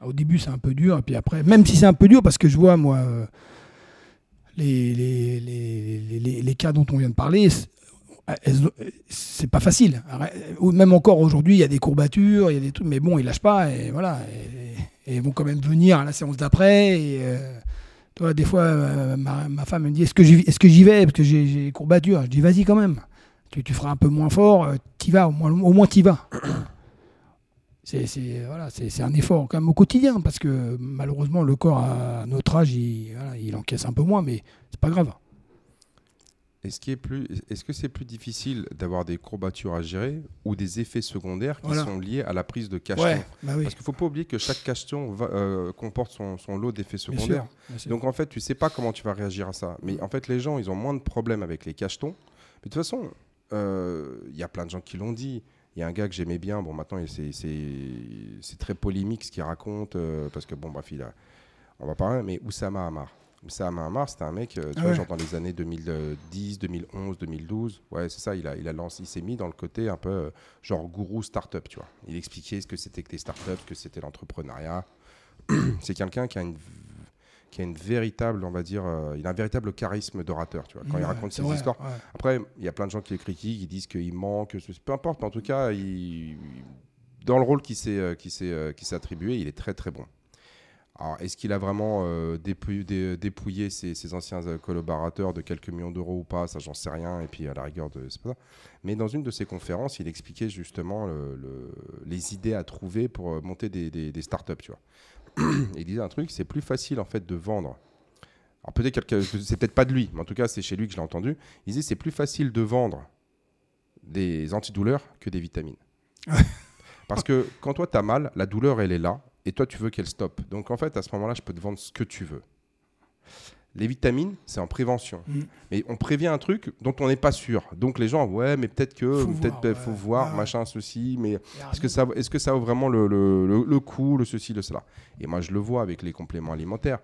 Au 0.00 0.12
début, 0.12 0.38
c'est 0.38 0.50
un 0.50 0.58
peu 0.58 0.74
dur, 0.74 0.98
et 0.98 1.02
puis 1.02 1.14
après, 1.16 1.42
même 1.44 1.64
si 1.66 1.76
c'est 1.76 1.86
un 1.86 1.94
peu 1.94 2.08
dur, 2.08 2.22
parce 2.22 2.38
que 2.38 2.48
je 2.48 2.56
vois, 2.56 2.76
moi, 2.76 2.98
les, 4.56 4.94
les, 4.94 5.40
les- 5.40 6.18
les- 6.20 6.42
les 6.42 6.54
cas 6.54 6.72
dont 6.72 6.86
on 6.92 6.96
vient 6.98 7.08
de 7.08 7.14
parler, 7.14 7.48
c'est- 8.28 8.36
elles- 8.42 8.70
c'est 9.08 9.50
pas 9.50 9.60
facile. 9.60 10.02
Même 10.60 10.92
encore 10.92 11.18
aujourd'hui, 11.18 11.54
il 11.54 11.58
y 11.58 11.64
a 11.64 11.68
des 11.68 11.78
courbatures, 11.78 12.50
il 12.50 12.54
y 12.54 12.56
a 12.56 12.60
des 12.60 12.72
trucs, 12.72 12.86
mais 12.86 13.00
bon, 13.00 13.18
ils 13.18 13.24
lâchent 13.24 13.40
pas, 13.40 13.70
et 13.70 13.90
voilà. 13.90 14.18
Et, 15.06 15.20
vont 15.20 15.32
quand 15.32 15.44
même 15.44 15.60
venir 15.60 15.98
à 15.98 16.04
la 16.04 16.12
séance 16.12 16.36
d'après, 16.36 16.96
euh, 16.98 17.58
toi, 18.14 18.32
des 18.34 18.44
fois, 18.44 18.62
euh, 18.62 19.16
ma, 19.16 19.48
ma 19.48 19.64
femme 19.64 19.82
me 19.84 19.90
dit 19.90 20.04
est-ce 20.04 20.14
que 20.14 20.22
j'y 20.22 20.44
j'y 20.46 20.84
vais? 20.84 21.04
Parce 21.04 21.12
que 21.14 21.22
j'ai 21.24 21.44
des 21.66 21.72
courbatures. 21.72 22.22
Je 22.22 22.28
dis 22.28 22.40
vas-y 22.40 22.64
quand 22.64 22.76
même. 22.76 23.00
Tu, 23.50 23.62
tu 23.64 23.74
feras 23.74 23.90
un 23.90 23.96
peu 23.96 24.08
moins 24.08 24.30
fort, 24.30 24.64
euh, 24.64 24.76
t'y 24.98 25.10
vas, 25.10 25.28
au 25.28 25.32
moins, 25.32 25.50
au 25.50 25.72
moins 25.72 25.86
t'y 25.86 26.02
vas. 26.02 26.28
C'est 27.84 28.06
voilà, 28.46 28.68
un 29.00 29.14
effort 29.14 29.48
quand 29.48 29.58
même 29.58 29.68
au 29.68 29.74
quotidien 29.74 30.20
parce 30.20 30.38
que 30.38 30.76
malheureusement 30.78 31.42
le 31.42 31.56
corps 31.56 31.78
à 31.78 32.24
notre 32.26 32.54
âge 32.56 32.72
il, 32.72 33.16
il 33.40 33.56
encaisse 33.56 33.84
un 33.84 33.92
peu 33.92 34.02
moins, 34.02 34.22
mais 34.22 34.42
c'est 34.70 34.78
pas 34.80 34.88
grave. 34.88 35.12
Est-ce 36.64 36.90
est 36.92 36.96
plus, 36.96 37.26
est-ce 37.50 37.64
que 37.64 37.72
c'est 37.72 37.88
plus 37.88 38.04
difficile 38.04 38.66
d'avoir 38.72 39.04
des 39.04 39.16
courbatures 39.18 39.74
à 39.74 39.82
gérer 39.82 40.22
ou 40.44 40.54
des 40.54 40.78
effets 40.78 41.02
secondaires 41.02 41.60
qui 41.60 41.66
Voilà. 41.66 41.84
sont 41.84 41.98
liés 41.98 42.22
à 42.22 42.32
la 42.32 42.44
prise 42.44 42.68
de 42.68 42.78
cacheton? 42.78 43.02
Ouais, 43.02 43.26
bah 43.42 43.54
oui, 43.56 43.64
Parce 43.64 43.74
qu'il 43.74 43.82
faut 43.84 43.92
pas 43.92 44.04
oublier 44.06 44.24
que 44.26 44.38
chaque 44.38 44.62
cacheton 44.62 45.10
va- 45.10 45.26
euh, 45.32 45.72
comporte 45.72 46.12
son, 46.12 46.38
son 46.38 46.56
lot 46.56 46.70
d'effets 46.70 46.90
bien 46.90 46.98
secondaires. 47.18 47.42
sûr, 47.46 47.52
bien 47.68 47.78
sûr. 47.78 47.90
Donc 47.90 48.04
en 48.04 48.12
fait, 48.12 48.28
tu 48.28 48.38
sais 48.38 48.54
pas 48.54 48.70
comment 48.70 48.92
tu 48.92 49.02
vas 49.02 49.12
réagir 49.12 49.48
à 49.48 49.52
ça. 49.52 49.76
Mais 49.82 50.00
en 50.00 50.08
fait, 50.08 50.28
les 50.28 50.38
gens, 50.38 50.56
ils 50.58 50.70
ont 50.70 50.76
moins 50.76 50.94
de 50.94 51.00
problèmes 51.00 51.42
avec 51.42 51.64
les 51.64 51.74
cachetons. 51.74 52.14
Mais 52.62 52.68
de 52.68 52.70
toute 52.70 52.74
façon, 52.74 53.10
euh, 53.52 54.18
il 54.28 54.36
y 54.36 54.44
a 54.44 54.48
plein 54.48 54.64
de 54.64 54.70
gens 54.70 54.80
qui 54.80 54.96
l'ont 54.96 55.12
dit. 55.12 55.42
Il 55.74 55.80
y 55.80 55.82
a 55.82 55.88
un 55.88 55.92
gars 55.92 56.06
que 56.06 56.14
j'aimais 56.14 56.38
bien. 56.38 56.62
Bon, 56.62 56.72
maintenant, 56.72 56.98
c'est- 57.08 58.58
très 58.58 58.74
polémique 58.74 59.24
ce 59.24 59.32
qu'il 59.32 59.42
raconte 59.42 59.96
euh, 59.96 60.28
parce 60.32 60.46
que 60.46 60.54
bon, 60.54 60.70
bref, 60.70 60.92
il 60.92 61.02
a, 61.02 61.12
on 61.80 61.86
va 61.88 61.96
parler. 61.96 62.22
Mais 62.22 62.40
Oussama 62.44 62.86
Hamar. 62.86 63.12
Oussama 63.44 63.84
Hamar, 63.86 64.08
c'était 64.08 64.22
un 64.24 64.32
mec, 64.32 64.56
euh, 64.56 64.72
tu 64.72 64.78
Ah 64.78 64.82
vois, 64.82 64.90
ouais. 64.90 64.96
genre 64.96 65.06
dans 65.06 65.16
les 65.16 65.34
années 65.34 65.52
2010, 65.52 66.58
2011, 66.60 67.18
2012. 67.18 67.82
Ouais, 67.90 68.08
c'est 68.08 68.20
ça. 68.20 68.36
Il 68.36 68.46
a, 68.46 68.56
il 68.56 68.68
a 68.68 68.72
lancé, 68.72 69.02
il 69.02 69.06
s'est 69.06 69.20
mis 69.20 69.36
dans 69.36 69.46
le 69.46 69.52
côté 69.52 69.88
un 69.88 69.96
peu 69.96 70.08
euh, 70.10 70.30
genre 70.62 70.86
gourou 70.86 71.22
startup, 71.22 71.68
tu 71.68 71.76
vois. 71.76 71.88
Il 72.06 72.16
expliquait 72.16 72.60
ce 72.60 72.66
que 72.66 72.76
c'était 72.76 73.02
que 73.02 73.10
les 73.12 73.18
startups, 73.18 73.58
ce 73.60 73.66
que 73.66 73.74
c'était 73.74 74.00
l'entrepreneuriat. 74.00 74.84
c'est 75.80 75.94
quelqu'un 75.94 76.26
qui 76.28 76.38
a 76.38 76.42
une 76.42 76.56
qui 77.50 77.60
a 77.60 77.64
une 77.64 77.74
véritable, 77.74 78.42
on 78.44 78.50
va 78.50 78.62
dire, 78.62 78.82
euh, 78.86 79.14
il 79.18 79.26
a 79.26 79.30
un 79.30 79.34
véritable 79.34 79.74
charisme 79.74 80.24
d'orateur, 80.24 80.66
tu 80.66 80.78
vois, 80.78 80.86
quand 80.90 80.96
il 80.96 81.04
raconte 81.04 81.32
ses 81.34 81.42
vrai, 81.42 81.54
histoires. 81.56 81.78
ouais. 81.80 81.86
Après, 82.14 82.40
il 82.56 82.64
y 82.64 82.68
a 82.68 82.72
plein 82.72 82.86
de 82.86 82.90
gens 82.90 83.02
qui 83.02 83.12
le 83.12 83.18
critiquent, 83.18 83.60
qui 83.60 83.66
disent 83.66 83.86
qu'il 83.86 84.14
manque, 84.14 84.56
peu 84.86 84.92
importe, 84.94 85.20
mais 85.20 85.26
en 85.26 85.30
tout 85.30 85.42
cas, 85.42 85.70
il- 85.70 86.38
dans 87.26 87.36
le 87.36 87.44
rôle 87.44 87.60
qu'il 87.60 87.76
s'est 87.76 88.16
qu'il 88.18 88.30
s'est 88.30 88.94
attribué, 88.94 89.36
il 89.36 89.48
est 89.48 89.56
très 89.56 89.74
très 89.74 89.90
bon. 89.90 90.06
Alors, 90.98 91.16
est-ce 91.20 91.36
qu'il 91.36 91.52
a 91.52 91.58
vraiment 91.58 92.02
euh, 92.04 92.36
dépouillé, 92.36 92.84
dé- 92.84 93.16
dépouillé 93.16 93.70
ses, 93.70 93.94
ses 93.94 94.12
anciens 94.14 94.46
euh, 94.46 94.58
collaborateurs 94.58 95.32
de 95.32 95.40
quelques 95.40 95.70
millions 95.70 95.90
d'euros 95.90 96.18
ou 96.18 96.24
pas? 96.24 96.46
Ça, 96.46 96.58
j'en 96.58 96.74
sais 96.74 96.90
rien. 96.90 97.20
Et 97.22 97.28
puis, 97.28 97.48
à 97.48 97.54
la 97.54 97.62
rigueur, 97.64 97.88
de, 97.90 98.08
c'est 98.10 98.20
pas 98.20 98.30
ça. 98.30 98.36
Mais 98.84 98.94
dans 98.94 99.08
une 99.08 99.22
de 99.22 99.30
ses 99.30 99.46
conférences, 99.46 99.98
il 100.00 100.06
expliquait 100.08 100.48
justement 100.50 101.06
le- 101.06 101.34
le- 101.36 101.72
les 102.04 102.34
idées 102.34 102.54
à 102.54 102.62
trouver 102.62 103.08
pour 103.08 103.32
euh, 103.32 103.40
monter 103.40 103.68
des, 103.70 103.90
des, 103.90 104.12
des 104.12 104.22
startups, 104.22 104.56
tu 104.60 104.70
vois. 104.70 104.80
il 105.76 105.84
disait 105.86 106.00
un 106.02 106.08
truc, 106.08 106.30
c'est 106.30 106.44
plus 106.44 106.60
facile 106.60 107.00
en 107.00 107.06
fait 107.06 107.24
de 107.24 107.34
vendre. 107.34 107.78
Alors 108.64 108.74
peut-être 108.74 109.06
que 109.06 109.22
c'est 109.22 109.56
peut-être 109.56 109.74
pas 109.74 109.86
de 109.86 109.92
lui, 109.94 110.10
mais 110.12 110.20
en 110.20 110.24
tout 110.24 110.34
cas 110.34 110.46
c'est 110.46 110.62
chez 110.62 110.76
lui 110.76 110.86
que 110.86 110.92
je 110.92 110.98
l'ai 110.98 111.02
entendu. 111.02 111.36
Il 111.66 111.70
disait 111.72 111.82
c'est 111.82 111.96
plus 111.96 112.10
facile 112.12 112.52
de 112.52 112.60
vendre 112.60 113.08
des 114.02 114.52
antidouleurs 114.54 115.02
que 115.20 115.30
des 115.30 115.40
vitamines. 115.40 115.76
Parce 117.08 117.24
que 117.24 117.46
quand 117.60 117.72
toi 117.74 117.86
tu 117.86 117.96
as 117.96 118.02
mal, 118.02 118.30
la 118.36 118.46
douleur 118.46 118.80
elle 118.80 118.92
est 118.92 118.98
là 118.98 119.20
et 119.44 119.52
toi 119.52 119.66
tu 119.66 119.78
veux 119.78 119.90
qu'elle 119.90 120.06
stoppe. 120.06 120.40
Donc 120.50 120.70
en 120.70 120.76
fait 120.76 120.96
à 120.96 121.02
ce 121.02 121.08
moment-là, 121.14 121.34
je 121.34 121.42
peux 121.42 121.52
te 121.52 121.60
vendre 121.60 121.78
ce 121.78 121.92
que 121.92 122.04
tu 122.04 122.24
veux. 122.24 122.42
Les 123.74 123.86
vitamines, 123.86 124.34
c'est 124.44 124.60
en 124.60 124.66
prévention. 124.66 125.22
Mm. 125.26 125.40
Mais 125.70 125.82
on 125.88 125.96
prévient 125.96 126.26
un 126.26 126.36
truc 126.36 126.72
dont 126.82 126.94
on 127.00 127.08
n'est 127.08 127.16
pas 127.16 127.32
sûr. 127.32 127.64
Donc 127.74 127.98
les 127.98 128.06
gens, 128.06 128.26
ouais, 128.26 128.54
mais 128.58 128.68
peut-être 128.68 128.92
que, 128.92 129.10
Faut 129.24 129.32
peut-être 129.32 129.62
voir, 129.62 129.76
faut 129.78 129.90
voir, 129.92 130.24
Ouais, 130.26 130.30
ouais. 130.32 130.36
machin, 130.36 130.64
ceci, 130.66 131.16
mais 131.18 131.32
est-ce 131.72 131.80
que, 131.80 131.88
ça, 131.88 132.06
est-ce 132.14 132.28
que 132.28 132.38
ça 132.38 132.52
vaut 132.52 132.60
vraiment 132.60 132.90
le, 132.90 133.06
le, 133.06 133.46
le- 133.46 133.64
le 133.66 133.80
coup, 133.80 134.18
le 134.18 134.26
ceci, 134.26 134.52
le 134.52 134.60
cela? 134.60 134.84
Et 135.20 135.26
moi, 135.26 135.40
je 135.40 135.52
le 135.52 135.58
vois 135.58 135.80
avec 135.80 136.02
les 136.02 136.12
compléments 136.12 136.52
alimentaires. 136.52 136.98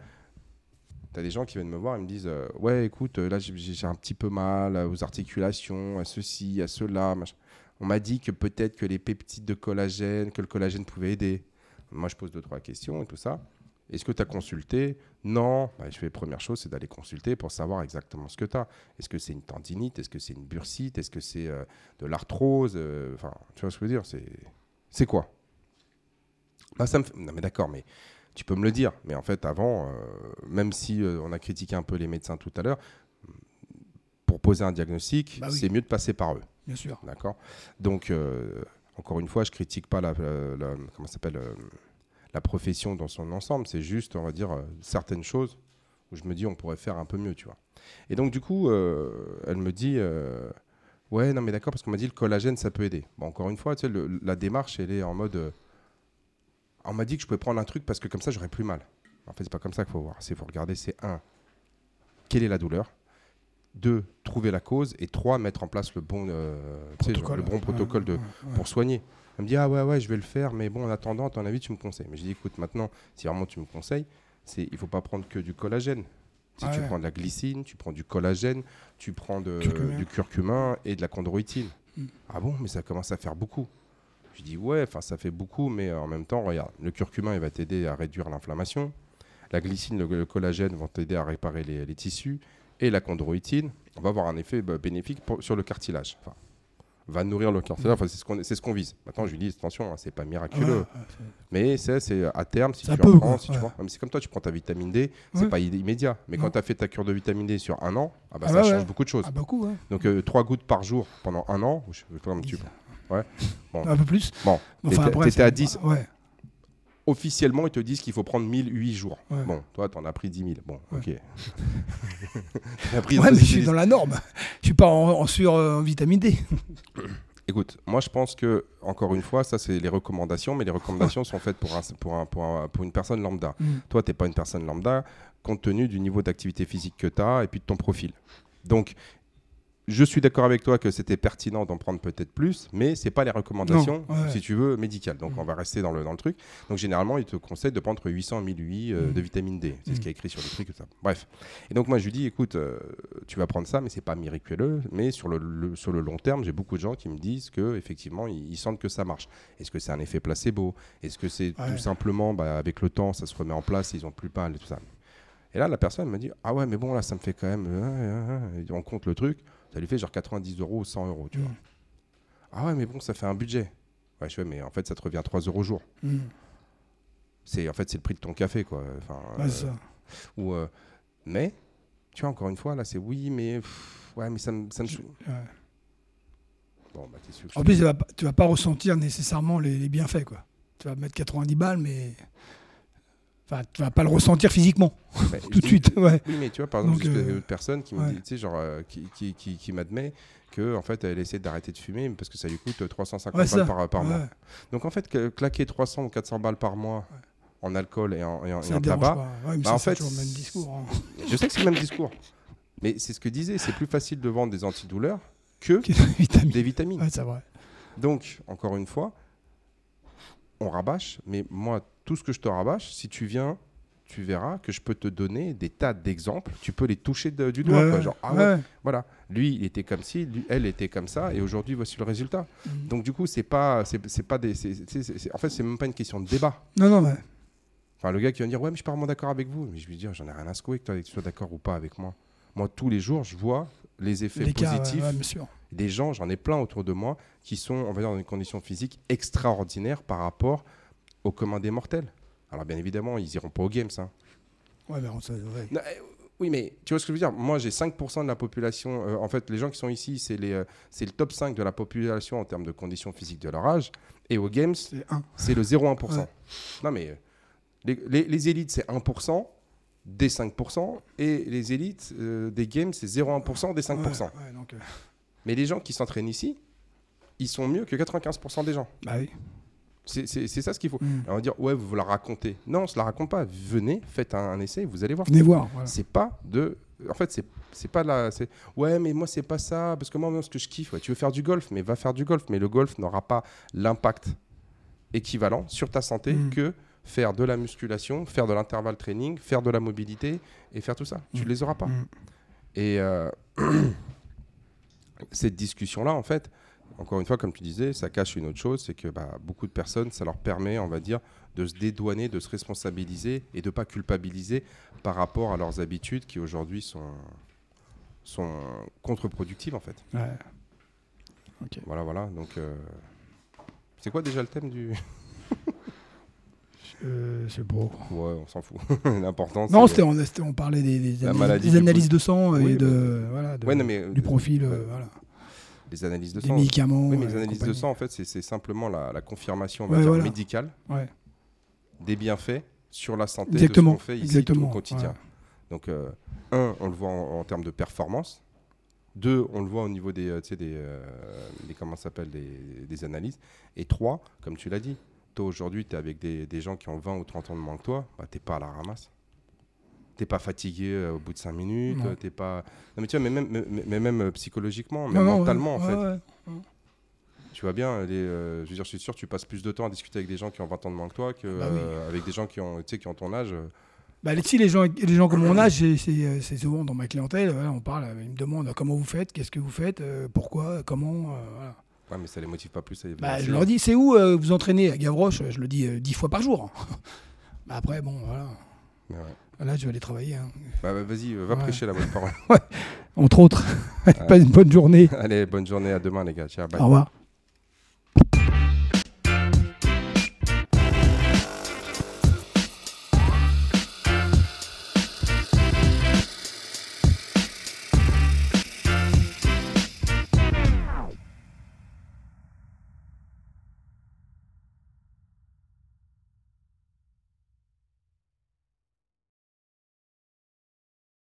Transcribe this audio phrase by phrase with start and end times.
[1.14, 3.30] Tu as des gens qui viennent me voir et me disent euh, Ouais, écoute, euh,
[3.30, 7.14] là, j'ai, j'ai un petit peu mal euh, aux articulations, à ceci, à cela.
[7.14, 7.34] machin.
[7.80, 11.44] On m'a dit que peut-être que les peptides de collagène, que le collagène pouvait aider.
[11.90, 13.40] Moi, je pose deux, trois questions et tout ça.
[13.90, 14.98] Est-ce que tu as consulté?
[15.24, 15.70] Non.
[15.78, 18.68] Bah, je fais première chose, c'est d'aller consulter pour savoir exactement ce que tu as.
[18.98, 19.98] Est-ce que c'est une tendinite?
[19.98, 20.98] Est-ce que c'est une bursite?
[20.98, 21.64] Est-ce que c'est euh,
[21.98, 22.74] de l'arthrose?
[22.76, 24.04] Euh, Enfin, tu vois ce que je veux dire?
[24.90, 25.32] C'est, quoi?
[26.76, 27.84] Bah, ça me fait- Non, mais d'accord, mais
[28.34, 28.92] tu peux me le dire.
[29.04, 29.92] Mais en fait, avant, euh,
[30.46, 32.78] même si euh, on a critiqué un peu les médecins tout à l'heure,
[34.26, 35.58] pour poser un diagnostic, Bah oui.
[35.58, 36.42] c'est mieux de passer par eux.
[36.66, 37.00] Bien sûr.
[37.04, 37.36] D'accord?
[37.80, 38.10] Donc,
[38.98, 41.54] encore une fois, je critique pas la, comment s'appelle, euh,
[42.34, 43.66] la profession dans son ensemble.
[43.66, 45.56] C'est juste, on va dire, euh, certaines choses
[46.10, 47.56] où je me dis on pourrait faire un peu mieux, tu vois.
[48.10, 49.98] Et donc, du coup, euh, elle me dit
[51.10, 53.04] Ouais, non, mais d'accord, parce qu'on m'a dit le collagène, ça peut aider.
[53.16, 53.92] Bon, encore une fois, tu sais,
[54.22, 55.54] la démarche, elle est en mode
[56.84, 58.64] On m'a dit que je pouvais prendre un truc parce que comme ça, j'aurais plus
[58.64, 58.80] mal.
[59.26, 60.16] En fait, c'est pas comme ça qu'il faut voir.
[60.20, 61.20] C'est faut regarder, c'est un,
[62.28, 62.90] quelle est la douleur?
[63.74, 64.94] Deux, trouver la cause.
[64.98, 67.36] Et trois, mettre en place le bon, euh, Protocole.
[67.36, 68.18] le bon protocole de,
[68.54, 69.02] pour soigner.
[69.38, 71.30] Elle me dit Ah ouais, ouais, je vais le faire, mais bon, en attendant, à
[71.30, 72.06] ton avis, tu me conseilles.
[72.10, 74.06] Mais je dis Écoute, maintenant, si vraiment tu me conseilles,
[74.44, 76.04] c'est il faut pas prendre que du collagène.
[76.56, 76.86] Si Ah tu ouais.
[76.86, 78.62] prends de la glycine, tu prends du collagène,
[78.98, 79.96] tu prends de- Curcumin.
[79.96, 81.68] du curcumin et de la chondroïtine.
[81.96, 82.06] Mm.
[82.30, 83.68] Ah bon, mais ça commence à faire beaucoup.
[84.34, 87.40] Je dis Ouais, enfin, ça fait beaucoup, mais en même temps, regarde, le curcumin, il
[87.40, 88.92] va t'aider à réduire l'inflammation.
[89.52, 92.40] La glycine, le, le collagène vont t'aider à réparer les, les tissus.
[92.80, 96.16] Et la chondroïtine, on va avoir un effet bah, bénéfique pour- sur le cartilage.
[96.20, 96.34] Enfin,
[97.10, 97.92] va nourrir le cartilage.
[97.94, 98.94] Enfin, c'est ce qu'on ce qu'on vise.
[99.06, 100.80] Maintenant, je lui dis attention, hein, c'est pas miraculeux.
[100.80, 100.84] ouais,
[101.50, 103.58] Mais c'est à terme, si tu en quoi, prends, si tu ouais.
[103.58, 103.72] prends.
[103.88, 105.48] C'est comme toi, tu prends ta vitamine D, c'est Ouais.
[105.48, 106.18] pas immédiat.
[106.28, 106.44] Mais Non.
[106.44, 108.52] quand tu as fait ta cure de vitamine D sur un an, ah bah, Ah
[108.52, 109.24] ça ouais, change beaucoup de choses.
[109.26, 109.66] Ah, beaucoup.
[109.90, 112.02] Donc, euh, trois gouttes par jour pendant un an, je
[112.42, 112.56] tu
[113.10, 113.22] Ouais.
[113.72, 113.86] Bon.
[113.88, 114.30] Un peu plus.
[114.44, 115.78] Bon, Enfin, t'étais- à 10.
[115.82, 116.06] Ouais.
[117.08, 119.18] Officiellement, ils te disent qu'il faut prendre 1008 jours.
[119.30, 119.42] Ouais.
[119.44, 120.50] Bon, toi, t'en as pris 10 000.
[120.66, 120.98] Bon, Ouais.
[120.98, 121.20] ok.
[122.96, 124.14] As pris Ouais, mais je suis dans la norme.
[124.62, 126.36] Je suis pas en, en sur euh, en vitamine D.
[127.48, 131.24] Écoute, moi je pense que, encore une fois, ça c'est les recommandations, mais les recommandations
[131.30, 133.54] sont faites pour, un, pour, un- pour, un- pour une personne lambda.
[133.58, 133.64] Mm.
[133.88, 135.02] Toi, tu n'es pas une personne lambda,
[135.42, 138.12] compte tenu du niveau d'activité physique que tu as et puis de ton profil.
[138.66, 138.94] Donc,
[139.88, 143.24] je suis d'accord avec toi que c'était pertinent d'en prendre peut-être plus, mais c'est pas
[143.24, 144.30] les recommandations, Non, ouais.
[144.30, 145.16] si tu veux, médicales.
[145.16, 145.38] Donc Mm.
[145.40, 146.36] on va rester dans le, dans le truc.
[146.68, 149.12] Donc généralement, ils te conseillent de prendre entre 800 et 1000 UI euh, Mm.
[149.14, 149.74] de vitamine D.
[149.84, 150.00] C'est ce Mm.
[150.00, 150.68] qui est écrit sur les trucs.
[150.70, 150.84] et Ça.
[151.02, 151.26] Bref.
[151.70, 152.78] Et donc moi, je lui dis, écoute, euh,
[153.26, 154.82] tu vas prendre ça, mais c'est pas miraculeux.
[154.92, 157.50] Mais sur le, le- sur le long terme, j'ai beaucoup de gens qui me disent
[157.50, 159.28] que effectivement, ils, ils sentent que ça marche.
[159.58, 160.74] Est-ce que c'est un effet placebo?
[161.02, 161.72] Est-ce que c'est Ouais.
[161.72, 164.54] tout simplement, bah, avec le temps, ça se remet en place, ils ont plus mal
[164.54, 164.78] et tout ça?
[165.54, 167.46] Et là, la personne me dit Ah ouais, mais bon, là, ça me fait quand
[167.46, 167.66] même.
[168.70, 169.38] on compte le truc,
[169.78, 171.42] ça lui fait genre 90 euros ou 100 euros, tu Mm.
[171.42, 171.52] vois.
[172.50, 173.70] Ah ouais, mais bon, ça fait un budget.
[174.20, 175.80] Ouais, je fais, mais en fait, ça te revient 3 euros au jour.
[176.02, 176.18] Mm.
[177.44, 178.82] C'est, en fait, c'est le prix de ton café, quoi.
[178.98, 179.76] Enfin, Ouais, euh, ça.
[180.36, 180.66] ou, euh,
[181.24, 181.54] mais,
[182.12, 183.60] tu vois, encore une fois, là, c'est oui, mais.
[183.60, 184.68] pff, ouais, mais ça me.
[184.72, 184.88] Ça me...
[184.88, 185.44] Ouais.
[186.92, 189.88] Bon, bah, sûr En plus, tu vas, pas- tu vas pas ressentir nécessairement les, les
[189.88, 190.24] bienfaits.
[190.24, 190.44] Quoi.
[190.78, 192.16] Tu vas mettre 90 balles, mais.
[193.50, 194.92] Enfin, tu vas pas le ressentir physiquement,
[195.32, 195.92] Bah, tout de suite.
[195.96, 196.20] Ouais.
[196.26, 198.82] Oui, mais tu vois, par exemple, j'ai euh, une personne qui me dit, genre, euh,
[198.86, 200.12] qui, qui, qui, qui m'admet
[200.50, 203.46] que, en fait, elle essaie d'arrêter de fumer parce que ça lui coûte 350 Ouais,
[203.56, 204.20] balles par, par mois.
[204.72, 207.06] Donc en fait, que- claquer 300 ou 400 balles par mois
[207.62, 209.78] en alcool et en, et en- et Ça en te dérange tabac, Bah, ça, en
[209.78, 210.68] c'est fait, toujours le même discours.
[210.74, 210.84] hein.
[211.30, 212.10] je sais que c'est le même discours.
[212.82, 215.20] Mais c'est ce que disait, c'est plus facile de vendre des antidouleurs
[215.60, 215.80] que
[216.52, 217.00] des vitamines.
[217.00, 217.42] Vrai.
[217.96, 219.12] Donc, encore une fois,
[220.60, 223.58] on rabâche, mais moi, tout ce que je te rabâche, si tu viens,
[224.06, 226.52] tu verras que je peux te donner des tas d'exemples.
[226.62, 227.84] Tu peux les toucher de- du doigt.
[227.84, 228.00] Ouais, quoi.
[228.00, 228.60] Genre, ah ouais, ouais.
[228.82, 229.04] voilà.
[229.28, 232.46] Lui, il était comme ci, lui, elle était comme ça, et aujourd'hui, voici le résultat.
[232.64, 232.86] Mm.
[232.88, 234.54] Donc, du coup, c'est pas, c'est pas des,
[235.34, 236.58] en fait, c'est même pas une question de débat.
[236.78, 237.12] Non, non, mais.
[237.98, 239.48] Enfin, le gars qui va me dire Ouais, mais je suis pas vraiment d'accord avec
[239.48, 239.68] vous.
[239.70, 241.52] Mais je lui dis J'en ai rien à secouer que toi, que tu sois d'accord
[241.52, 242.14] ou pas avec moi.
[242.54, 245.46] Moi, tous les jours, je vois les effets Les cas, ouais, positifs ouais, bien sûr.
[245.72, 248.24] des gens, j'en ai plein autour de moi, qui sont, on va dire, dans une
[248.24, 250.64] condition physique extraordinaire par rapport
[251.28, 252.12] au commun des mortels.
[252.50, 253.88] Alors, bien évidemment, ils iront pas aux Games.
[254.88, 255.68] Ouais, mais on- ça- ouais.
[255.70, 255.90] Non, euh,
[256.40, 257.32] oui, mais tu vois ce que je veux dire?
[257.32, 259.06] Moi, j'ai 5% de la population.
[259.06, 260.64] euh, en fait, les gens qui sont ici, c'est euh,
[261.00, 263.92] le top 5 de la population en termes de conditions physiques de leur âge.
[264.30, 264.74] Et aux Games,
[265.36, 266.18] C'est le 0,1%.
[266.20, 266.26] Ouais.
[266.84, 267.14] Non, mais euh,
[267.84, 269.46] les, les- les élites, c'est 1%
[270.06, 273.96] des 5%, et les élites des games, c'est 0,1% des 5%.
[273.98, 274.78] Ouais, ouais, donc, euh,
[275.44, 276.56] Mais les gens qui s'entraînent ici,
[277.38, 278.88] ils sont mieux que 95% des gens.
[279.04, 279.28] bah oui.
[280.08, 280.98] C'est ça ce qu'il faut.
[281.00, 281.20] Mm.
[281.24, 282.56] Alors, on va dire, ouais, vous la racontez.
[282.66, 283.44] Non, on se la raconte pas.
[283.44, 285.26] Venez, faites un, un essai, vous allez voir.
[285.28, 285.68] Venez voir.
[285.72, 285.86] Voilà.
[285.86, 286.76] C'est pas de.
[287.08, 289.94] En fait, c'est c'est pas c'est- Ouais, mais moi, c'est pas ça.
[289.98, 291.82] Parce que moi, moi, ce que je kiffe, ouais, tu veux faire du golf, mais
[291.82, 292.44] va faire du golf.
[292.50, 293.44] Mais le golf n'aura pas
[293.74, 294.28] l'impact
[295.12, 296.50] équivalent sur ta santé Mm.
[296.50, 300.40] que faire de la musculation, faire de l'intervalle training, faire de la mobilité
[300.74, 301.20] et faire tout ça.
[301.34, 301.48] Tu Mm.
[301.48, 301.88] les auras pas.
[302.74, 303.30] Et euh,
[305.32, 306.50] cette discussion-là, en fait,
[306.98, 309.66] encore une fois, comme tu disais, ça cache une autre chose, c'est que bah, beaucoup
[309.66, 311.20] de personnes, ça leur permet, on va dire,
[311.54, 314.64] de se dédouaner, de se responsabiliser et de ne pas culpabiliser
[315.04, 317.12] par rapport à leurs habitudes qui aujourd'hui sont,
[318.24, 318.50] sont
[319.02, 320.04] contre-productives, en fait.
[320.12, 321.70] Ouais.
[321.86, 322.26] Voilà, voilà.
[322.26, 322.74] Donc, euh,
[324.00, 324.92] c'est quoi déjà le thème du...
[327.04, 327.92] Euh, c'est beau.
[328.10, 328.78] Ouais, on s'en fout.
[329.04, 333.76] L'important, Non, c'était, on, parlait des, analyses, des de sang et de, voilà, de- Ouais,
[333.76, 335.08] non, mais, du profil, euh, voilà.
[335.90, 336.54] Les analyses de sang.
[336.56, 337.08] médicaments.
[337.08, 339.96] Oui, mais les analyses de sang, en fait, c'est simplement la, la confirmation on va
[339.96, 340.24] Ouais, dire, voilà.
[340.24, 341.08] médicale Ouais,
[342.00, 343.92] des bienfaits sur la santé exactement.
[343.94, 345.08] de ce qu'on fait ici au quotidien.
[345.10, 345.14] ouais.
[345.70, 346.08] Donc, euh,
[346.52, 348.42] un, on le voit en, en termes de performance.
[349.16, 351.02] Deux, on le voit au niveau des, euh, des, euh,
[351.64, 353.38] des- comment s'appelle, des, des analyses.
[353.76, 354.96] Et trois, comme tu l'as dit,
[355.34, 357.60] toi aujourd'hui, tu es avec des, des gens qui ont 20 ou 30 ans de
[357.60, 359.10] moins que toi, bah, tu pas à la ramasse.
[360.18, 362.64] T'es pas fatigué euh, au bout de 5 minutes, t'es pas.
[362.96, 366.20] Non mais tu vois, mais même, mais, mais même euh, psychologiquement, non, mentalement en fait.
[367.54, 369.72] Tu vois bien, les, euh, je veux dire, je suis sûr, tu passes plus de
[369.72, 371.46] temps à discuter avec des gens qui ont 20 ans de moins que toi que
[371.58, 371.80] Bah oui.
[371.80, 373.54] euh, avec des gens qui ont, tu sais, qui ont ton âge.
[374.22, 377.70] Bah, les, les gens, les gens comme mon âge, c'est- souvent dans ma clientèle, voilà,
[377.72, 381.32] on parle, ils me demandent comment vous faites, qu'est-ce que vous faites, euh, pourquoi, comment?
[381.36, 381.76] euh, voilà.
[382.10, 384.36] Ouais, mais ça les motive pas plus à Bah, je leur dis, c'est où euh,
[384.36, 385.42] vous entraînez à Gavroche?
[385.48, 386.72] Je le dis dix fois par jour.
[387.66, 388.48] bah, après, bon, voilà.
[389.10, 389.34] Mais ouais.
[389.60, 390.36] Là, je vais aller travailler.
[390.36, 390.48] hein.
[390.82, 391.60] Bah, bah, vas-y, euh, va Ouais.
[391.62, 392.30] prêcher la bonne parole.
[393.16, 393.64] Entre autres.
[394.28, 395.08] Pas une bonne journée.
[395.18, 396.46] Allez, bonne journée, à demain les gars.
[396.48, 396.80] Ciao, bye.
[396.80, 397.10] Au revoir.